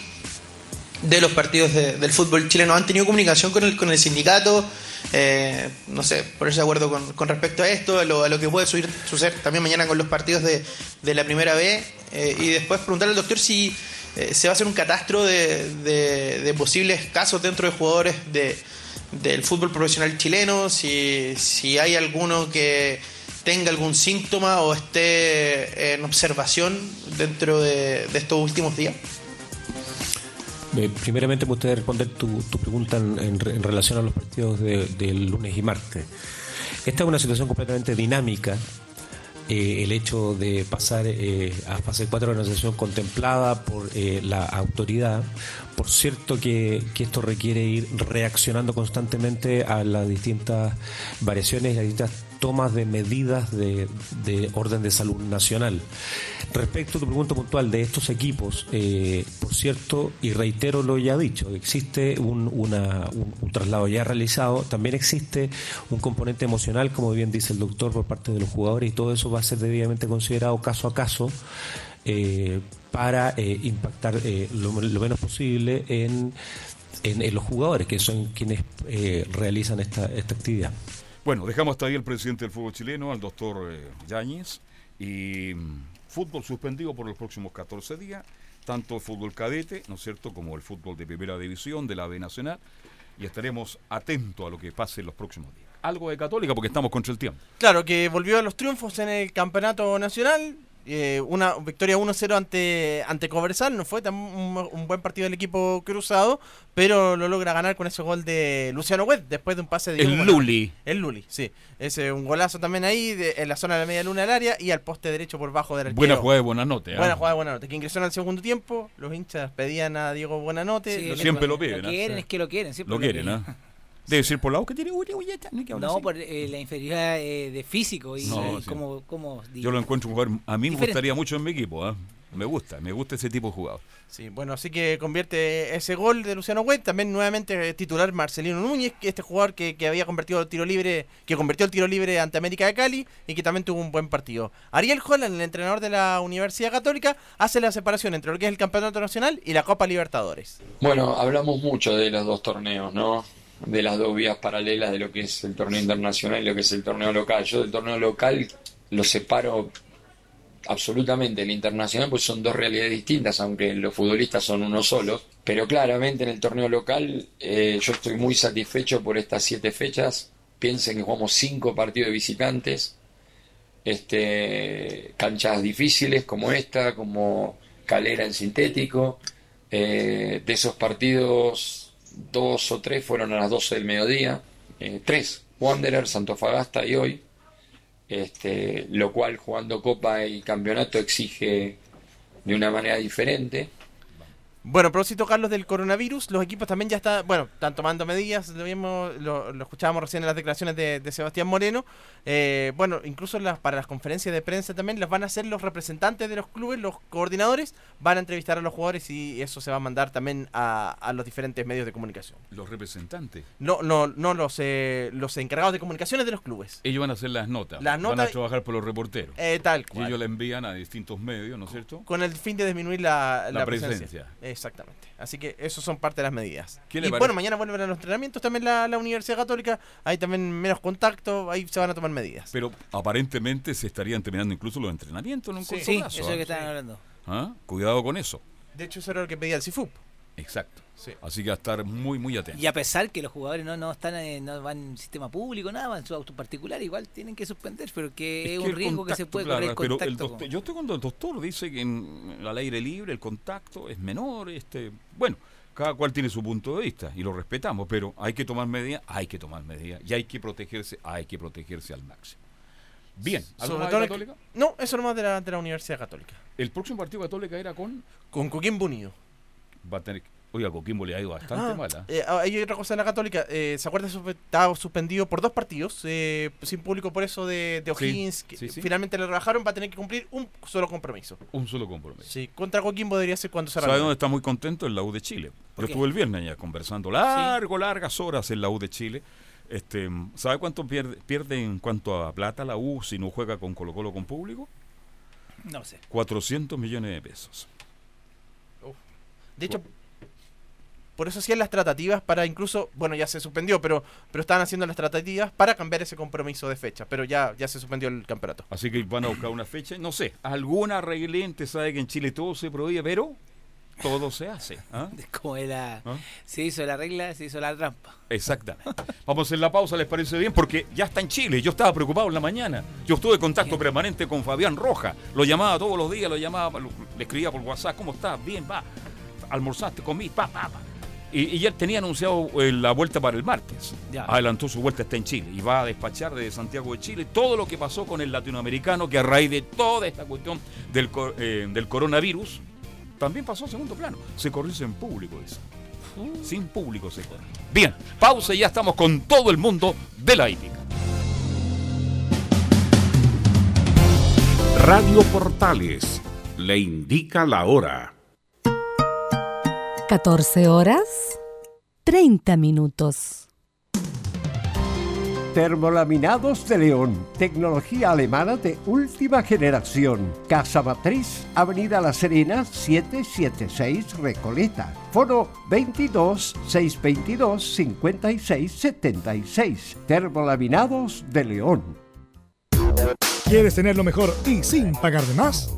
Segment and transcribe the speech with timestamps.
[1.03, 2.73] de los partidos de- del fútbol chileno.
[2.73, 4.65] ¿Han tenido comunicación con el, con el sindicato?
[5.13, 8.65] Eh, no sé, ponerse de acuerdo con, con respecto a esto, a lo, que puede
[8.65, 10.65] subir- suceder también mañana con los partidos de,
[11.03, 11.83] de la primera B.
[12.13, 13.75] eh, y después preguntarle al doctor si
[14.15, 18.57] eh, se va a hacer un catastro de, de- posibles casos dentro de jugadores de,
[19.21, 22.99] del fútbol profesional chileno, si, si hay alguno que
[23.47, 26.77] tenga algún síntoma o esté en observación
[27.17, 28.93] dentro de, de estos últimos días.
[30.75, 34.13] Eh, primeramente me gustaría responder tu, tu pregunta en, en re- en relación a los
[34.13, 36.03] partidos de- del lunes y martes.
[36.85, 38.57] Esta es una situación completamente dinámica.
[39.49, 44.19] eh, el hecho de pasar eh, a fase 4 de una situación contemplada por eh,
[44.21, 45.23] la autoridad.
[45.77, 50.73] Por cierto que, esto requiere ir reaccionando constantemente a las distintas
[51.21, 53.87] variaciones y las distintas tomas de medidas de,
[54.25, 55.81] de orden de salud nacional.
[56.53, 61.17] Respecto a tu pregunta puntual de estos equipos, eh, por cierto, y reitero lo ya
[61.17, 65.49] dicho, existe un, una- un- traslado ya realizado, también existe
[65.89, 69.11] un componente emocional, como bien dice el doctor, por parte de los jugadores, y todo
[69.13, 71.29] eso va a ser debidamente considerado caso a caso
[72.05, 72.59] eh,
[72.91, 76.33] para eh, impactar eh, lo, lo menos posible en,
[77.03, 80.71] en- en los jugadores, que son quienes eh, realizan esta, esta actividad.
[81.27, 84.61] Bueno, dejamos hasta ahí el presidente del fútbol chileno, al doctor eh, Yáñez,
[84.97, 88.25] y mm, fútbol suspendido por los próximos 14 días,
[88.63, 92.07] tanto el fútbol cadete, ¿no es cierto?, como el fútbol de primera división de la
[92.07, 92.59] B Nacional,
[93.19, 95.67] y estaremos atentos a lo que pase en los próximos días.
[95.81, 97.41] Algo de Católica, porque estamos contra el tiempo.
[97.57, 100.55] Claro, que volvió a los triunfos en el campeonato nacional.
[100.87, 103.75] Eh, una victoria 1-0 ante, ante Cobresal.
[103.75, 106.39] No fue tan un, un buen partido del equipo cruzado,
[106.73, 110.01] pero lo logra ganar con ese gol de Luciano Wet después de un pase de.
[110.01, 110.25] El.
[110.25, 110.71] Luli.
[110.85, 111.51] El Luli, sí.
[111.79, 114.55] Ese un golazo también ahí de- en la zona de la media luna del área
[114.59, 115.95] y al poste derecho por bajo del arquero.
[115.97, 116.95] Buena jugada de Buenanote.
[116.97, 118.89] Buena jugada de Buenanote, que ingresó en el segundo tiempo.
[118.97, 120.99] Los hinchas pedían a Diego Buenanote.
[120.99, 121.91] Sí, Lo- Siempre lo piden, Lo ¿ah?
[121.91, 122.73] quieren, es que lo quieren.
[122.73, 123.57] siempre Lo quieren, ¿ah?
[124.07, 124.99] Debe ser por la que tiene no
[125.59, 126.03] hay que hablar No, así.
[126.03, 128.67] por eh, la inferioridad eh, de físico y, No, y sí.
[128.69, 131.85] como, como Yo lo encuentro un jugador, a mí me gustaría mucho en mi equipo,
[131.85, 131.95] ¿ah?
[132.33, 133.81] Me gusta, me gusta ese tipo de jugador.
[134.09, 138.93] Sí, bueno, así que convierte ese gol de Luciano Huet, también nuevamente titular Marcelino Núñez,
[138.99, 142.19] que este jugador que, que había convertido el tiro libre, que convirtió el tiro libre
[142.19, 144.51] ante América de Cali y que también tuvo un buen partido.
[144.71, 148.51] Ariel Holland, el entrenador de la Universidad Católica, hace la separación entre lo que es
[148.51, 150.59] el Campeonato Nacional y la Copa Libertadores.
[150.81, 153.25] Bueno, hablamos mucho de los dos torneos, ¿no?
[153.65, 156.61] De las dos vías paralelas de lo que es el torneo internacional y lo que
[156.61, 157.43] es el torneo local.
[157.43, 158.47] Yo del torneo local
[158.91, 159.71] lo separo
[160.67, 165.21] absolutamente del internacional, pues son dos realidades distintas, aunque los futbolistas son uno solo.
[165.43, 170.31] Pero claramente en el torneo local eh, yo estoy muy satisfecho por estas siete fechas.
[170.59, 172.95] Piensen que jugamos cinco partidos de visitantes,
[173.85, 179.19] este, canchas difíciles como esta, como Calera en sintético.
[179.69, 181.86] Eh, de esos partidos,
[182.31, 184.41] dos o tres fueron a las 12 del mediodía.
[184.79, 187.21] Eh, tres, Wanderers, Antofagasta y hoy.
[188.09, 191.75] Este, lo cual jugando Copa y Campeonato exige
[192.45, 193.69] de una manera diferente.
[194.69, 198.49] Bueno, a propósito, Carlos, del coronavirus, los equipos también ya están, bueno, están tomando medidas,
[198.49, 201.85] lo, vimos, lo, lo escuchábamos recién en las declaraciones de, de Sebastián Moreno.
[202.25, 205.61] Eh, bueno, incluso las, para las conferencias de prensa también las van a hacer los
[205.61, 209.71] representantes de los clubes, los coordinadores, van a entrevistar a los jugadores y eso se
[209.71, 212.37] va a mandar también a, a los diferentes medios de comunicación.
[212.49, 213.45] Los representantes.
[213.59, 216.81] No, no, no los, eh, los encargados de comunicaciones de los clubes.
[216.83, 217.81] Ellos van a hacer las notas.
[217.81, 219.33] Las Van notas- a trabajar por los reporteros.
[219.37, 220.07] Eh, tal Y cual.
[220.07, 222.01] ellos la envían a distintos medios, ¿no es cierto?
[222.03, 223.97] Con el fin de disminuir la, La presencia.
[223.99, 224.27] presencia.
[224.57, 225.07] Exactamente.
[225.19, 226.81] Así que esos son parte de las medidas.
[226.89, 227.19] ¿Qué Y parece?
[227.19, 229.79] bueno, mañana vuelven a los entrenamientos también la, la Universidad Católica.
[230.03, 232.49] Hay también menos contacto, ahí se van a tomar medidas.
[232.51, 235.69] Pero aparentemente se estarían terminando incluso los entrenamientos en un Sí.
[235.75, 236.35] corto Sí, plazo, eso es lo ¿ah?
[236.35, 236.99] que estaban hablando.
[237.27, 237.53] ¿Ah?
[237.65, 238.41] Cuidado con eso.
[238.73, 239.89] De hecho, eso era lo que pedía el CIFUP.
[240.37, 240.81] Exacto.
[240.95, 241.11] Sí.
[241.21, 242.61] Así que a estar muy, muy atentos.
[242.63, 245.71] Y a pesar que los jugadores no, no están en, no van en sistema público,
[245.71, 248.75] nada, van en su auto particular, igual tienen que suspender, pero que es, que un
[248.75, 250.09] riesgo que se puede claro, correr el pero contacto.
[250.11, 253.19] el doctor- con- yo estoy cuando el doctor dice que en, al aire libre el
[253.19, 255.37] contacto es menor, este, bueno,
[255.75, 259.03] Cada cual tiene su punto de vista y lo respetamos, pero hay que tomar medidas,
[259.05, 262.41] hay que tomar medidas y hay que protegerse, hay que protegerse al máximo.
[263.17, 264.35] Bien, ¿algo más de Católica?
[264.55, 266.33] No, eso nomás de la, de la Universidad Católica.
[266.57, 268.03] El próximo partido Católica era con.
[268.31, 269.11] Con Coquimbo Unido.
[269.91, 270.23] Va a tener.
[270.53, 271.89] Oiga, Coquimbo le ha ido bastante Ah, mal.
[271.93, 272.05] ¿ah?
[272.07, 273.45] eh, ah, hay otra cosa en la Católica.
[273.49, 274.07] eh, ¿Se acuerda?
[274.07, 278.43] Estaba suspendido por dos partidos, eh, sin público por eso de, de Sí, O'Higgins.
[278.43, 278.81] que sí, sí.
[278.81, 281.37] Finalmente le rebajaron, va a tener que cumplir un solo compromiso.
[281.51, 282.23] Un solo compromiso.
[282.29, 284.87] Sí, contra Coquimbo debería ser cuando se ¿Sabe dónde está muy contento?
[284.87, 285.51] En la U de Chile.
[285.75, 285.93] ¿Por Yo qué?
[285.93, 289.21] estuve el viernes ya conversando largo, largas horas en la U de Chile.
[289.69, 293.73] Este, ¿Sabe cuánto pierde, pierde en cuanto a plata la U si no juega con
[293.75, 294.69] Colo Colo con público?
[295.65, 295.99] No sé.
[296.07, 297.67] 400 millones de pesos.
[299.57, 299.81] De hecho,
[301.15, 304.85] por eso hacían las tratativas para incluso, bueno, ya se suspendió, pero pero estaban haciendo
[304.85, 308.65] las tratativas para cambiar ese compromiso de fecha, pero ya ya se suspendió el campeonato.
[308.69, 312.31] Así que van a buscar una fecha, no sé, alguna reglente, sabe que en Chile
[312.31, 313.33] todo se prohíbe, pero
[313.99, 314.77] todo se hace.
[314.93, 315.09] ¿ah?
[315.41, 316.03] Como era.
[316.05, 316.17] ¿Ah?
[316.45, 318.15] Se hizo la regla, se hizo la trampa.
[318.29, 318.91] Exactamente.
[319.25, 320.53] Vamos a hacer la pausa, ¿les parece bien?
[320.53, 321.63] Porque ya está en Chile.
[321.63, 322.83] Yo estaba preocupado en la mañana.
[323.07, 325.15] Yo estuve en contacto permanente con Fabián Roja.
[325.33, 327.95] Lo llamaba todos los días, lo llamaba, lo- le escribía por WhatsApp.
[327.95, 328.43] ¿Cómo estás?
[328.45, 328.83] Bien, va.
[329.49, 330.79] Almorzaste, comí, pa, pa, pa.
[331.31, 333.93] Y, y ya tenía anunciado eh, la vuelta para el martes.
[334.11, 334.25] Ya.
[334.25, 335.47] Adelantó su vuelta, está en Chile.
[335.53, 339.09] Y va a despachar desde Santiago de Chile todo lo que pasó con el latinoamericano,
[339.09, 340.59] que a raíz de toda esta cuestión
[340.93, 342.61] del, eh, del coronavirus,
[343.19, 344.17] también pasó a segundo plano.
[344.37, 345.57] Se corrió en público eso.
[346.43, 347.43] Sin público se corre.
[347.73, 350.77] Bien, pausa y ya estamos con todo el mundo de la hípica.
[354.79, 356.21] Radio Portales
[356.57, 358.16] le indica la hora.
[360.09, 361.01] 14 horas
[362.05, 363.49] 30 minutos.
[365.53, 370.31] Termolaminados de León, tecnología alemana de última generación.
[370.47, 374.93] Casa Matriz, Avenida La Serena, 776 Recoleta.
[375.11, 379.97] Foro 22 622 56 76.
[380.07, 381.83] Termolaminados de León.
[383.43, 385.77] ¿Quieres tener lo mejor y sin pagar de más?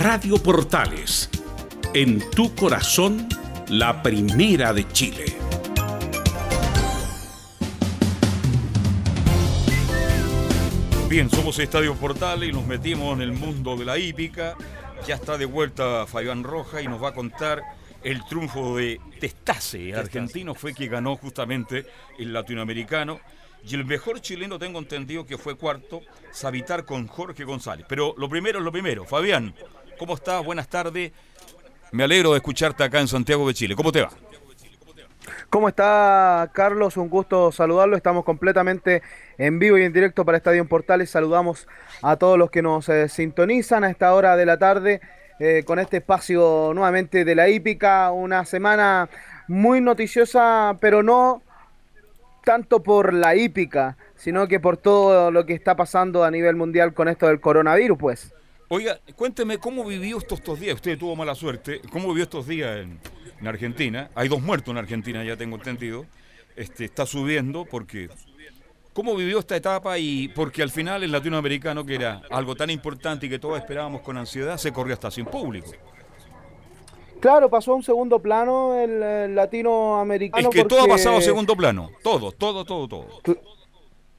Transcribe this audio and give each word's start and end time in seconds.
Radio 0.00 0.40
Portales, 0.40 1.28
en 1.92 2.20
tu 2.30 2.54
corazón, 2.54 3.28
la 3.68 4.00
primera 4.00 4.72
de 4.72 4.86
Chile. 4.92 5.24
Bien, 11.08 11.28
somos 11.28 11.58
Estadio 11.58 11.96
Portales 11.96 12.48
y 12.48 12.52
nos 12.52 12.64
metimos 12.64 13.16
en 13.16 13.22
el 13.22 13.32
mundo 13.32 13.76
de 13.76 13.84
la 13.84 13.98
hípica. 13.98 14.54
Ya 15.04 15.16
está 15.16 15.36
de 15.36 15.46
vuelta 15.46 16.06
Fabián 16.06 16.44
Roja 16.44 16.80
y 16.80 16.86
nos 16.86 17.02
va 17.02 17.08
a 17.08 17.14
contar 17.14 17.60
el 18.04 18.24
triunfo 18.26 18.76
de 18.76 19.00
Testase, 19.18 19.96
argentino, 19.96 20.54
fue 20.54 20.74
que 20.74 20.86
ganó 20.86 21.16
justamente 21.16 21.86
el 22.20 22.32
latinoamericano. 22.32 23.18
Y 23.68 23.74
el 23.74 23.84
mejor 23.84 24.20
chileno, 24.20 24.60
tengo 24.60 24.78
entendido 24.78 25.26
que 25.26 25.36
fue 25.36 25.56
cuarto, 25.56 26.02
Sabitar 26.30 26.84
con 26.84 27.08
Jorge 27.08 27.42
González. 27.42 27.84
Pero 27.88 28.14
lo 28.16 28.28
primero 28.28 28.60
es 28.60 28.64
lo 28.64 28.70
primero. 28.70 29.04
Fabián, 29.04 29.52
¿cómo 29.98 30.14
estás? 30.14 30.42
Buenas 30.44 30.68
tardes. 30.68 31.12
Me 31.90 32.04
alegro 32.04 32.30
de 32.30 32.36
escucharte 32.36 32.84
acá 32.84 33.00
en 33.00 33.08
Santiago 33.08 33.46
de 33.46 33.54
Chile. 33.54 33.74
¿Cómo 33.74 33.92
te 33.92 34.02
va? 34.02 34.10
¿Cómo 35.50 35.68
está 35.68 36.48
Carlos? 36.52 36.96
Un 36.96 37.08
gusto 37.08 37.52
saludarlo. 37.52 37.96
Estamos 37.96 38.24
completamente 38.24 39.02
en 39.36 39.58
vivo 39.58 39.76
y 39.76 39.82
en 39.82 39.92
directo 39.92 40.24
para 40.24 40.38
Estadio 40.38 40.62
en 40.62 40.68
Portales. 40.68 41.10
Saludamos 41.10 41.66
a 42.02 42.16
todos 42.16 42.38
los 42.38 42.50
que 42.50 42.62
nos 42.62 42.88
eh, 42.88 43.08
sintonizan 43.08 43.84
a 43.84 43.90
esta 43.90 44.14
hora 44.14 44.36
de 44.36 44.46
la 44.46 44.58
tarde 44.58 45.00
eh, 45.40 45.64
con 45.66 45.78
este 45.78 45.98
espacio 45.98 46.72
nuevamente 46.74 47.24
de 47.24 47.34
la 47.34 47.48
hípica. 47.48 48.12
Una 48.12 48.44
semana 48.44 49.08
muy 49.48 49.80
noticiosa, 49.80 50.76
pero 50.80 51.02
no 51.02 51.42
tanto 52.44 52.82
por 52.82 53.12
la 53.12 53.34
hípica, 53.34 53.96
sino 54.16 54.46
que 54.48 54.60
por 54.60 54.76
todo 54.76 55.30
lo 55.30 55.44
que 55.44 55.54
está 55.54 55.76
pasando 55.76 56.24
a 56.24 56.30
nivel 56.30 56.56
mundial 56.56 56.94
con 56.94 57.08
esto 57.08 57.26
del 57.26 57.40
coronavirus, 57.40 57.98
pues. 57.98 58.32
Oiga, 58.68 59.00
cuénteme 59.16 59.58
cómo 59.58 59.84
vivió 59.84 60.18
estos, 60.18 60.40
estos 60.40 60.60
días. 60.60 60.74
Usted 60.74 60.98
tuvo 60.98 61.16
mala 61.16 61.34
suerte. 61.34 61.80
¿Cómo 61.90 62.08
vivió 62.08 62.24
estos 62.24 62.46
días 62.46 62.78
en, 62.78 62.98
en 63.40 63.46
Argentina? 63.46 64.10
Hay 64.14 64.28
dos 64.28 64.42
muertos 64.42 64.72
en 64.72 64.78
Argentina, 64.78 65.24
ya 65.24 65.36
tengo 65.36 65.56
entendido. 65.56 66.06
Este, 66.54 66.84
está 66.84 67.06
subiendo 67.06 67.64
porque 67.64 68.08
¿Cómo 68.98 69.14
vivió 69.14 69.38
esta 69.38 69.54
etapa? 69.54 69.96
Y 69.96 70.26
porque 70.26 70.60
al 70.60 70.70
final 70.70 71.04
el 71.04 71.12
latinoamericano, 71.12 71.86
que 71.86 71.94
era 71.94 72.20
algo 72.30 72.56
tan 72.56 72.68
importante 72.68 73.26
y 73.26 73.28
que 73.28 73.38
todos 73.38 73.56
esperábamos 73.56 74.00
con 74.00 74.18
ansiedad, 74.18 74.56
se 74.56 74.72
corrió 74.72 74.94
hasta 74.94 75.08
sin 75.08 75.24
público. 75.24 75.70
Claro, 77.20 77.48
pasó 77.48 77.70
a 77.70 77.74
un 77.76 77.84
segundo 77.84 78.18
plano 78.18 78.74
el, 78.74 79.00
el 79.00 79.34
latinoamericano. 79.36 80.48
Es 80.48 80.52
que 80.52 80.64
todo 80.64 80.82
ha 80.82 80.88
pasado 80.88 81.16
a 81.18 81.20
segundo 81.20 81.54
plano. 81.54 81.90
Todo, 82.02 82.32
todo, 82.32 82.64
todo, 82.64 82.88
todo. 82.88 83.06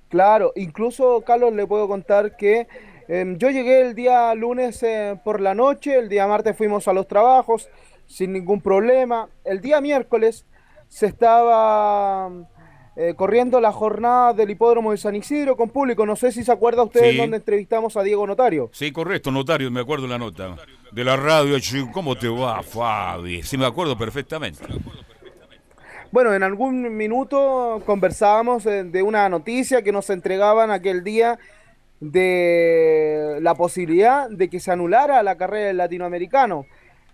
Claro, 0.08 0.54
incluso 0.56 1.22
Carlos 1.28 1.54
le 1.54 1.68
puedo 1.68 1.86
contar 1.90 2.38
que 2.38 2.70
eh, 3.10 3.36
yo 3.38 3.50
llegué 3.50 3.82
el 3.82 3.96
día 3.96 4.34
lunes 4.36 4.82
eh, 4.84 5.20
por 5.24 5.42
la 5.42 5.54
noche, 5.56 5.98
el 5.98 6.08
día 6.08 6.28
martes 6.28 6.56
fuimos 6.56 6.88
a 6.88 6.94
los 6.94 7.08
trabajos 7.08 7.68
sin 8.06 8.32
ningún 8.34 8.62
problema. 8.62 9.28
El 9.44 9.60
día 9.62 9.82
miércoles 9.82 10.46
se 10.88 11.08
estaba 11.08 12.30
eh, 12.96 13.14
corriendo 13.16 13.60
la 13.62 13.72
jornada 13.72 14.34
del 14.34 14.50
hipódromo 14.50 14.92
de 14.92 14.98
San 14.98 15.16
Isidro 15.16 15.56
con 15.58 15.70
público. 15.70 16.06
No 16.06 16.16
sé 16.16 16.32
si 16.32 16.44
se 16.44 16.52
acuerda 16.52 16.84
usted 16.84 17.12
Sí. 17.12 17.18
donde 17.18 17.38
entrevistamos 17.38 17.98
a 17.98 18.04
Diego 18.04 18.26
Notario. 18.26 18.70
Sí, 18.74 18.92
correcto, 18.92 19.32
notario, 19.32 19.70
me 19.72 19.82
acuerdo 19.82 20.08
la 20.08 20.18
nota. 20.18 20.56
De 20.92 21.04
la 21.04 21.16
radio, 21.16 21.60
chico, 21.60 21.90
¿cómo 21.92 22.16
te 22.16 22.28
va, 22.28 22.64
Fabi? 22.64 23.44
Sí, 23.44 23.58
me 23.58 23.66
acuerdo 23.66 23.98
perfectamente. 23.98 24.64
Bueno, 26.12 26.34
en 26.34 26.42
algún 26.42 26.96
minuto 26.98 27.84
conversábamos 27.86 28.66
eh, 28.66 28.84
de 28.84 29.04
una 29.04 29.30
noticia 29.30 29.84
que 29.84 29.92
nos 29.92 30.10
entregaban 30.10 30.72
aquel 30.72 31.04
día 31.04 31.38
de 32.00 33.40
la 33.42 33.56
posibilidad 33.56 34.30
de 34.30 34.50
que 34.50 34.60
se 34.60 34.72
anulara 34.72 35.22
la 35.24 35.36
carrera 35.36 35.68
del 35.68 35.78
latinoamericano. 35.78 36.66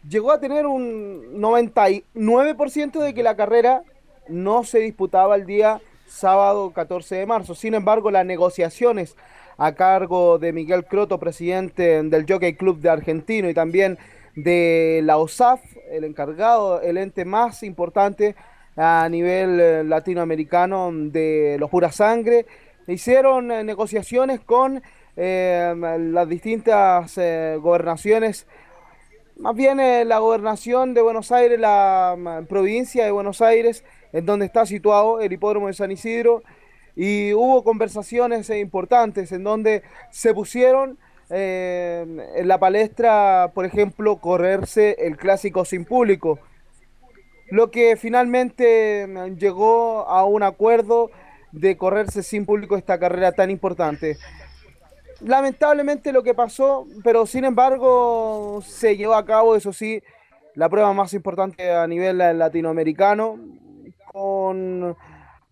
Llegó 0.08 0.32
a 0.32 0.40
tener 0.40 0.68
un 0.68 1.42
99% 1.42 3.00
de 3.00 3.14
que 3.14 3.24
la 3.24 3.36
carrera 3.36 3.84
no 4.28 4.64
se 4.64 4.80
disputaba 4.80 5.36
el 5.36 5.46
día 5.46 5.82
sábado 6.06 6.72
14 6.72 7.16
de 7.16 7.26
marzo. 7.26 7.56
Sin 7.56 7.74
embargo, 7.74 8.12
las 8.12 8.26
negociaciones 8.26 9.16
a 9.58 9.74
cargo 9.74 10.38
de 10.38 10.54
Miguel 10.54 10.86
Croto, 10.86 11.20
presidente 11.20 12.04
del 12.04 12.26
Jockey 12.28 12.56
Club 12.56 12.80
de 12.80 12.90
Argentino 12.90 13.50
y 13.50 13.54
también 13.54 13.98
de 14.36 15.02
la 15.04 15.18
OSAF, 15.18 15.62
el 15.90 16.04
encargado, 16.04 16.82
el 16.82 16.98
ente 16.98 17.26
más 17.26 17.64
importante 17.64 18.36
a 18.76 19.08
nivel 19.10 19.60
eh, 19.60 19.84
latinoamericano 19.86 20.92
de 20.92 21.56
los 21.60 21.70
pura 21.70 21.92
sangre, 21.92 22.46
hicieron 22.88 23.52
eh, 23.52 23.64
negociaciones 23.64 24.40
con 24.40 24.82
eh, 25.18 25.74
las 26.12 26.28
distintas 26.28 27.18
eh, 27.18 27.58
gobernaciones. 27.62 28.48
Más 29.38 29.56
bien 29.56 29.80
eh, 29.80 30.06
la 30.06 30.20
gobernación 30.20 30.94
de 30.94 31.02
Buenos 31.02 31.32
Aires, 31.32 31.60
la 31.60 32.44
provincia 32.48 33.06
de 33.06 33.12
Buenos 33.12 33.42
Aires, 33.42 33.84
en 34.14 34.26
donde 34.26 34.46
está 34.46 34.66
situado 34.66 35.20
el 35.20 35.32
hipódromo 35.32 35.68
de 35.68 35.74
San 35.74 35.92
Isidro, 35.92 36.42
y 36.96 37.34
hubo 37.34 37.64
conversaciones 37.64 38.50
importantes 38.50 39.32
en 39.34 39.44
donde 39.44 39.84
se 40.12 40.34
pusieron 40.34 40.98
eh, 41.30 42.06
en 42.36 42.48
la 42.48 42.60
palestra, 42.60 43.52
por 43.54 43.66
ejemplo, 43.66 44.18
correrse 44.18 44.96
el 45.00 45.18
clásico 45.18 45.66
sin 45.66 45.84
público, 45.84 46.40
lo 47.50 47.72
que 47.72 47.96
finalmente 47.98 49.08
mm, 49.08 49.38
llegó 49.38 50.08
a 50.08 50.24
un 50.26 50.44
acuerdo 50.44 51.12
de 51.56 51.78
correrse 51.78 52.22
sin 52.22 52.46
público 52.46 52.76
esta 52.76 53.00
carrera 53.00 53.32
tan 53.32 53.50
importante. 53.50 54.18
Lamentablemente 55.22 56.12
lo 56.12 56.24
que 56.24 56.34
pasó, 56.34 56.86
pero 57.04 57.26
sin 57.26 57.46
embargo 57.46 58.62
se 58.66 58.98
llevó 58.98 59.16
a 59.16 59.26
cabo, 59.26 59.56
eso 59.56 59.72
sí, 59.72 60.04
la 60.56 60.70
prueba 60.70 60.94
más 60.94 61.14
importante 61.14 61.72
a 61.72 61.88
nivel 61.88 62.18
latinoamericano, 62.18 63.40
con 64.12 64.96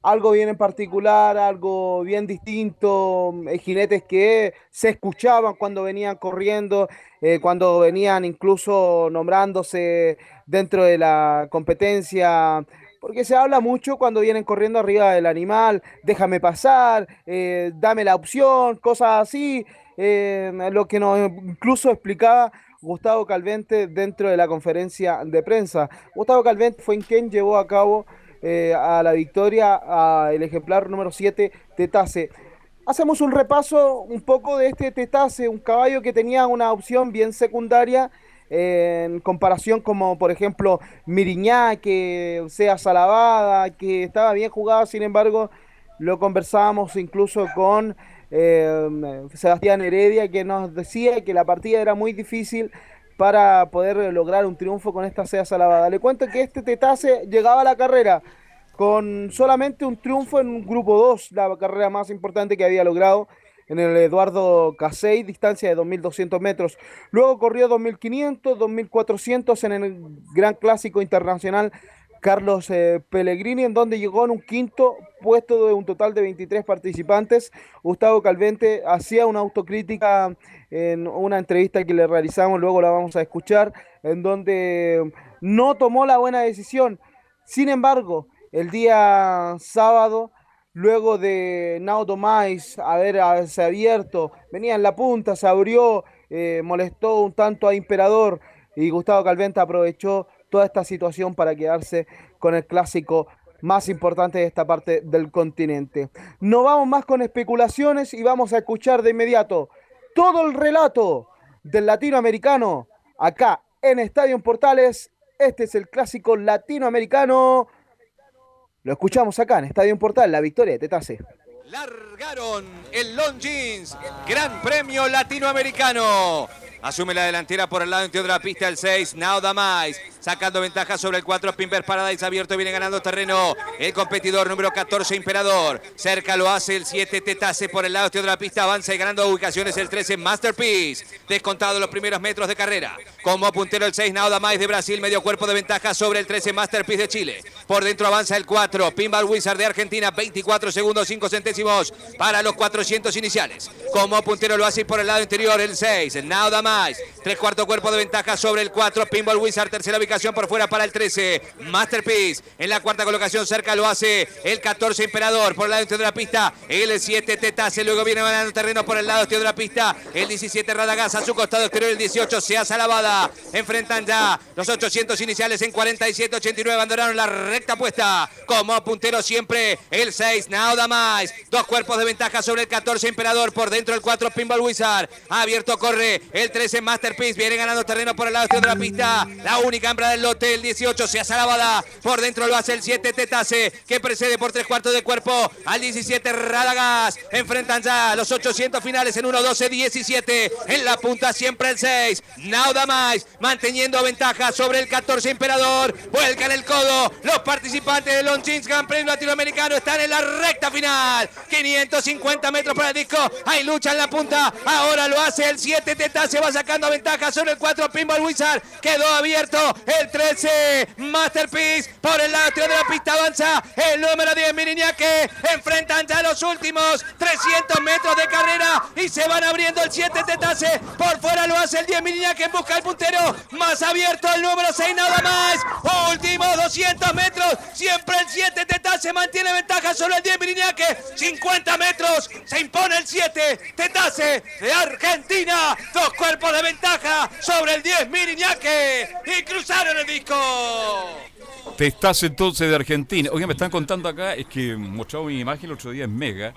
algo 0.01 0.31
bien 0.31 0.49
en 0.49 0.57
particular, 0.57 1.37
algo 1.37 2.03
bien 2.03 2.27
distinto, 2.27 3.33
eh, 3.47 3.57
jinetes 3.57 4.03
que 4.03 4.53
se 4.69 4.89
escuchaban 4.89 5.55
cuando 5.55 5.83
venían 5.83 6.17
corriendo, 6.17 6.89
eh, 7.21 7.39
cuando 7.41 7.79
venían 7.79 8.25
incluso 8.25 9.07
nombrándose 9.09 10.17
dentro 10.45 10.83
de 10.83 10.97
la 10.97 11.47
competencia 11.49 12.65
porque 13.03 13.25
se 13.25 13.35
habla 13.35 13.59
mucho 13.59 13.97
cuando 13.97 14.21
vienen 14.21 14.45
corriendo 14.45 14.79
arriba 14.79 15.11
del 15.11 15.25
animal, 15.25 15.83
déjame 16.03 16.39
pasar, 16.39 17.05
eh, 17.25 17.73
dame 17.75 18.05
la 18.05 18.15
opción, 18.15 18.77
cosas 18.77 19.23
así, 19.23 19.65
eh, 19.97 20.53
lo 20.71 20.87
que 20.87 21.01
nos 21.01 21.29
incluso 21.29 21.91
explicaba 21.91 22.53
Gustavo 22.81 23.25
Calvente 23.25 23.87
dentro 23.87 24.29
de 24.29 24.37
la 24.37 24.47
conferencia 24.47 25.19
de 25.25 25.43
prensa. 25.43 25.89
Gustavo 26.15 26.43
Calvente 26.43 26.81
fue 26.81 26.97
quien 26.99 27.29
llevó 27.29 27.57
a 27.57 27.67
cabo 27.67 28.05
eh, 28.41 28.73
a 28.73 29.03
la 29.03 29.11
victoria 29.11 29.75
al 29.75 30.41
ejemplar 30.41 30.89
número 30.89 31.11
7 31.11 31.51
Tetase. 31.75 32.29
Hacemos 32.85 33.19
un 33.19 33.33
repaso 33.33 33.99
un 33.99 34.21
poco 34.21 34.57
de 34.57 34.69
este 34.69 34.91
Tetase, 34.91 35.49
un 35.49 35.59
caballo 35.59 36.01
que 36.01 36.13
tenía 36.13 36.47
una 36.47 36.71
opción 36.71 37.11
bien 37.11 37.33
secundaria 37.33 38.11
en 38.55 39.19
comparación 39.19 39.81
como 39.81 40.19
por 40.19 40.29
ejemplo 40.29 40.79
Miriñá, 41.07 41.77
que 41.77 42.45
sea 42.49 42.77
Salavada, 42.77 43.71
que 43.71 44.03
estaba 44.03 44.31
bien 44.33 44.51
jugada, 44.51 44.85
sin 44.85 45.01
embargo 45.01 45.49
lo 45.97 46.19
conversábamos 46.19 46.95
incluso 46.95 47.47
con 47.55 47.95
eh, 48.29 49.27
Sebastián 49.33 49.81
Heredia, 49.81 50.27
que 50.29 50.43
nos 50.43 50.73
decía 50.75 51.23
que 51.23 51.33
la 51.33 51.45
partida 51.45 51.81
era 51.81 51.95
muy 51.95 52.13
difícil 52.13 52.71
para 53.17 53.71
poder 53.71 54.13
lograr 54.13 54.45
un 54.45 54.55
triunfo 54.55 54.93
con 54.93 55.05
esta 55.05 55.25
sea 55.25 55.45
Salavada. 55.45 55.89
Le 55.89 55.99
cuento 55.99 56.27
que 56.27 56.41
este 56.41 56.61
Tetase 56.61 57.25
llegaba 57.29 57.61
a 57.61 57.63
la 57.63 57.75
carrera 57.75 58.21
con 58.75 59.29
solamente 59.31 59.85
un 59.85 59.97
triunfo 59.97 60.39
en 60.39 60.47
un 60.47 60.65
grupo 60.65 60.97
2, 60.97 61.31
la 61.31 61.57
carrera 61.57 61.89
más 61.89 62.09
importante 62.09 62.57
que 62.57 62.65
había 62.65 62.83
logrado 62.83 63.27
en 63.67 63.79
el 63.79 63.95
Eduardo 63.97 64.75
Casey, 64.77 65.23
distancia 65.23 65.69
de 65.69 65.75
2.200 65.75 66.39
metros. 66.39 66.77
Luego 67.11 67.39
corrió 67.39 67.69
2.500, 67.69 68.57
2.400 68.57 69.63
en 69.63 69.71
el 69.71 70.01
Gran 70.33 70.55
Clásico 70.55 71.01
Internacional 71.01 71.71
Carlos 72.23 72.69
eh, 72.69 73.03
Pellegrini, 73.09 73.65
en 73.65 73.73
donde 73.73 73.99
llegó 73.99 74.23
en 74.23 74.31
un 74.31 74.41
quinto 74.41 74.95
puesto 75.21 75.67
de 75.67 75.73
un 75.73 75.85
total 75.85 76.13
de 76.13 76.21
23 76.21 76.63
participantes. 76.63 77.51
Gustavo 77.83 78.21
Calvente 78.21 78.81
hacía 78.87 79.27
una 79.27 79.41
autocrítica 79.41 80.35
en 80.71 81.05
una 81.05 81.37
entrevista 81.37 81.83
que 81.83 81.93
le 81.93 82.07
realizamos, 82.07 82.59
luego 82.59 82.81
la 82.81 82.89
vamos 82.89 83.15
a 83.17 83.21
escuchar, 83.21 83.73
en 84.03 84.23
donde 84.23 85.11
no 85.41 85.75
tomó 85.75 86.05
la 86.05 86.17
buena 86.17 86.41
decisión. 86.41 86.97
Sin 87.43 87.67
embargo, 87.67 88.27
el 88.53 88.71
día 88.71 89.55
sábado 89.59 90.31
luego 90.73 91.17
de 91.17 91.77
Naudo 91.81 92.17
Mais 92.17 92.77
haberse 92.79 93.63
abierto, 93.63 94.31
venía 94.51 94.75
en 94.75 94.83
la 94.83 94.95
punta, 94.95 95.35
se 95.35 95.47
abrió, 95.47 96.03
eh, 96.29 96.61
molestó 96.63 97.21
un 97.21 97.33
tanto 97.33 97.67
a 97.67 97.75
Imperador 97.75 98.39
y 98.75 98.89
Gustavo 98.89 99.23
Calvente 99.23 99.59
aprovechó 99.59 100.27
toda 100.49 100.65
esta 100.65 100.83
situación 100.83 101.35
para 101.35 101.55
quedarse 101.55 102.07
con 102.39 102.55
el 102.55 102.65
clásico 102.65 103.27
más 103.61 103.87
importante 103.87 104.39
de 104.39 104.45
esta 104.45 104.65
parte 104.65 105.01
del 105.01 105.31
continente. 105.31 106.09
No 106.41 106.63
vamos 106.63 106.87
más 106.87 107.05
con 107.05 107.21
especulaciones 107.21 108.13
y 108.13 108.21
vamos 108.21 108.51
a 108.51 108.57
escuchar 108.57 109.01
de 109.03 109.11
inmediato 109.11 109.69
todo 110.15 110.45
el 110.45 110.53
relato 110.53 111.29
del 111.63 111.85
latinoamericano 111.85 112.87
acá 113.17 113.61
en 113.81 113.99
Estadio 113.99 114.37
Portales. 114.39 115.11
Este 115.39 115.63
es 115.63 115.75
el 115.75 115.87
clásico 115.87 116.35
latinoamericano. 116.35 117.67
Lo 118.83 118.91
escuchamos 118.91 119.39
acá 119.39 119.59
en 119.59 119.65
Estadio 119.65 119.97
Portal, 119.97 120.29
la 120.29 120.41
victoria 120.41 120.73
de 120.73 120.79
Tetase. 120.79 121.19
Largaron 121.67 122.65
el 122.91 123.15
Long 123.15 123.39
Jeans, 123.39 123.97
Gran 124.27 124.61
Premio 124.61 125.07
Latinoamericano. 125.07 126.49
Asume 126.83 127.13
la 127.13 127.23
delantera 127.23 127.67
por 127.67 127.81
el 127.81 127.89
lado 127.89 128.03
interior 128.03 128.27
de 128.27 128.33
la 128.33 128.41
pista 128.41 128.67
el 128.67 128.75
6, 128.75 129.15
Now 129.15 129.39
Damais. 129.39 129.97
Sacando 130.19 130.59
ventaja 130.59 130.97
sobre 130.97 131.17
el 131.17 131.23
4, 131.23 131.55
Pimper 131.55 131.85
Paradise 131.85 132.25
abierto, 132.25 132.57
viene 132.57 132.73
ganando 132.73 133.01
terreno. 133.01 133.55
El 133.79 133.93
competidor 133.93 134.49
número 134.49 134.69
14, 134.69 135.15
Imperador. 135.15 135.81
Cerca 135.95 136.35
lo 136.35 136.49
hace 136.49 136.75
el 136.75 136.85
7, 136.85 137.21
Tetase 137.21 137.69
por 137.69 137.85
el 137.85 137.93
lado 137.93 138.07
interior 138.07 138.25
de 138.25 138.31
la 138.31 138.37
pista. 138.37 138.63
Avanza 138.63 138.93
y 138.93 138.97
ganando 138.97 139.25
ubicaciones 139.29 139.77
el 139.77 139.87
13, 139.87 140.17
Masterpiece. 140.17 141.05
Descontado 141.29 141.79
los 141.79 141.87
primeros 141.87 142.19
metros 142.19 142.49
de 142.49 142.55
carrera. 142.55 142.97
Como 143.21 143.49
puntero 143.53 143.85
el 143.85 143.93
6, 143.93 144.13
Now 144.13 144.29
Damais 144.29 144.59
de 144.59 144.67
Brasil. 144.67 144.99
Medio 144.99 145.21
cuerpo 145.21 145.47
de 145.47 145.53
ventaja 145.53 145.93
sobre 145.93 146.19
el 146.19 146.27
13, 146.27 146.51
Masterpiece 146.51 147.03
de 147.03 147.07
Chile. 147.07 147.43
Por 147.65 147.85
dentro 147.85 148.07
avanza 148.07 148.35
el 148.35 148.45
4, 148.45 148.93
Pinball 148.93 149.23
Wizard 149.23 149.57
de 149.57 149.65
Argentina. 149.65 150.11
24 150.11 150.69
segundos, 150.69 151.07
5 151.07 151.29
centésimos 151.29 151.93
para 152.17 152.41
los 152.43 152.55
400 152.55 153.15
iniciales. 153.15 153.71
Como 153.93 154.21
puntero 154.21 154.57
lo 154.57 154.65
hace 154.65 154.83
por 154.83 154.99
el 154.99 155.07
lado 155.07 155.21
interior 155.21 155.61
el 155.61 155.77
6, 155.77 156.25
Now 156.25 156.49
Tres 157.23 157.37
cuarto 157.37 157.67
cuerpo 157.67 157.91
de 157.91 157.97
ventaja 157.97 158.35
sobre 158.35 158.63
el 158.63 158.71
4. 158.71 159.05
Pinball 159.05 159.37
Wizard. 159.37 159.69
Tercera 159.69 159.97
ubicación 159.97 160.33
por 160.33 160.47
fuera 160.47 160.67
para 160.67 160.83
el 160.83 160.91
13. 160.91 161.41
Masterpiece. 161.59 162.43
En 162.57 162.69
la 162.69 162.79
cuarta 162.79 163.05
colocación 163.05 163.45
cerca 163.45 163.75
lo 163.75 163.85
hace 163.85 164.27
el 164.43 164.59
14 164.59 165.03
Imperador. 165.03 165.53
Por 165.55 165.65
el 165.65 165.71
lado 165.71 165.83
este 165.83 165.97
de 165.97 166.03
la 166.03 166.13
pista. 166.13 166.53
El 166.67 166.99
7 166.99 167.37
Tetase. 167.37 167.83
Luego 167.83 168.03
viene 168.03 168.21
ganando 168.21 168.51
terreno 168.51 168.83
por 168.83 168.97
el 168.97 169.05
lado 169.05 169.23
este 169.23 169.37
de 169.37 169.43
la 169.43 169.53
pista. 169.53 169.95
El 170.13 170.27
17 170.27 170.73
Radagás 170.73 171.13
a 171.15 171.23
su 171.23 171.35
costado 171.35 171.63
exterior. 171.63 171.91
El 171.91 171.97
18 171.97 172.41
Seasa 172.41 172.75
Lavada. 172.75 173.29
Enfrentan 173.53 174.05
ya 174.05 174.39
los 174.55 174.67
800 174.67 175.19
iniciales 175.21 175.61
en 175.61 175.71
47-89. 175.71 176.71
Abandonaron 176.71 177.15
la 177.15 177.27
recta 177.27 177.75
puesta. 177.75 178.29
Como 178.47 178.83
puntero 178.83 179.21
siempre 179.21 179.77
el 179.91 180.11
6 180.11 180.49
Nauda 180.49 180.87
más. 180.87 181.33
Dos 181.51 181.67
cuerpos 181.67 181.99
de 181.99 182.05
ventaja 182.05 182.41
sobre 182.41 182.63
el 182.63 182.67
14 182.67 183.07
Imperador. 183.07 183.53
Por 183.53 183.69
dentro 183.69 183.93
el 183.93 184.01
4 184.01 184.31
Pinball 184.31 184.61
Wizard. 184.61 185.07
Abierto 185.29 185.77
corre 185.77 186.21
el 186.33 186.51
13 186.63 186.81
Masterpiece. 186.81 187.37
Viene 187.37 187.57
ganando 187.57 187.83
terreno 187.83 188.15
por 188.15 188.27
el 188.27 188.33
lado 188.33 188.47
de 188.47 188.61
la 188.65 188.77
pista. 188.77 189.27
La 189.43 189.57
única 189.57 189.89
hembra 189.89 190.11
del 190.11 190.21
lote, 190.21 190.53
el 190.53 190.61
18, 190.61 191.07
se 191.07 191.21
Lavada. 191.27 191.83
Por 192.01 192.21
dentro 192.21 192.47
lo 192.47 192.55
hace 192.55 192.71
el 192.71 192.81
7, 192.81 193.11
Tetase, 193.11 193.73
que 193.85 193.99
precede 193.99 194.37
por 194.37 194.53
tres 194.53 194.65
cuartos 194.65 194.93
de 194.93 195.03
cuerpo 195.03 195.51
al 195.65 195.81
17, 195.81 196.31
Radagas. 196.31 197.17
Enfrentan 197.31 197.81
ya 197.81 198.15
los 198.15 198.31
800 198.31 198.81
finales 198.81 199.17
en 199.17 199.25
1-12-17. 199.25 200.51
En 200.67 200.85
la 200.85 200.95
punta 200.95 201.33
siempre 201.33 201.69
el 201.69 201.77
6. 201.77 202.23
Nauda 202.37 202.85
más, 202.85 203.27
manteniendo 203.41 204.01
ventaja 204.01 204.53
sobre 204.53 204.79
el 204.79 204.87
14 204.87 205.31
Emperador. 205.31 205.93
Vuelcan 206.11 206.53
el 206.53 206.63
codo. 206.63 207.11
Los 207.23 207.39
participantes 207.39 208.13
del 208.13 208.25
Longines 208.25 208.67
Grand 208.67 208.87
Prix 208.87 209.05
latinoamericano 209.05 209.75
están 209.75 209.99
en 209.99 210.09
la 210.09 210.21
recta 210.21 210.71
final. 210.71 211.29
550 211.49 212.51
metros 212.51 212.73
para 212.73 212.89
el 212.89 212.95
disco. 212.95 213.17
Hay 213.47 213.65
lucha 213.65 213.91
en 213.91 213.97
la 213.97 214.09
punta. 214.09 214.53
Ahora 214.65 215.09
lo 215.09 215.19
hace 215.19 215.49
el 215.49 215.59
7, 215.59 215.93
Tetase. 215.97 216.39
Va 216.39 216.52
sacando 216.53 216.89
ventaja 216.89 217.31
sobre 217.31 217.51
el 217.51 217.57
4 217.57 217.89
Pinball 217.91 218.21
Wizard. 218.21 218.61
Quedó 218.79 219.07
abierto 219.15 219.57
el 219.99 220.09
13 220.09 220.87
Masterpiece. 220.97 221.93
Por 221.99 222.21
el 222.21 222.31
lado 222.31 222.51
de 222.55 222.67
la 222.67 222.83
pista 222.87 223.13
avanza 223.13 223.63
el 223.75 223.99
número 223.99 224.35
10 224.35 224.53
Miniñaque. 224.53 225.29
Enfrentan 225.51 226.05
ya 226.05 226.21
los 226.21 226.41
últimos 226.43 227.03
300 227.17 227.81
metros 227.81 228.15
de 228.15 228.27
carrera 228.27 228.83
y 228.95 229.09
se 229.09 229.27
van 229.27 229.43
abriendo 229.43 229.81
el 229.81 229.91
7 229.91 230.23
Tetase. 230.25 230.79
Por 230.97 231.19
fuera 231.19 231.47
lo 231.47 231.57
hace 231.57 231.79
el 231.79 231.87
10 231.87 232.03
Miniñaque 232.03 232.43
en 232.43 232.51
busca 232.51 232.75
del 232.75 232.83
puntero. 232.83 233.35
Más 233.51 233.81
abierto 233.81 234.27
el 234.33 234.41
número 234.43 234.71
6 234.71 234.95
nada 234.95 235.21
más. 235.21 236.11
Últimos 236.11 236.55
200 236.55 237.13
metros. 237.15 237.57
Siempre 237.73 238.15
el 238.19 238.29
7 238.29 238.65
Tetase 238.65 239.11
mantiene 239.11 239.51
ventaja 239.53 239.93
sobre 239.95 240.17
el 240.17 240.23
10 240.23 240.39
Miniñaque. 240.39 240.97
50 241.15 241.77
metros. 241.77 242.29
Se 242.45 242.59
impone 242.59 242.97
el 242.97 243.07
7 243.07 243.73
Tetase 243.75 244.43
de 244.59 244.71
Argentina. 244.71 245.75
Dos 245.93 246.13
cuerpos 246.13 246.32
de 246.39 246.61
ventaja 246.63 247.29
sobre 247.39 247.75
el 247.75 247.83
10 247.83 248.09
Miriñaque 248.09 249.07
y 249.25 249.43
cruzaron 249.43 249.97
el 249.97 250.07
disco. 250.07 250.35
Te 251.77 251.87
estás 251.87 252.23
entonces 252.23 252.69
de 252.69 252.75
Argentina. 252.75 253.29
Oye, 253.31 253.45
me 253.45 253.53
están 253.53 253.69
contando 253.69 254.09
acá, 254.09 254.33
es 254.33 254.47
que 254.47 254.75
mostraba 254.75 255.25
mi 255.25 255.39
imagen 255.39 255.65
el 255.65 255.73
otro 255.73 255.91
día 255.91 256.05
en 256.05 256.15
Mega. 256.15 256.53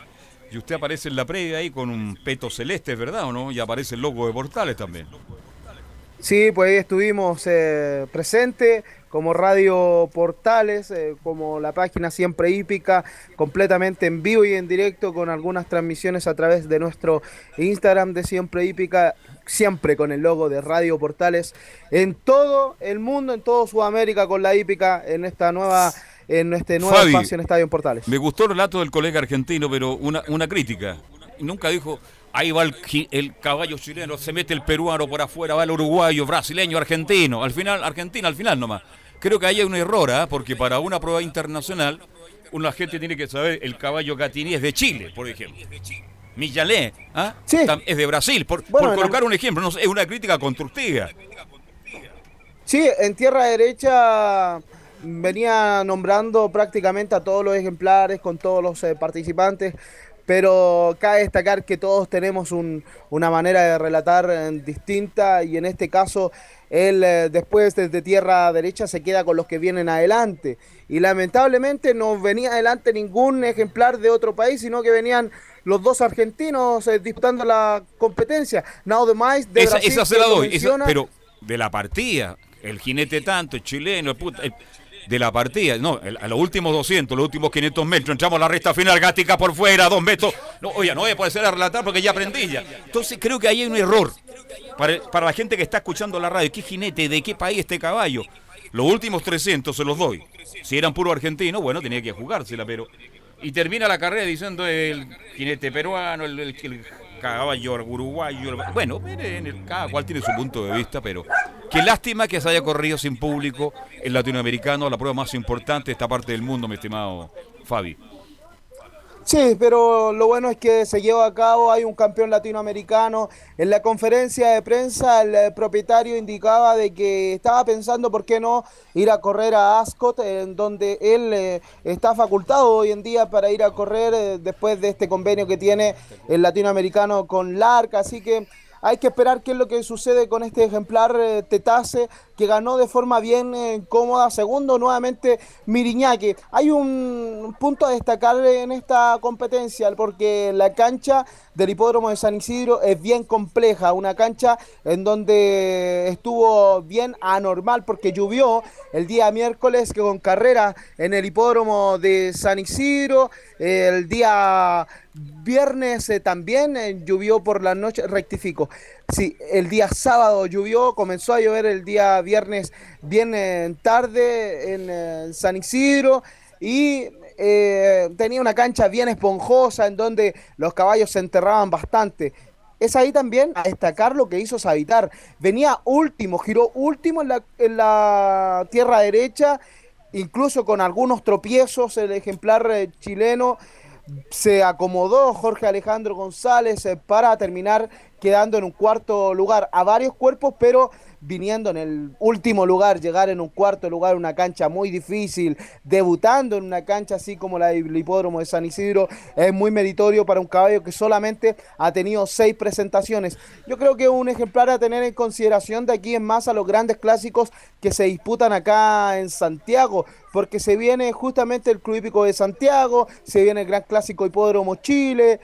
Y 0.50 0.58
usted 0.58 0.76
aparece 0.76 1.08
en 1.08 1.16
la 1.16 1.24
previa 1.24 1.58
ahí 1.58 1.70
con 1.70 1.90
un 1.90 2.16
peto 2.24 2.48
celeste, 2.48 2.94
¿verdad 2.94 3.24
o 3.24 3.32
no? 3.32 3.52
Y 3.52 3.60
aparece 3.60 3.96
el 3.96 4.00
logo 4.00 4.26
de 4.26 4.32
Portales 4.32 4.76
también. 4.76 5.06
Sí, 6.18 6.50
pues 6.52 6.70
ahí 6.70 6.76
estuvimos 6.76 7.46
eh, 7.46 8.06
presentes 8.10 8.84
como 9.08 9.32
Radio 9.32 10.10
Portales, 10.12 10.90
eh, 10.90 11.14
como 11.22 11.60
la 11.60 11.72
página 11.72 12.10
siempre 12.10 12.50
hípica, 12.50 13.04
completamente 13.36 14.06
en 14.06 14.22
vivo 14.22 14.44
y 14.44 14.54
en 14.54 14.68
directo 14.68 15.14
con 15.14 15.28
algunas 15.28 15.68
transmisiones 15.68 16.26
a 16.26 16.34
través 16.34 16.68
de 16.68 16.78
nuestro 16.78 17.22
Instagram 17.56 18.12
de 18.12 18.24
siempre 18.24 18.64
hípica, 18.64 19.14
siempre 19.46 19.96
con 19.96 20.12
el 20.12 20.20
logo 20.20 20.48
de 20.48 20.60
Radio 20.60 20.98
Portales, 20.98 21.54
en 21.90 22.14
todo 22.14 22.76
el 22.80 22.98
mundo, 22.98 23.32
en 23.32 23.40
toda 23.40 23.66
Sudamérica 23.66 24.26
con 24.26 24.42
la 24.42 24.54
hípica, 24.54 25.02
en 25.06 25.24
esta 25.24 25.52
nueva 25.52 25.92
en 26.28 26.52
este 26.54 26.78
nuevo 26.78 26.96
espacio 26.96 27.36
en 27.36 27.40
Estadio 27.40 27.68
Portales. 27.68 28.08
Me 28.08 28.18
gustó 28.18 28.44
el 28.44 28.50
relato 28.50 28.80
del 28.80 28.90
colega 28.90 29.20
argentino, 29.20 29.70
pero 29.70 29.92
una, 29.92 30.22
una 30.28 30.48
crítica. 30.48 30.96
Nunca 31.38 31.68
dijo, 31.68 32.00
ahí 32.32 32.50
va 32.50 32.64
el, 32.64 32.74
el, 33.10 33.36
caballo 33.38 33.78
chileno, 33.78 34.18
se 34.18 34.32
mete 34.32 34.52
el 34.52 34.62
peruano 34.62 35.06
por 35.06 35.22
afuera, 35.22 35.54
va 35.54 35.64
el 35.64 35.70
uruguayo, 35.70 36.26
brasileño, 36.26 36.78
argentino. 36.78 37.44
Al 37.44 37.52
final, 37.52 37.84
Argentina 37.84 38.28
al 38.28 38.34
final 38.34 38.58
nomás. 38.58 38.82
Creo 39.20 39.38
que 39.38 39.46
ahí 39.46 39.60
hay 39.60 39.66
un 39.66 39.74
error, 39.74 40.10
¿ah? 40.10 40.26
porque 40.28 40.56
para 40.56 40.78
una 40.78 41.00
prueba 41.00 41.22
internacional, 41.22 42.00
una 42.52 42.72
gente 42.72 42.98
tiene 42.98 43.16
que 43.16 43.26
saber 43.26 43.60
el 43.62 43.76
caballo 43.76 44.16
Gatini 44.16 44.54
es 44.54 44.62
de 44.62 44.72
Chile, 44.72 45.12
por 45.14 45.28
ejemplo. 45.28 45.64
Millalé, 46.36 46.92
¿ah? 47.14 47.34
es 47.86 47.96
de 47.96 48.06
Brasil, 48.06 48.44
por, 48.44 48.62
colocar 48.64 49.24
un 49.24 49.32
ejemplo, 49.32 49.62
no, 49.62 49.68
es 49.68 49.86
una 49.86 50.06
crítica 50.06 50.38
constructiva. 50.38 51.08
Sí, 52.64 52.88
en 52.98 53.14
tierra 53.14 53.44
derecha 53.44 54.60
venía 55.02 55.82
nombrando 55.84 56.50
prácticamente 56.50 57.14
a 57.14 57.20
todos 57.20 57.44
los 57.44 57.56
ejemplares 57.56 58.20
con 58.20 58.38
todos 58.38 58.62
los 58.62 58.82
eh, 58.84 58.94
participantes, 58.96 59.74
pero 60.26 60.96
cabe 60.98 61.20
destacar 61.20 61.64
que 61.64 61.76
todos 61.76 62.08
tenemos 62.08 62.52
una 62.52 63.30
manera 63.30 63.62
de 63.62 63.78
relatar 63.78 64.28
eh, 64.28 64.50
distinta 64.64 65.44
y 65.44 65.56
en 65.56 65.64
este 65.64 65.88
caso 65.88 66.32
él 66.68 67.04
eh, 67.04 67.28
después 67.30 67.76
desde 67.76 68.02
tierra 68.02 68.52
derecha 68.52 68.88
se 68.88 69.02
queda 69.02 69.24
con 69.24 69.36
los 69.36 69.46
que 69.46 69.58
vienen 69.58 69.88
adelante. 69.88 70.58
Y 70.88 70.98
lamentablemente 70.98 71.94
no 71.94 72.20
venía 72.20 72.50
adelante 72.50 72.92
ningún 72.92 73.44
ejemplar 73.44 73.98
de 73.98 74.10
otro 74.10 74.34
país, 74.34 74.60
sino 74.60 74.82
que 74.82 74.90
venían 74.90 75.30
los 75.66 75.82
dos 75.82 76.00
argentinos 76.00 76.86
eh, 76.86 77.00
disputando 77.00 77.44
la 77.44 77.82
competencia. 77.98 78.64
The 78.84 79.14
Mais 79.14 79.52
de 79.52 79.62
esa, 79.62 79.78
esa 79.78 80.04
se 80.06 80.16
la 80.16 80.26
doy, 80.26 80.60
pero 80.86 81.08
de 81.40 81.58
la 81.58 81.70
partida, 81.70 82.38
el 82.62 82.78
jinete 82.78 83.20
tanto, 83.20 83.56
el 83.56 83.64
chileno, 83.64 84.12
el, 84.12 84.16
puta, 84.16 84.42
de 85.08 85.18
la 85.18 85.32
partida. 85.32 85.76
No, 85.76 86.00
a 86.20 86.28
los 86.28 86.38
últimos 86.38 86.72
200, 86.72 87.16
los 87.16 87.24
últimos 87.24 87.50
500 87.50 87.84
metros, 87.84 88.10
entramos 88.10 88.36
a 88.36 88.40
la 88.40 88.48
recta 88.48 88.72
final, 88.74 88.98
Gática 89.00 89.36
por 89.36 89.56
fuera, 89.56 89.88
dos 89.88 90.00
metros. 90.00 90.32
No, 90.60 90.70
oye, 90.70 90.94
no 90.94 91.00
voy 91.00 91.10
a 91.10 91.16
poder 91.16 91.32
ser 91.32 91.44
a 91.44 91.50
relatar 91.50 91.84
porque 91.84 92.00
ya 92.00 92.12
aprendí 92.12 92.46
ya. 92.46 92.64
Entonces 92.84 93.18
creo 93.20 93.40
que 93.40 93.48
ahí 93.48 93.62
hay 93.62 93.68
un 93.68 93.76
error. 93.76 94.12
Para, 94.78 95.02
para 95.10 95.26
la 95.26 95.32
gente 95.32 95.56
que 95.56 95.64
está 95.64 95.78
escuchando 95.78 96.20
la 96.20 96.30
radio, 96.30 96.52
¿qué 96.52 96.62
jinete, 96.62 97.08
de 97.08 97.22
qué 97.22 97.34
país 97.34 97.58
este 97.58 97.80
caballo? 97.80 98.22
Los 98.70 98.86
últimos 98.86 99.24
300 99.24 99.74
se 99.76 99.84
los 99.84 99.98
doy. 99.98 100.22
Si 100.62 100.78
eran 100.78 100.94
puro 100.94 101.10
argentino, 101.10 101.60
bueno, 101.60 101.82
tenía 101.82 102.00
que 102.00 102.12
jugársela, 102.12 102.64
pero... 102.64 102.86
Y 103.42 103.52
termina 103.52 103.86
la 103.86 103.98
carrera 103.98 104.24
diciendo 104.24 104.66
el 104.66 105.06
jinete 105.36 105.70
peruano, 105.70 106.24
el, 106.24 106.38
el, 106.38 106.56
el 106.56 106.84
uruguayo. 107.86 108.56
Bueno, 108.72 109.00
cada 109.66 109.88
cual 109.88 110.04
tiene 110.04 110.22
su 110.22 110.32
punto 110.36 110.64
de 110.64 110.76
vista, 110.76 111.00
pero 111.00 111.24
qué 111.70 111.82
lástima 111.82 112.26
que 112.28 112.40
se 112.40 112.48
haya 112.48 112.62
corrido 112.62 112.98
sin 112.98 113.16
público 113.16 113.72
el 114.02 114.12
latinoamericano, 114.12 114.88
la 114.88 114.96
prueba 114.96 115.14
más 115.14 115.34
importante 115.34 115.86
de 115.86 115.92
esta 115.92 116.08
parte 116.08 116.32
del 116.32 116.42
mundo, 116.42 116.68
mi 116.68 116.74
estimado 116.74 117.32
Fabi. 117.64 117.96
Sí, 119.26 119.56
pero 119.58 120.12
lo 120.12 120.28
bueno 120.28 120.48
es 120.50 120.56
que 120.56 120.86
se 120.86 121.02
lleva 121.02 121.26
a 121.26 121.34
cabo, 121.34 121.72
hay 121.72 121.82
un 121.82 121.96
campeón 121.96 122.30
latinoamericano. 122.30 123.28
En 123.58 123.70
la 123.70 123.82
conferencia 123.82 124.50
de 124.50 124.62
prensa 124.62 125.22
el 125.22 125.34
eh, 125.34 125.50
propietario 125.50 126.16
indicaba 126.16 126.76
de 126.76 126.94
que 126.94 127.34
estaba 127.34 127.64
pensando 127.64 128.08
por 128.08 128.24
qué 128.24 128.38
no 128.38 128.62
ir 128.94 129.10
a 129.10 129.20
correr 129.20 129.56
a 129.56 129.80
Ascot, 129.80 130.20
en 130.20 130.54
donde 130.54 130.98
él 131.00 131.32
eh, 131.32 131.60
está 131.82 132.14
facultado 132.14 132.72
hoy 132.72 132.92
en 132.92 133.02
día 133.02 133.28
para 133.28 133.50
ir 133.50 133.64
a 133.64 133.72
correr 133.72 134.14
eh, 134.14 134.38
después 134.38 134.80
de 134.80 134.90
este 134.90 135.08
convenio 135.08 135.48
que 135.48 135.56
tiene 135.56 135.96
el 136.28 136.40
latinoamericano 136.40 137.26
con 137.26 137.58
LARC. 137.58 137.94
Así 137.94 138.20
que 138.20 138.46
hay 138.82 138.98
que 138.98 139.08
esperar 139.08 139.42
qué 139.42 139.52
es 139.52 139.56
lo 139.56 139.68
que 139.68 139.82
sucede 139.82 140.28
con 140.28 140.42
este 140.42 140.64
ejemplar 140.64 141.16
eh, 141.18 141.42
Tetase, 141.42 142.08
que 142.36 142.46
ganó 142.46 142.76
de 142.76 142.86
forma 142.88 143.20
bien 143.20 143.54
eh, 143.54 143.82
cómoda. 143.88 144.30
Segundo, 144.30 144.78
nuevamente 144.78 145.38
Miriñaque. 145.66 146.36
Hay 146.50 146.70
un 146.70 147.56
punto 147.58 147.86
a 147.86 147.90
destacar 147.90 148.36
en 148.44 148.72
esta 148.72 149.18
competencia, 149.20 149.90
porque 149.96 150.52
la 150.54 150.74
cancha 150.74 151.24
del 151.54 151.70
hipódromo 151.70 152.10
de 152.10 152.16
San 152.16 152.34
Isidro 152.34 152.82
es 152.82 153.00
bien 153.00 153.24
compleja, 153.24 153.92
una 153.92 154.14
cancha 154.14 154.58
en 154.84 155.04
donde 155.04 156.08
estuvo 156.08 156.82
bien 156.82 157.16
anormal 157.20 157.84
porque 157.84 158.12
llovió 158.12 158.62
el 158.92 159.06
día 159.06 159.30
miércoles 159.30 159.92
que 159.92 160.00
con 160.00 160.18
carrera 160.18 160.74
en 160.98 161.14
el 161.14 161.24
hipódromo 161.24 161.98
de 161.98 162.32
San 162.34 162.58
Isidro, 162.58 163.30
el 163.58 164.08
día 164.08 164.86
viernes 165.16 166.08
eh, 166.10 166.20
también 166.20 166.76
eh, 166.76 167.02
llovió 167.04 167.42
por 167.42 167.62
la 167.62 167.74
noche, 167.74 168.06
rectifico. 168.06 168.68
Sí, 169.08 169.36
el 169.50 169.68
día 169.68 169.88
sábado 169.88 170.46
llovió, 170.46 170.94
comenzó 170.94 171.34
a 171.34 171.40
llover 171.40 171.66
el 171.66 171.84
día 171.84 172.20
viernes 172.20 172.72
bien 173.02 173.78
tarde 173.82 174.74
en 174.74 174.86
eh, 174.90 175.28
San 175.32 175.56
Isidro 175.56 176.22
y 176.60 177.08
eh, 177.38 178.10
tenía 178.16 178.40
una 178.40 178.54
cancha 178.54 178.88
bien 178.88 179.08
esponjosa 179.08 179.86
en 179.86 179.96
donde 179.96 180.34
los 180.56 180.74
caballos 180.74 181.10
se 181.10 181.20
enterraban 181.20 181.70
bastante. 181.70 182.32
Es 182.78 182.94
ahí 182.94 183.10
también 183.10 183.52
a 183.54 183.62
destacar 183.62 184.14
lo 184.14 184.28
que 184.28 184.38
hizo 184.38 184.58
Savitar. 184.58 185.10
Venía 185.38 185.80
último, 185.84 186.38
giró 186.38 186.70
último 186.74 187.22
en 187.22 187.28
la, 187.28 187.42
en 187.56 187.76
la 187.78 188.68
tierra 188.70 189.00
derecha, 189.00 189.60
incluso 190.12 190.64
con 190.64 190.82
algunos 190.82 191.24
tropiezos 191.24 191.96
el 191.96 192.12
ejemplar 192.12 192.70
chileno 193.00 193.56
se 194.30 194.62
acomodó 194.62 195.34
Jorge 195.34 195.66
Alejandro 195.66 196.14
González 196.14 196.84
eh, 196.86 196.96
para 196.96 197.36
terminar 197.36 197.88
quedando 198.20 198.58
en 198.58 198.64
un 198.64 198.70
cuarto 198.70 199.34
lugar 199.34 199.68
a 199.72 199.84
varios 199.84 200.14
cuerpos, 200.14 200.54
pero 200.58 200.90
viniendo 201.20 201.70
en 201.70 201.76
el 201.76 202.16
último 202.18 202.64
lugar, 202.66 203.00
llegar 203.00 203.28
en 203.28 203.40
un 203.40 203.48
cuarto 203.48 203.90
lugar, 203.90 204.16
una 204.16 204.34
cancha 204.34 204.68
muy 204.68 204.90
difícil, 204.90 205.56
debutando 205.82 206.56
en 206.56 206.64
una 206.64 206.84
cancha 206.84 207.16
así 207.16 207.36
como 207.36 207.58
la 207.58 207.68
del 207.68 207.96
hipódromo 207.96 208.38
de 208.38 208.46
San 208.46 208.64
Isidro, 208.64 209.08
es 209.34 209.52
muy 209.52 209.70
meritorio 209.70 210.24
para 210.24 210.40
un 210.40 210.46
caballo 210.46 210.82
que 210.82 210.92
solamente 210.92 211.56
ha 211.78 211.92
tenido 211.92 212.26
seis 212.26 212.54
presentaciones. 212.54 213.38
Yo 213.66 213.76
creo 213.76 213.96
que 213.96 214.08
un 214.08 214.28
ejemplar 214.28 214.70
a 214.70 214.78
tener 214.78 215.02
en 215.02 215.14
consideración 215.14 215.84
de 215.84 215.94
aquí 215.94 216.14
en 216.14 216.24
más 216.24 216.48
a 216.48 216.52
los 216.52 216.66
grandes 216.66 216.96
clásicos 216.98 217.52
que 217.80 217.92
se 217.92 218.04
disputan 218.04 218.52
acá 218.52 219.18
en 219.18 219.30
Santiago, 219.30 220.06
porque 220.36 220.60
se 220.60 220.76
viene 220.76 221.12
justamente 221.12 221.70
el 221.70 221.80
Club 221.80 221.96
Hípico 221.96 222.24
de 222.24 222.34
Santiago, 222.34 223.08
se 223.22 223.42
viene 223.42 223.62
el 223.62 223.66
Gran 223.66 223.84
Clásico 223.88 224.26
Hipódromo 224.26 224.74
Chile, 224.74 225.40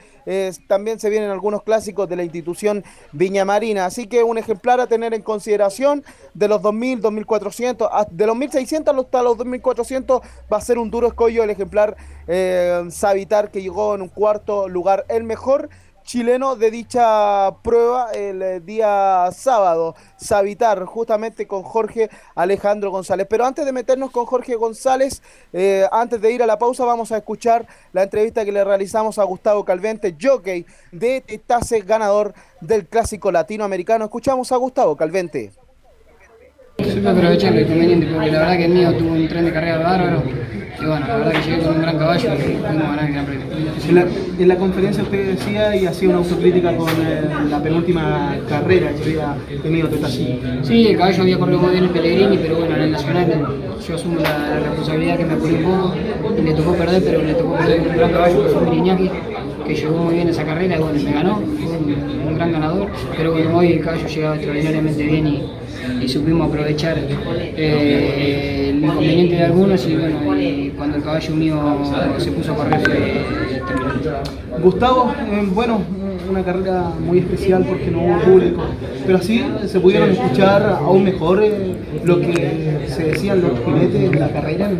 también 0.67 0.99
se 0.99 1.09
vienen 1.09 1.31
algunos 1.31 1.63
clásicos 1.63 2.07
de 2.07 2.15
la 2.15 2.23
institución 2.23 2.83
Viña 3.11 3.43
Marina, 3.43 3.87
así 3.87 4.05
que 4.05 4.21
un 4.21 4.37
ejemplar 4.37 4.79
a 4.79 4.85
tener 4.85 5.15
en 5.15 5.23
consideración 5.23 6.03
de 6.35 6.47
los 6.47 6.61
2.000, 6.61 7.01
2.400, 7.01 7.89
a- 7.91 8.05
de 8.07 8.27
los 8.27 8.35
1.600 8.37 8.95
hasta 9.03 9.23
los 9.23 9.35
2.400 9.35 10.21
va 10.53 10.57
a 10.57 10.61
ser 10.61 10.77
un 10.77 10.91
duro 10.91 11.07
escollo 11.07 11.43
el 11.43 11.49
ejemplar 11.49 11.97
eh, 12.27 12.83
Savitar 12.91 13.49
que 13.49 13.63
llegó 13.63 13.95
en 13.95 14.03
un 14.03 14.09
cuarto 14.09 14.69
lugar, 14.69 15.05
el 15.09 15.23
mejor 15.23 15.69
chileno 16.03 16.55
de 16.55 16.71
dicha 16.71 17.55
prueba 17.61 18.11
el 18.11 18.41
eh, 18.41 18.59
día 18.59 19.29
sábado, 19.31 19.95
Savitar, 20.17 20.85
justamente 20.85 21.47
con 21.47 21.63
Jorge 21.63 22.09
Alejandro 22.35 22.91
González. 22.91 23.27
Pero 23.29 23.45
antes 23.45 23.65
de 23.65 23.71
meternos 23.71 24.11
con 24.11 24.25
Jorge 24.25 24.55
González, 24.55 25.21
eh, 25.53 25.87
antes 25.91 26.21
de 26.21 26.31
ir 26.31 26.43
a 26.43 26.45
la 26.45 26.59
pausa, 26.59 26.85
vamos 26.85 27.11
a 27.11 27.17
escuchar 27.17 27.67
la 27.93 28.03
entrevista 28.03 28.45
que 28.45 28.51
le 28.51 28.63
realizamos 28.63 29.17
a 29.17 29.23
Gustavo 29.23 29.65
Calvente, 29.65 30.15
jockey 30.21 30.65
de 30.91 31.21
Tetase, 31.21 31.81
ganador 31.81 32.33
del 32.61 32.85
clásico 32.85 33.31
latinoamericano. 33.31 34.05
Escuchamos 34.05 34.51
a 34.51 34.57
Gustavo 34.57 34.95
Calvente. 34.95 35.62
Supe 36.79 37.07
aprovechar 37.07 37.53
el 37.55 37.61
inconveniente 37.63 38.07
porque 38.07 38.31
la 38.31 38.39
verdad 38.39 38.57
que 38.57 38.65
el 38.65 38.71
mío 38.71 38.93
tuvo 38.93 39.11
un 39.13 39.27
tren 39.27 39.45
de 39.45 39.53
carrera 39.53 39.77
bárbaro 39.77 40.23
y 40.81 40.85
bueno, 40.85 41.07
la 41.07 41.17
verdad 41.17 41.31
que 41.31 41.41
llegué 41.51 41.63
con 41.63 41.75
un 41.75 41.81
gran 41.81 41.97
caballo 41.97 42.33
y 42.33 42.37
pudimos 42.37 42.63
ganar 42.63 43.05
el 43.05 43.13
Gran 43.13 43.25
Premio. 43.25 43.45
En 43.87 43.95
la, 43.95 44.05
en 44.39 44.47
la 44.47 44.55
conferencia 44.57 45.03
usted 45.03 45.27
decía 45.35 45.75
y 45.75 45.85
hacía 45.85 46.09
una 46.09 46.17
autocrítica 46.17 46.75
con 46.75 46.89
eh, 46.89 47.21
la 47.49 47.61
penúltima 47.61 48.35
carrera 48.49 48.91
que 48.91 49.03
había 49.03 49.35
tenido 49.61 49.87
Tetasí. 49.87 50.41
Sí, 50.63 50.87
el 50.87 50.97
caballo 50.97 51.21
había 51.21 51.37
corrido 51.37 51.59
muy 51.59 51.71
bien 51.71 51.83
el 51.85 51.89
Pellegrini, 51.91 52.37
pero 52.37 52.55
bueno, 52.57 52.75
en 52.75 52.81
el 52.81 52.91
Nacional 52.91 53.47
yo 53.87 53.95
asumo 53.95 54.19
la, 54.19 54.49
la 54.49 54.59
responsabilidad 54.59 55.17
que 55.17 55.25
me 55.25 55.33
apuré 55.33 55.53
un 55.53 55.63
poco 55.63 55.93
y 56.37 56.41
le 56.41 56.53
tocó 56.53 56.73
perder, 56.73 57.03
pero 57.03 57.21
le 57.21 57.33
tocó 57.35 57.55
perder 57.55 57.77
con 57.77 57.89
un 57.89 57.97
gran 57.97 58.11
caballo 58.11 58.43
que 58.43 58.49
fue 58.49 58.61
Miriñaki, 58.63 59.11
que 59.63 59.75
llegó 59.75 59.97
muy 59.97 60.15
bien 60.15 60.29
esa 60.29 60.43
carrera 60.43 60.77
y 60.77 60.79
bueno, 60.79 61.03
me 61.03 61.11
ganó, 61.11 61.35
fue 61.35 61.77
un, 61.77 62.35
gran 62.35 62.51
ganador, 62.51 62.87
pero 63.15 63.31
bueno, 63.31 63.57
hoy 63.57 63.73
el 63.73 63.81
caballo 63.81 64.07
llegaba 64.07 64.35
extraordinariamente 64.35 65.03
bien 65.03 65.27
y, 65.27 65.43
y 66.01 66.09
supimos 66.09 66.49
aprovechar 66.49 66.97
eh, 66.99 68.69
el 68.69 68.83
inconveniente 68.83 69.35
de 69.35 69.43
algunos 69.43 69.85
y 69.87 69.95
bueno, 69.95 70.17
cuando 70.77 70.97
el 70.97 71.03
caballo 71.03 71.35
mío 71.35 71.59
se 72.17 72.31
puso 72.31 72.53
a 72.53 72.55
correr 72.55 72.79
fue 72.81 73.61
terminante. 73.67 74.09
Gustavo, 74.61 75.13
eh, 75.31 75.47
bueno, 75.53 75.81
una 76.29 76.43
carrera 76.43 76.91
muy 76.99 77.19
especial 77.19 77.65
porque 77.67 77.91
no 77.91 78.03
hubo 78.03 78.19
público, 78.19 78.63
pero 79.05 79.17
así 79.17 79.43
se 79.67 79.79
pudieron 79.79 80.11
escuchar 80.11 80.79
aún 80.81 81.03
mejor 81.03 81.43
eh, 81.43 81.75
lo 82.03 82.19
que 82.19 82.85
se 82.87 83.03
decían 83.03 83.41
los 83.41 83.51
jinetes 83.63 84.11
en 84.11 84.19
la 84.19 84.29
carrera. 84.29 84.71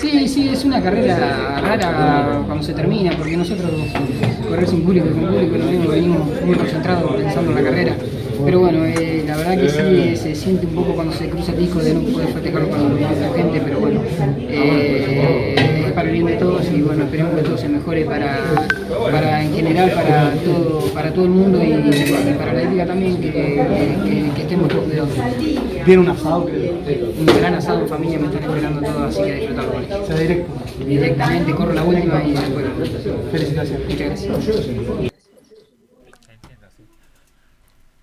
Sí, 0.00 0.26
sí, 0.28 0.48
es 0.48 0.64
una 0.64 0.82
carrera 0.82 1.60
rara 1.60 2.42
cuando 2.46 2.64
se 2.64 2.72
termina, 2.72 3.12
porque 3.16 3.36
nosotros 3.36 3.70
correr 4.48 4.66
sin 4.66 4.82
público 4.82 5.06
y 5.06 5.10
con 5.10 5.30
público 5.30 5.56
mismo, 5.56 5.90
venimos 5.90 6.42
muy 6.44 6.56
concentrados 6.56 7.16
pensando 7.16 7.50
en 7.50 7.56
la 7.56 7.70
carrera. 7.70 7.96
Pero 8.42 8.60
bueno, 8.60 8.84
eh, 8.86 9.22
la 9.26 9.36
verdad 9.36 9.58
que 9.58 9.68
sí 9.68 10.16
se 10.16 10.34
siente 10.34 10.66
un 10.66 10.74
poco 10.74 10.94
cuando 10.94 11.12
se 11.12 11.28
cruza 11.28 11.52
el 11.52 11.58
disco 11.58 11.80
de 11.80 11.94
no 11.94 12.00
poder 12.00 12.28
festejarlo 12.28 12.70
con 12.70 13.00
la 13.00 13.32
gente, 13.36 13.60
pero 13.62 13.80
bueno, 13.80 14.00
eh, 14.48 15.69
para 16.00 16.08
el 16.08 16.14
bien 16.14 16.26
de 16.28 16.36
todos 16.36 16.64
y 16.72 16.80
bueno, 16.80 17.04
esperemos 17.04 17.34
que 17.34 17.42
todo 17.42 17.58
se 17.58 17.68
mejore 17.68 18.04
para, 18.06 18.38
para 19.12 19.42
en 19.42 19.54
general, 19.54 19.90
para 19.92 20.32
todo, 20.42 20.80
para 20.94 21.12
todo 21.12 21.24
el 21.24 21.30
mundo 21.30 21.62
y, 21.62 21.72
y 21.72 22.34
para 22.38 22.54
la 22.54 22.62
ética 22.62 22.86
también, 22.86 23.20
que, 23.20 23.30
que- 23.30 24.30
que 24.34 24.40
estemos 24.42 24.68
todos 24.68 24.84
cuidados. 24.84 25.10
Viene 25.84 26.02
un 26.02 26.08
asado 26.08 26.44
Un 26.46 27.26
gran 27.38 27.54
asado 27.54 27.80
en 27.82 27.88
familia 27.88 28.18
me 28.18 28.26
están 28.28 28.42
esperando 28.44 28.80
todos, 28.80 29.02
así 29.02 29.22
que 29.24 29.30
a 29.30 29.34
disfrutarlo 29.34 30.18
directo. 30.18 30.52
Directamente 30.86 31.54
corro 31.54 31.72
la 31.74 31.82
última 31.82 32.22
y 32.24 32.32
después. 32.32 32.66
Felicitaciones. 33.30 33.86
Muchas 33.88 34.06
gracias. 34.06 35.10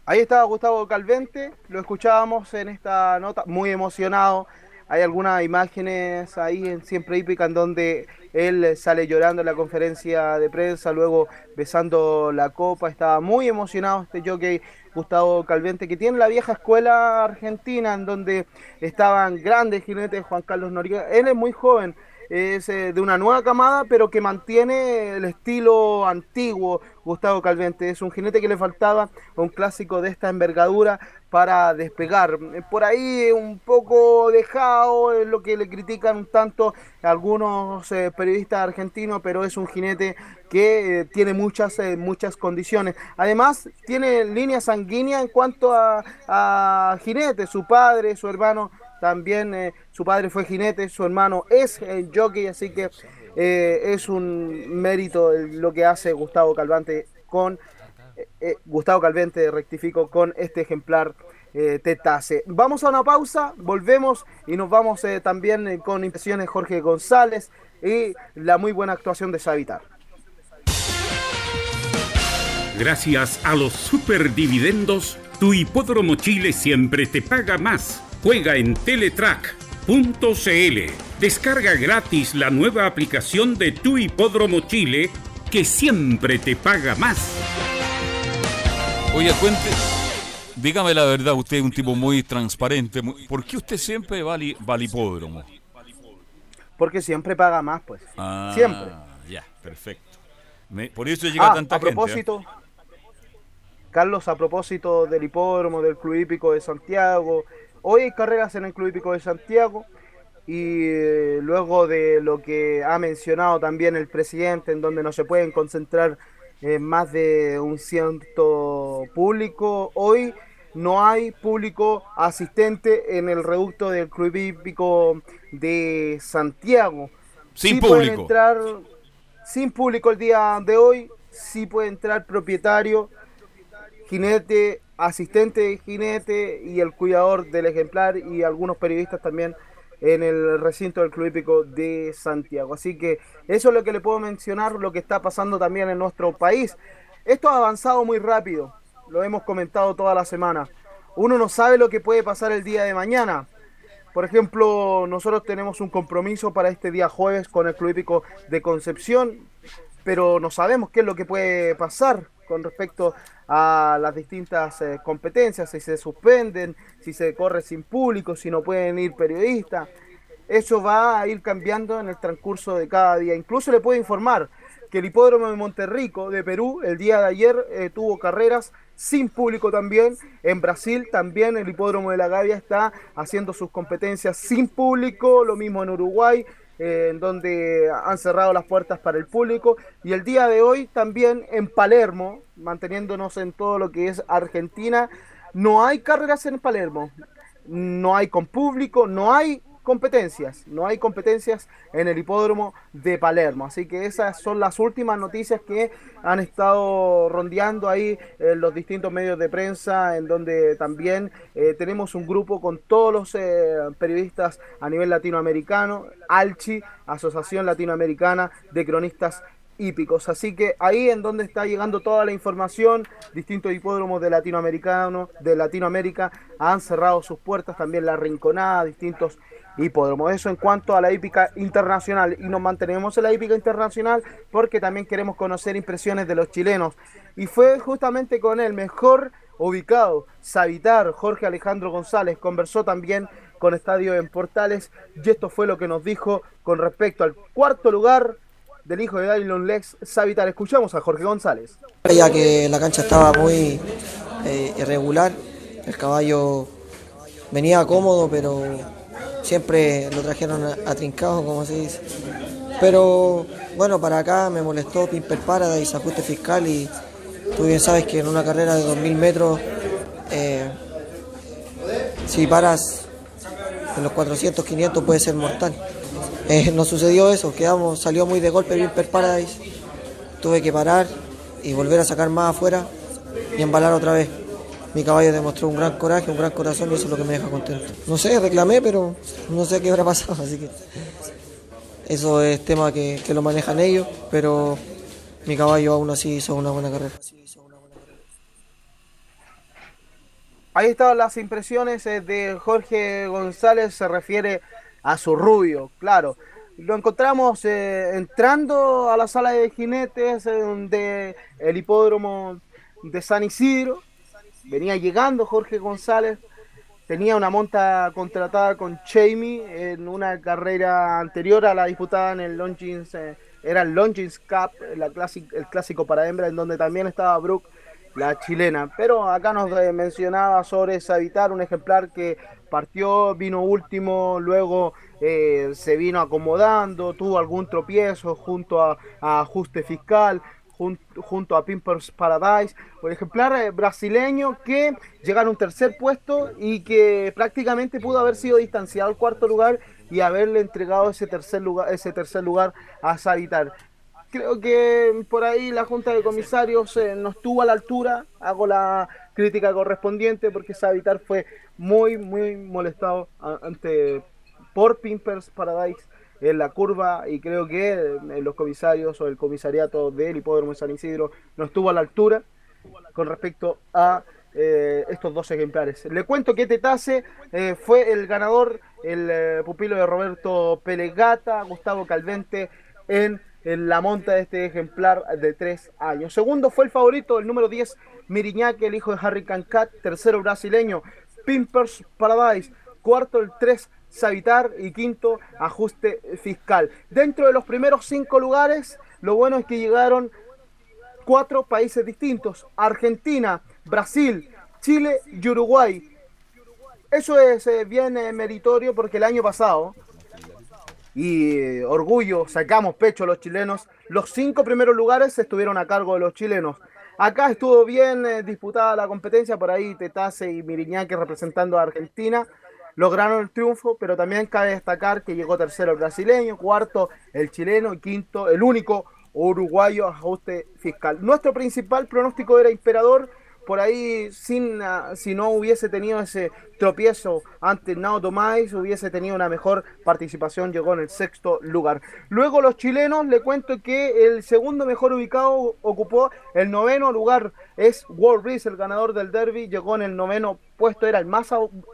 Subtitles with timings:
[0.06, 4.48] Ahí estaba Gustavo Calvente, lo escuchábamos en esta nota, muy emocionado.
[4.90, 10.40] Hay algunas imágenes ahí en Siempre Hípica en donde él sale llorando en la conferencia
[10.40, 11.28] de prensa, luego
[11.58, 12.90] besando la copa.
[12.90, 14.62] Estaba muy emocionado este jockey
[14.96, 18.46] Gustavo Calvente, que tiene la vieja escuela argentina en donde
[18.80, 21.10] estaban grandes jinetes, Juan Carlos Noriega.
[21.10, 21.94] Él es muy joven,
[22.30, 26.82] es eh, de una nueva camada, pero que mantiene el estilo antiguo.
[27.04, 31.00] Gustavo Calvente es un jinete que le faltaba un clásico de esta envergadura
[31.30, 32.38] para despegar.
[32.70, 38.60] Por ahí un poco dejado, es lo que le critican un tanto algunos eh, periodistas
[38.60, 40.16] argentinos, pero es un jinete
[40.50, 42.96] que eh, tiene muchas, muchas condiciones.
[43.16, 49.74] Además, tiene línea sanguínea en cuanto a, a jinete, su padre, su hermano también eh,
[49.92, 52.90] su padre fue jinete, su hermano es eh, jockey, así que
[53.36, 57.60] eh, es un mérito el- lo que hace Gustavo Calvante con
[58.40, 61.14] eh, Gustavo Calvente, rectifico, con este ejemplar
[61.54, 62.44] Tetase.
[62.46, 67.50] Vamos a una pausa, volvemos y nos vamos también con impresiones Jorge González
[67.82, 69.82] y la muy buena actuación de Savitar.
[72.78, 78.04] Gracias a los superdividendos, tu hipódromo Chile siempre te paga más.
[78.28, 80.92] Juega en Teletrack.cl.
[81.18, 85.10] Descarga gratis la nueva aplicación de tu hipódromo Chile
[85.50, 87.40] que siempre te paga más.
[89.16, 89.70] Oye, cuente,
[90.58, 93.02] dígame la verdad, usted es un tipo muy transparente.
[93.02, 95.46] muy- ¿Por qué usted siempre va, al- va al hipódromo?
[96.78, 98.02] Porque siempre paga más, pues.
[98.18, 98.92] Ah, Siempre.
[99.30, 100.04] Ya, perfecto.
[100.70, 101.92] Me- por eso llega Ah, tanta a gente.
[101.92, 101.96] ¿eh?
[101.96, 102.44] propósito,
[103.90, 107.46] Carlos, a propósito del hipódromo, del Club Hípico de Santiago,
[107.90, 109.86] hoy hay carreras en el Club Hípico de Santiago.
[110.46, 115.26] y eh, luego de lo que ha mencionado también el presidente, en donde no se
[115.26, 116.18] pueden concentrar
[116.62, 120.34] eh, más de un ciento público, hoy
[120.74, 127.10] no hay público asistente en el reducto del Club Hípico de Santiago.
[127.54, 128.22] Sin Sí pueden público.
[128.22, 128.58] entrar
[129.46, 133.10] sin público el día de hoy, sí puede entrar propietario,
[134.10, 139.56] jinete, asistente jinete y el cuidador del ejemplar y algunos periodistas también
[140.02, 142.74] en el recinto del Club Hípico de Santiago.
[142.74, 145.98] Así que eso es lo que le puedo mencionar, lo que está pasando también en
[145.98, 146.78] nuestro país.
[147.26, 148.74] Esto ha avanzado muy rápido,
[149.10, 150.68] lo hemos comentado toda la semana.
[151.16, 153.48] Uno no sabe lo que puede pasar el día de mañana.
[154.14, 158.62] Por ejemplo, nosotros tenemos un compromiso para este día jueves con el Club Hípico de
[158.62, 159.48] Concepción,
[160.04, 163.14] pero no sabemos qué es lo que puede pasar con respecto
[163.48, 168.62] a las distintas eh, competencias, si se suspenden, si se corre sin público, si no
[168.64, 169.90] pueden ir periodistas.
[170.48, 173.36] Eso va a ir cambiando en el transcurso de cada día.
[173.36, 174.50] Incluso le puedo informar
[174.90, 179.30] que el hipódromo de Monterrico de Perú el día de ayer eh, tuvo carreras sin
[179.30, 180.18] público también.
[180.44, 185.44] En Brasil también el hipódromo de la Gavia está haciendo sus competencias sin público.
[185.44, 186.46] Lo mismo en Uruguay,
[186.80, 189.78] eh, en donde han cerrado las puertas para el público.
[190.04, 195.10] Y el día de hoy también en Palermo, manteniéndonos en todo lo que es Argentina,
[195.54, 197.12] no hay carreras en Palermo.
[197.66, 203.64] No hay con público, no hay competencias, no hay competencias en el hipódromo de Palermo.
[203.64, 205.92] Así que esas son las últimas noticias que
[206.24, 212.16] han estado rondeando ahí en los distintos medios de prensa, en donde también eh, tenemos
[212.16, 219.42] un grupo con todos los eh, periodistas a nivel latinoamericano, ALCHI, Asociación Latinoamericana de Cronistas
[219.78, 220.28] hípicos.
[220.28, 225.56] Así que ahí en donde está llegando toda la información, distintos hipódromos de latinoamericano, de
[225.56, 229.40] Latinoamérica han cerrado sus puertas, también la Rinconada, distintos
[229.78, 230.34] hipódromos.
[230.34, 232.36] Eso en cuanto a la hípica internacional.
[232.40, 236.94] Y nos mantenemos en la hípica internacional porque también queremos conocer impresiones de los chilenos.
[237.36, 243.28] Y fue justamente con el mejor ubicado, Savitar, Jorge Alejandro González, conversó también
[243.60, 247.92] con Estadio en Portales y esto fue lo que nos dijo con respecto al cuarto
[247.92, 248.38] lugar
[248.86, 250.48] del hijo de Dylon Lex, Savitar.
[250.48, 251.78] Escuchamos a Jorge González.
[252.10, 253.80] Ya que la cancha estaba muy
[254.46, 255.32] eh, irregular,
[255.86, 256.68] el caballo
[257.52, 258.64] venía cómodo, pero
[259.48, 262.02] siempre lo trajeron atrincado, como se dice.
[262.82, 263.46] Pero
[263.78, 266.88] bueno, para acá me molestó Pimper Paradise, ajuste fiscal y
[267.56, 269.60] tú bien sabes que en una carrera de 2000 metros,
[270.32, 270.70] eh,
[272.28, 273.04] si paras
[273.96, 275.74] en los 400, 500 puede ser mortal.
[276.50, 279.60] Eh, no sucedió eso, quedamos, salió muy de golpe Pimper Paradise,
[280.42, 281.08] tuve que parar
[281.64, 282.86] y volver a sacar más afuera
[283.58, 284.28] y embalar otra vez.
[284.94, 287.34] Mi caballo demostró un gran coraje, un gran corazón y eso es lo que me
[287.34, 287.86] deja contento.
[288.08, 289.16] No sé, reclamé, pero
[289.50, 290.70] no sé qué habrá pasado, así que
[292.08, 294.78] eso es tema que, que lo manejan ellos, pero
[295.46, 297.16] mi caballo aún así hizo una buena carrera.
[300.78, 304.62] Ahí estaban las impresiones eh, de Jorge González, se refiere
[305.02, 306.38] a su rubio, claro.
[306.78, 310.52] Lo encontramos eh, entrando a la sala de jinetes eh,
[310.88, 312.60] de el hipódromo
[313.02, 314.04] de San Isidro.
[314.68, 316.40] Venía llegando Jorge González,
[317.08, 322.58] tenía una monta contratada con Jamie en una carrera anterior a la disputada en el
[322.58, 327.70] Longines, eh, era el Longines Cup, el clásico para hembra, en donde también estaba Brooke,
[328.16, 328.92] la chilena.
[328.98, 332.38] Pero acá nos eh, mencionaba sobre Savitar, un ejemplar que
[332.70, 339.84] partió, vino último, luego eh, se vino acomodando, tuvo algún tropiezo junto a, a ajuste
[339.84, 340.42] fiscal,
[340.78, 346.52] jun- junto a Pimpers Paradise, un ejemplar eh, brasileño que llega en un tercer puesto
[346.58, 349.80] y que prácticamente pudo haber sido distanciado al cuarto lugar
[350.10, 353.74] y haberle entregado ese tercer lugar, ese tercer lugar a Savitar.
[354.30, 358.68] Creo que por ahí la Junta de Comisarios eh, no estuvo a la altura, hago
[358.68, 361.46] la crítica correspondiente porque Savitar fue
[361.78, 364.22] muy, muy molestado a- ante
[364.74, 366.02] por Pimpers Paradise
[366.42, 370.78] en la curva y creo que eh, los comisarios o el comisariato del hipódromo de
[370.78, 372.44] San Isidro no estuvo a la altura
[373.14, 374.24] con respecto a
[374.60, 376.06] eh, estos dos ejemplares.
[376.06, 382.08] Le cuento que Tetase eh, fue el ganador, el eh, pupilo de Roberto Pelegata, Gustavo
[382.08, 382.72] Calvente
[383.08, 386.34] en, la monta de este ejemplar de tres años.
[386.34, 387.98] Segundo fue el favorito, el número 10,
[388.30, 389.92] Miriñaque, el hijo de Harry Cancat.
[390.02, 391.04] Tercero, brasileño,
[391.46, 392.72] Pimpers Paradise.
[393.02, 394.72] Cuarto, el 3, Savitar.
[394.78, 396.90] Y quinto, ajuste fiscal.
[397.10, 400.32] Dentro de los primeros cinco lugares, lo bueno es que llegaron
[401.28, 406.18] cuatro países distintos, Argentina, Brasil, Chile y Uruguay.
[407.12, 409.94] Eso es eh, bien eh, meritorio porque el año pasado
[411.14, 413.90] y eh, orgullo, sacamos pecho a los chilenos.
[414.08, 416.78] Los cinco primeros lugares estuvieron a cargo de los chilenos.
[417.18, 422.48] Acá estuvo bien disputada la competencia, por ahí Tetase y Miriñaque representando a Argentina
[422.98, 427.94] lograron el triunfo, pero también cabe destacar que llegó tercero el brasileño, cuarto el chileno
[427.94, 431.20] y quinto el único uruguayo ajuste fiscal.
[431.22, 433.30] Nuestro principal pronóstico era imperador,
[433.68, 439.36] por ahí sin, ah, si no hubiese tenido ese tropiezo ante Nao Tomás, hubiese tenido
[439.36, 442.02] una mejor participación, llegó en el sexto lugar.
[442.30, 448.06] Luego los chilenos, le cuento que el segundo mejor ubicado ocupó el noveno lugar, es
[448.08, 451.50] World Reese, el ganador del derby, llegó en el noveno puesto, era el más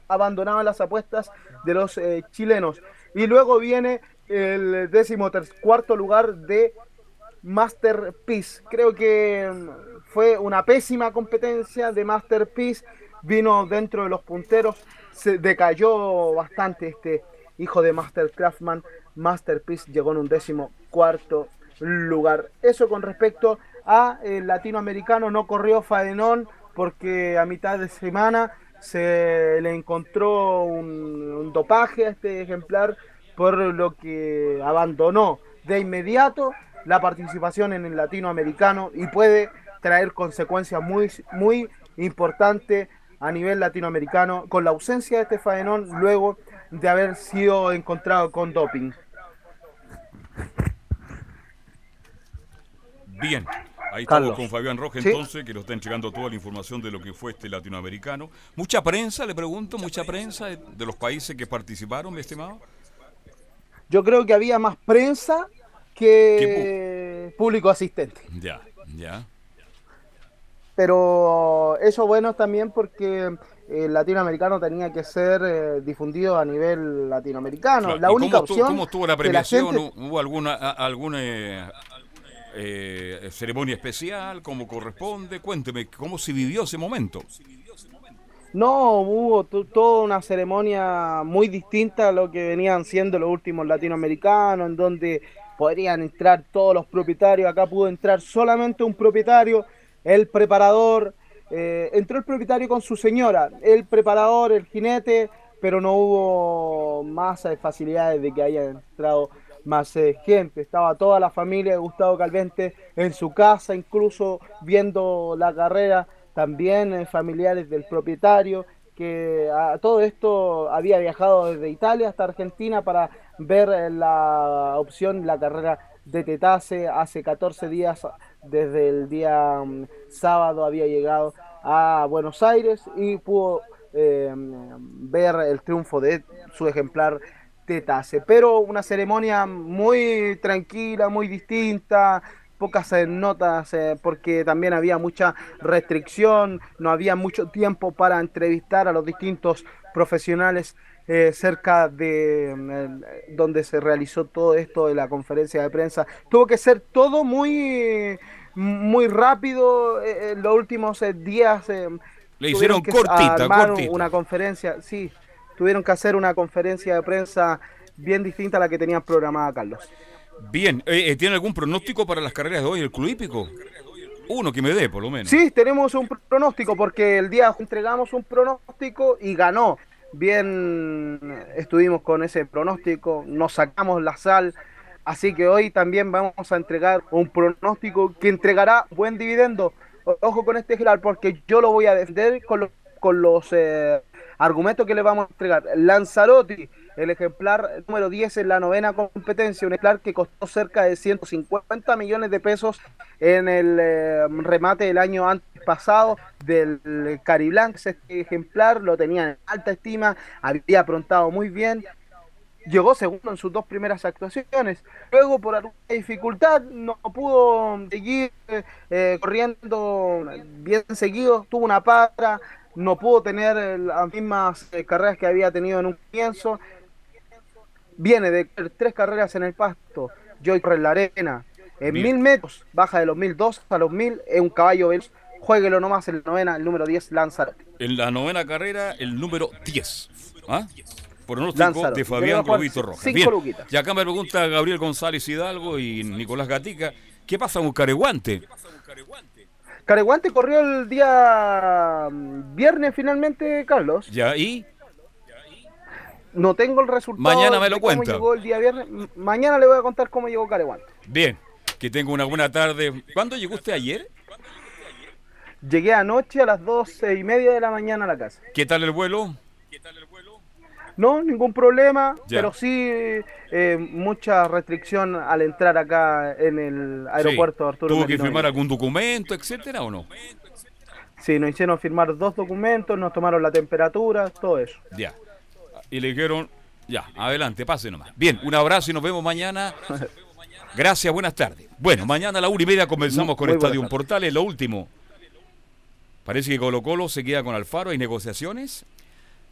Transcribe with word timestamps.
abandonado 0.07 0.59
en 0.59 0.65
las 0.65 0.79
apuestas 0.79 1.31
de 1.65 1.73
los 1.73 1.97
eh, 1.97 2.23
chilenos. 2.29 2.83
Y 3.15 3.25
luego 3.25 3.57
viene 3.57 4.01
el 4.27 4.91
décimo 4.91 5.31
cuarto 5.61 5.95
lugar 5.95 6.35
de 6.35 6.75
Masterpiece. 7.41 8.63
Creo 8.69 8.93
que 8.93 9.51
mm, 9.51 9.92
fue 10.13 10.37
una 10.37 10.63
pésima 10.63 11.11
competencia 11.11 11.91
de 11.91 12.05
Masterpiece. 12.05 12.85
Vino 13.23 13.65
dentro 13.65 14.03
de 14.03 14.09
los 14.09 14.21
punteros. 14.21 14.79
Se 15.11 15.39
decayó 15.39 16.33
bastante 16.35 16.89
este 16.89 17.23
hijo 17.57 17.81
de 17.81 17.93
Master 17.93 18.31
Craftman. 18.31 18.83
Masterpiece 19.15 19.91
llegó 19.91 20.11
en 20.11 20.19
un 20.19 20.27
décimo 20.27 20.71
cuarto 20.91 21.47
lugar. 21.79 22.49
Eso 22.61 22.87
con 22.87 23.01
respecto 23.01 23.57
a 23.85 24.19
el 24.23 24.45
latinoamericano. 24.45 25.31
No 25.31 25.47
corrió 25.47 25.81
Fadenón 25.81 26.47
porque 26.75 27.39
a 27.39 27.45
mitad 27.47 27.79
de 27.79 27.89
semana 27.89 28.51
se 28.79 29.59
le 29.61 29.73
encontró 29.73 30.63
un 30.63 31.51
dopaje 31.53 32.05
a 32.05 32.09
este 32.09 32.41
ejemplar 32.41 32.97
por 33.35 33.57
lo 33.57 33.95
que 33.95 34.61
abandonó 34.63 35.39
de 35.63 35.79
inmediato 35.79 36.51
la 36.85 36.99
participación 36.99 37.73
en 37.73 37.85
el 37.85 37.95
latinoamericano 37.95 38.91
y 38.93 39.07
puede 39.07 39.49
traer 39.83 40.13
consecuencias 40.13 40.81
muy, 40.81 41.11
muy 41.33 41.69
importantes 41.97 42.87
a 43.19 43.31
nivel 43.31 43.59
latinoamericano 43.59 44.47
con 44.49 44.63
la 44.63 44.71
ausencia 44.71 45.17
de 45.17 45.23
este 45.23 45.37
faenón 45.37 45.87
luego 45.99 46.39
de 46.71 46.89
haber 46.89 47.15
sido 47.15 47.71
encontrado 47.71 48.31
con 48.31 48.51
doping. 48.51 48.91
Bien, 53.21 53.45
ahí 53.93 54.03
estamos 54.03 54.35
con 54.35 54.49
Fabián 54.49 54.75
Roja 54.75 54.99
entonces, 54.99 55.45
que 55.45 55.53
nos 55.53 55.61
está 55.61 55.73
entregando 55.73 56.11
toda 56.11 56.29
la 56.29 56.35
información 56.35 56.81
de 56.81 56.91
lo 56.91 56.99
que 56.99 57.13
fue 57.13 57.31
este 57.31 57.47
latinoamericano. 57.47 58.29
Mucha 58.55 58.81
prensa, 58.81 59.25
le 59.25 59.35
pregunto, 59.35 59.77
mucha 59.77 60.03
prensa 60.03 60.47
de 60.47 60.85
los 60.85 60.95
países 60.95 61.35
que 61.35 61.45
participaron, 61.45 62.13
mi 62.13 62.19
estimado. 62.19 62.59
Yo 63.89 64.03
creo 64.03 64.25
que 64.25 64.33
había 64.33 64.59
más 64.59 64.75
prensa 64.77 65.47
que 65.93 67.33
público 67.37 67.69
asistente. 67.69 68.21
Ya, 68.39 68.61
ya. 68.97 69.25
Pero 70.75 71.77
eso 71.79 72.07
bueno 72.07 72.33
también 72.33 72.71
porque 72.71 73.35
el 73.69 73.93
latinoamericano 73.93 74.59
tenía 74.59 74.91
que 74.91 75.03
ser 75.03 75.41
eh, 75.45 75.81
difundido 75.81 76.37
a 76.37 76.45
nivel 76.45 77.09
latinoamericano. 77.09 77.97
La 77.97 78.11
única 78.11 78.39
cómo, 78.39 78.43
opción. 78.43 78.67
¿Cómo 78.67 78.83
estuvo 78.83 79.07
la 79.07 79.15
premiación? 79.15 79.75
¿Hubo 79.75 80.19
alguna, 80.19 80.53
alguna 80.71 81.71
eh, 82.55 83.29
ceremonia 83.31 83.75
especial? 83.75 84.41
¿Cómo 84.41 84.67
corresponde? 84.67 85.39
Cuénteme, 85.39 85.87
¿cómo 85.87 86.17
se 86.17 86.33
vivió 86.33 86.63
ese 86.63 86.77
momento? 86.77 87.21
No, 88.53 88.99
hubo 89.01 89.45
toda 89.45 90.03
una 90.03 90.21
ceremonia 90.21 91.23
muy 91.25 91.47
distinta 91.47 92.09
a 92.09 92.11
lo 92.11 92.29
que 92.29 92.49
venían 92.49 92.85
siendo 92.85 93.17
los 93.17 93.29
últimos 93.29 93.65
latinoamericanos, 93.65 94.67
en 94.67 94.75
donde 94.75 95.23
podrían 95.57 96.03
entrar 96.03 96.43
todos 96.51 96.75
los 96.75 96.85
propietarios, 96.85 97.49
acá 97.49 97.65
pudo 97.65 97.87
entrar 97.87 98.21
solamente 98.21 98.83
un 98.83 98.93
propietario, 98.93 99.65
el 100.03 100.27
preparador, 100.27 101.13
eh, 101.49 101.89
entró 101.93 102.17
el 102.17 102.23
propietario 102.23 102.67
con 102.67 102.81
su 102.81 102.95
señora, 102.95 103.49
el 103.61 103.85
preparador, 103.85 104.51
el 104.51 104.65
jinete, 104.65 105.29
pero 105.61 105.79
no 105.79 105.93
hubo 105.93 107.03
más 107.03 107.47
facilidades 107.61 108.21
de 108.21 108.33
que 108.33 108.43
haya 108.43 108.65
entrado 108.65 109.29
más 109.65 109.95
eh, 109.95 110.17
gente. 110.25 110.61
Estaba 110.61 110.95
toda 110.95 111.19
la 111.19 111.29
familia 111.29 111.73
de 111.73 111.77
Gustavo 111.77 112.17
Calvente 112.17 112.73
en 112.95 113.13
su 113.13 113.33
casa, 113.33 113.75
incluso 113.75 114.39
viendo 114.61 115.35
la 115.37 115.53
carrera, 115.53 116.07
también 116.33 116.93
eh, 116.93 117.05
familiares 117.05 117.69
del 117.69 117.85
propietario, 117.85 118.65
que 118.95 119.49
a 119.51 119.77
todo 119.79 120.01
esto 120.01 120.69
había 120.69 120.99
viajado 120.99 121.51
desde 121.51 121.69
Italia 121.69 122.09
hasta 122.09 122.25
Argentina 122.25 122.83
para 122.83 123.09
ver 123.39 123.69
eh, 123.69 123.89
la 123.89 124.75
opción, 124.77 125.25
la 125.25 125.39
carrera 125.39 125.79
de 126.05 126.23
Tetase. 126.23 126.87
Hace 126.87 127.23
14 127.23 127.69
días, 127.69 128.05
desde 128.43 128.89
el 128.89 129.09
día 129.09 129.61
mm, 129.65 129.87
sábado, 130.09 130.65
había 130.65 130.87
llegado 130.87 131.33
a 131.63 132.05
Buenos 132.09 132.43
Aires 132.43 132.83
y 132.95 133.17
pudo 133.17 133.61
eh, 133.93 134.33
ver 134.35 135.35
el 135.47 135.61
triunfo 135.61 136.01
de 136.01 136.23
su 136.55 136.67
ejemplar 136.67 137.19
Tetase. 137.65 138.21
Pero 138.21 138.59
una 138.59 138.83
ceremonia 138.83 139.45
muy 139.45 140.37
tranquila, 140.41 141.09
muy 141.09 141.27
distinta, 141.27 142.21
pocas 142.57 142.91
eh, 142.93 143.07
notas 143.07 143.75
porque 144.01 144.43
también 144.43 144.73
había 144.73 144.97
mucha 144.97 145.35
restricción, 145.59 146.59
no 146.79 146.89
había 146.89 147.15
mucho 147.15 147.47
tiempo 147.47 147.91
para 147.91 148.19
entrevistar 148.19 148.87
a 148.87 148.91
los 148.91 149.05
distintos 149.05 149.65
profesionales 149.93 150.75
eh, 151.05 151.31
cerca 151.33 151.89
de 151.89 152.55
mm, 152.57 153.35
donde 153.35 153.65
se 153.65 153.81
realizó 153.81 154.23
todo 154.23 154.55
esto 154.55 154.87
de 154.87 154.95
la 154.95 155.09
conferencia 155.09 155.61
de 155.61 155.69
prensa. 155.69 156.07
Tuvo 156.29 156.47
que 156.47 156.57
ser 156.57 156.79
todo 156.79 157.25
muy, 157.25 158.17
muy 158.55 159.07
rápido 159.07 160.01
eh, 160.01 160.31
en 160.31 160.41
los 160.41 160.55
últimos 160.55 161.01
eh, 161.01 161.13
días. 161.13 161.67
Le 162.39 162.49
hicieron 162.49 162.81
cortita, 162.81 163.47
cortita. 163.47 163.91
Una 163.91 164.09
conferencia, 164.09 164.81
sí, 164.81 165.11
tuvieron 165.57 165.83
que 165.83 165.91
hacer 165.91 166.15
una 166.15 166.33
conferencia 166.33 166.95
de 166.95 167.03
prensa 167.03 167.59
bien 167.95 168.23
distinta 168.23 168.57
a 168.57 168.59
la 168.59 168.69
que 168.69 168.77
tenían 168.77 169.01
programada 169.01 169.53
Carlos. 169.53 169.89
Bien, 170.51 170.83
¿tiene 171.17 171.35
algún 171.35 171.53
pronóstico 171.53 172.05
para 172.05 172.19
las 172.19 172.33
carreras 172.33 172.63
de 172.63 172.67
hoy 172.67 172.79
el 172.81 172.91
Club 172.91 173.07
Hípico? 173.07 173.47
Uno 174.27 174.51
que 174.51 174.61
me 174.61 174.73
dé, 174.73 174.89
por 174.89 175.03
lo 175.03 175.09
menos. 175.09 175.29
Sí, 175.29 175.51
tenemos 175.51 175.93
un 175.95 176.07
pronóstico 176.07 176.75
porque 176.75 177.17
el 177.17 177.29
día 177.29 177.55
entregamos 177.57 178.13
un 178.13 178.23
pronóstico 178.23 179.17
y 179.21 179.35
ganó 179.35 179.77
bien 180.13 181.45
estuvimos 181.57 182.01
con 182.01 182.23
ese 182.23 182.45
pronóstico, 182.45 183.23
nos 183.27 183.53
sacamos 183.53 184.01
la 184.01 184.15
sal, 184.15 184.53
así 185.05 185.33
que 185.33 185.47
hoy 185.47 185.69
también 185.69 186.11
vamos 186.11 186.51
a 186.51 186.55
entregar 186.55 187.03
un 187.11 187.29
pronóstico 187.29 188.13
que 188.19 188.29
entregará 188.29 188.85
buen 188.89 189.17
dividendo. 189.17 189.73
Ojo 190.19 190.43
con 190.43 190.57
este 190.57 190.73
ejemplar 190.73 190.99
porque 191.01 191.41
yo 191.47 191.61
lo 191.61 191.71
voy 191.71 191.85
a 191.85 191.95
defender 191.95 192.43
con, 192.45 192.69
con 192.99 193.21
los 193.21 193.47
eh, 193.51 194.01
argumentos 194.37 194.85
que 194.85 194.95
le 194.95 195.01
vamos 195.01 195.27
a 195.27 195.31
entregar. 195.31 195.63
Lanzarotti, 195.75 196.69
el 196.97 197.09
ejemplar 197.09 197.83
número 197.87 198.09
10 198.09 198.37
en 198.37 198.47
la 198.49 198.59
novena 198.59 198.93
competencia, 198.93 199.67
un 199.67 199.73
ejemplar 199.73 199.99
que 200.01 200.13
costó 200.13 200.47
cerca 200.47 200.83
de 200.83 200.95
150 200.95 201.95
millones 201.95 202.29
de 202.29 202.39
pesos 202.39 202.81
en 203.19 203.47
el 203.47 203.77
eh, 203.79 204.27
remate 204.29 204.85
del 204.85 204.97
año 204.97 205.29
antes 205.29 205.53
pasado 205.63 206.17
del 206.45 207.19
Cariblanc. 207.23 207.75
Este 207.75 208.19
ejemplar 208.19 208.81
lo 208.81 208.97
tenía 208.97 209.29
en 209.29 209.37
alta 209.45 209.71
estima, 209.71 210.15
había 210.41 210.81
aprontado 210.81 211.31
muy 211.31 211.49
bien. 211.49 211.85
Llegó 212.65 212.95
segundo 212.95 213.31
en 213.31 213.37
sus 213.37 213.51
dos 213.51 213.65
primeras 213.65 214.05
actuaciones. 214.05 214.83
Luego, 215.11 215.39
por 215.39 215.55
alguna 215.55 215.75
dificultad, 215.89 216.61
no 216.61 216.95
pudo 216.95 217.87
seguir 217.89 218.31
eh, 218.89 219.17
corriendo 219.19 220.25
bien 220.59 220.83
seguido. 220.93 221.45
Tuvo 221.49 221.65
una 221.65 221.83
para, 221.83 222.39
no 222.75 222.97
pudo 222.97 223.21
tener 223.21 223.79
las 223.79 224.13
mismas 224.13 224.67
eh, 224.71 224.85
carreras 224.85 225.17
que 225.17 225.27
había 225.27 225.51
tenido 225.51 225.79
en 225.79 225.87
un 225.87 225.97
comienzo. 226.09 226.59
Viene 227.97 228.31
de 228.31 228.45
tres 228.45 228.93
carreras 228.93 229.35
en 229.35 229.43
el 229.43 229.53
pasto. 229.53 230.09
Joy 230.41 230.61
corre 230.61 230.75
en 230.75 230.83
la 230.83 230.91
arena. 230.91 231.45
En 231.79 231.93
mil 231.93 232.17
metros, 232.17 232.65
baja 232.71 232.99
de 232.99 233.05
los 233.05 233.17
mil 233.17 233.35
dos 233.35 233.61
a 233.69 233.77
los 233.77 233.91
mil, 233.91 234.21
es 234.27 234.39
un 234.39 234.49
caballo 234.49 234.89
veloz 234.89 235.11
Jueguelo 235.43 235.81
nomás 235.81 236.07
en 236.07 236.15
la 236.15 236.21
novena, 236.25 236.55
el 236.55 236.63
número 236.63 236.85
10, 236.85 237.11
Lanzarote. 237.11 237.65
En 237.79 237.97
la 237.97 238.11
novena 238.11 238.45
carrera, 238.45 238.91
el 238.91 239.19
número 239.19 239.49
10. 239.65 240.09
¿Ah? 240.47 240.65
Pronóstico 241.25 241.91
de 241.91 242.05
Fabián 242.05 242.43
Globito 242.43 242.81
Rojas. 242.81 243.13
Bien. 243.13 243.29
Y 243.69 243.75
acá 243.75 243.93
me 243.93 244.01
pregunta 244.01 244.47
Gabriel 244.47 244.77
González 244.77 245.27
Hidalgo 245.27 245.79
y 245.79 246.03
Nicolás 246.03 246.47
Gatica, 246.47 246.93
¿qué 247.25 247.39
pasa 247.39 247.59
con 247.59 247.71
Careguante? 247.71 248.43
Careguante 249.85 250.31
corrió 250.31 250.61
el 250.61 250.87
día 250.87 252.07
mm, 252.09 252.55
viernes 252.55 252.95
finalmente, 252.95 253.65
Carlos. 253.65 254.07
¿Ya? 254.09 254.35
¿Y? 254.37 254.65
no 256.33 256.53
tengo 256.55 256.81
el 256.81 256.87
resultado. 256.87 257.23
Mañana 257.23 257.59
me 257.59 257.69
lo 257.69 257.79
cuenta. 257.79 258.13
llegó 258.13 258.33
el 258.33 258.41
día 258.41 258.57
viernes. 258.59 258.87
Mañana 259.15 259.57
le 259.59 259.67
voy 259.67 259.77
a 259.77 259.81
contar 259.81 260.09
cómo 260.09 260.27
llegó 260.27 260.47
Careguante. 260.47 260.85
Bien, 261.05 261.37
que 261.79 261.89
tenga 261.89 262.11
una 262.11 262.25
buena 262.25 262.51
tarde. 262.51 263.03
¿Cuándo 263.13 263.37
llegó 263.37 263.55
usted 263.55 263.73
ayer? 263.73 264.09
Llegué 265.67 265.93
anoche 265.93 266.41
a 266.41 266.45
las 266.45 266.63
doce 266.63 267.15
y 267.15 267.23
media 267.23 267.53
de 267.53 267.61
la 267.61 267.71
mañana 267.71 268.05
a 268.05 268.07
la 268.07 268.17
casa. 268.17 268.41
¿Qué 268.53 268.65
tal 268.65 268.83
el 268.83 268.91
vuelo? 268.91 269.35
No, 270.95 271.23
ningún 271.23 271.53
problema, 271.53 272.15
Ya. 272.27 272.37
pero 272.39 272.53
sí 272.53 272.89
eh, 273.51 273.77
mucha 273.79 274.47
restricción 274.47 275.15
al 275.15 275.41
entrar 275.41 275.77
acá 275.77 276.35
en 276.37 276.59
el 276.59 277.07
aeropuerto 277.11 277.63
Sí. 277.65 277.69
Arturo 277.69 277.95
¿Tuvo 277.95 278.05
que 278.05 278.17
firmar 278.17 278.45
algún 278.45 278.67
documento, 278.67 279.33
etcétera, 279.33 279.81
o 279.81 279.89
no? 279.91 280.05
Sí, 281.21 281.39
nos 281.39 281.49
hicieron 281.51 281.79
firmar 281.79 282.17
dos 282.17 282.35
documentos, 282.35 282.97
nos 282.99 283.13
tomaron 283.13 283.41
la 283.41 283.51
temperatura, 283.51 284.29
todo 284.29 284.59
eso. 284.59 284.77
Ya. 284.97 285.13
Y 285.89 285.99
le 285.99 286.09
dijeron, 286.09 286.49
ya, 286.87 287.05
adelante, 287.15 287.65
pase 287.65 287.89
nomás. 287.89 288.11
Bien, 288.15 288.39
un 288.43 288.53
abrazo 288.53 288.91
y 288.91 288.93
nos 288.93 289.01
vemos 289.03 289.23
mañana. 289.23 289.73
Gracias, 290.75 291.13
buenas 291.13 291.33
tardes. 291.35 291.67
Bueno, 291.77 292.05
mañana 292.05 292.39
a 292.39 292.41
la 292.41 292.49
una 292.49 292.63
y 292.63 292.65
media 292.65 292.87
comenzamos 292.87 293.35
con 293.35 293.49
Estadio 293.49 293.81
tardes. 293.81 293.89
Portales. 293.89 294.33
Lo 294.33 294.41
último. 294.43 294.87
Parece 296.25 296.49
que 296.49 296.57
Colo 296.59 296.81
Colo 296.81 297.09
se 297.09 297.23
queda 297.23 297.43
con 297.43 297.53
Alfaro. 297.53 297.91
¿Hay 297.91 297.97
negociaciones? 297.97 298.85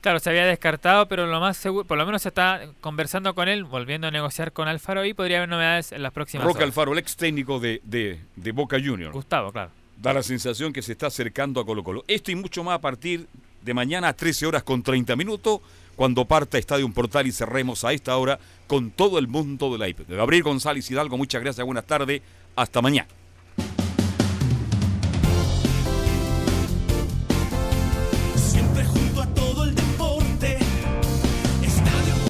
Claro, 0.02 0.20
se 0.20 0.32
había 0.32 0.46
descartado, 0.46 1.08
pero 1.08 1.28
lo 1.28 1.40
más 1.40 1.58
seguro, 1.58 1.86
por 1.86 1.96
lo 1.96 2.06
menos 2.08 2.24
se 2.24 2.30
está 2.30 2.62
conversando 2.82 3.36
con 3.36 3.48
él, 3.48 3.64
volviendo 3.64 4.08
a 4.08 4.12
negociar 4.12 4.52
con 4.52 4.68
Alfaro 4.68 5.06
y 5.06 5.14
podría 5.14 5.38
haber 5.38 5.50
novedades 5.50 5.92
en 5.92 6.02
las 6.02 6.12
próximas 6.12 6.46
Roque 6.46 6.58
horas. 6.58 6.70
Alfaro, 6.70 6.94
el 6.94 6.98
ex 6.98 7.16
técnico 7.16 7.60
de, 7.60 7.82
de, 7.84 8.20
de 8.36 8.52
Boca 8.52 8.78
Juniors. 8.84 9.14
Gustavo, 9.14 9.52
claro. 9.52 9.70
Da 9.98 10.12
la 10.12 10.24
sensación 10.24 10.74
que 10.74 10.82
se 10.82 10.94
está 10.94 11.08
acercando 11.08 11.62
a 11.62 11.66
Colo 11.66 11.84
Colo. 11.84 12.04
Esto 12.08 12.32
y 12.32 12.36
mucho 12.36 12.64
más 12.64 12.76
a 12.76 12.82
partir 12.82 13.28
de 13.62 13.74
mañana 13.76 14.08
a 14.08 14.14
13 14.14 14.48
horas 14.48 14.64
con 14.64 14.82
30 14.82 15.16
minutos, 15.16 15.60
cuando 15.96 16.26
parta 16.26 16.58
Estadio 16.58 16.92
Portal 16.92 17.28
y 17.28 17.32
cerremos 17.32 17.84
a 17.84 17.94
esta 17.94 18.18
hora 18.18 18.40
con 18.66 18.90
todo 18.90 19.20
el 19.20 19.28
mundo 19.28 19.72
de 19.72 19.78
la 19.78 19.88
IP. 19.88 20.10
Gabriel 20.10 20.42
González 20.42 20.90
Hidalgo, 20.90 21.16
muchas 21.16 21.44
gracias, 21.44 21.64
buenas 21.64 21.86
tardes, 21.86 22.24
hasta 22.56 22.82
mañana. 22.82 23.08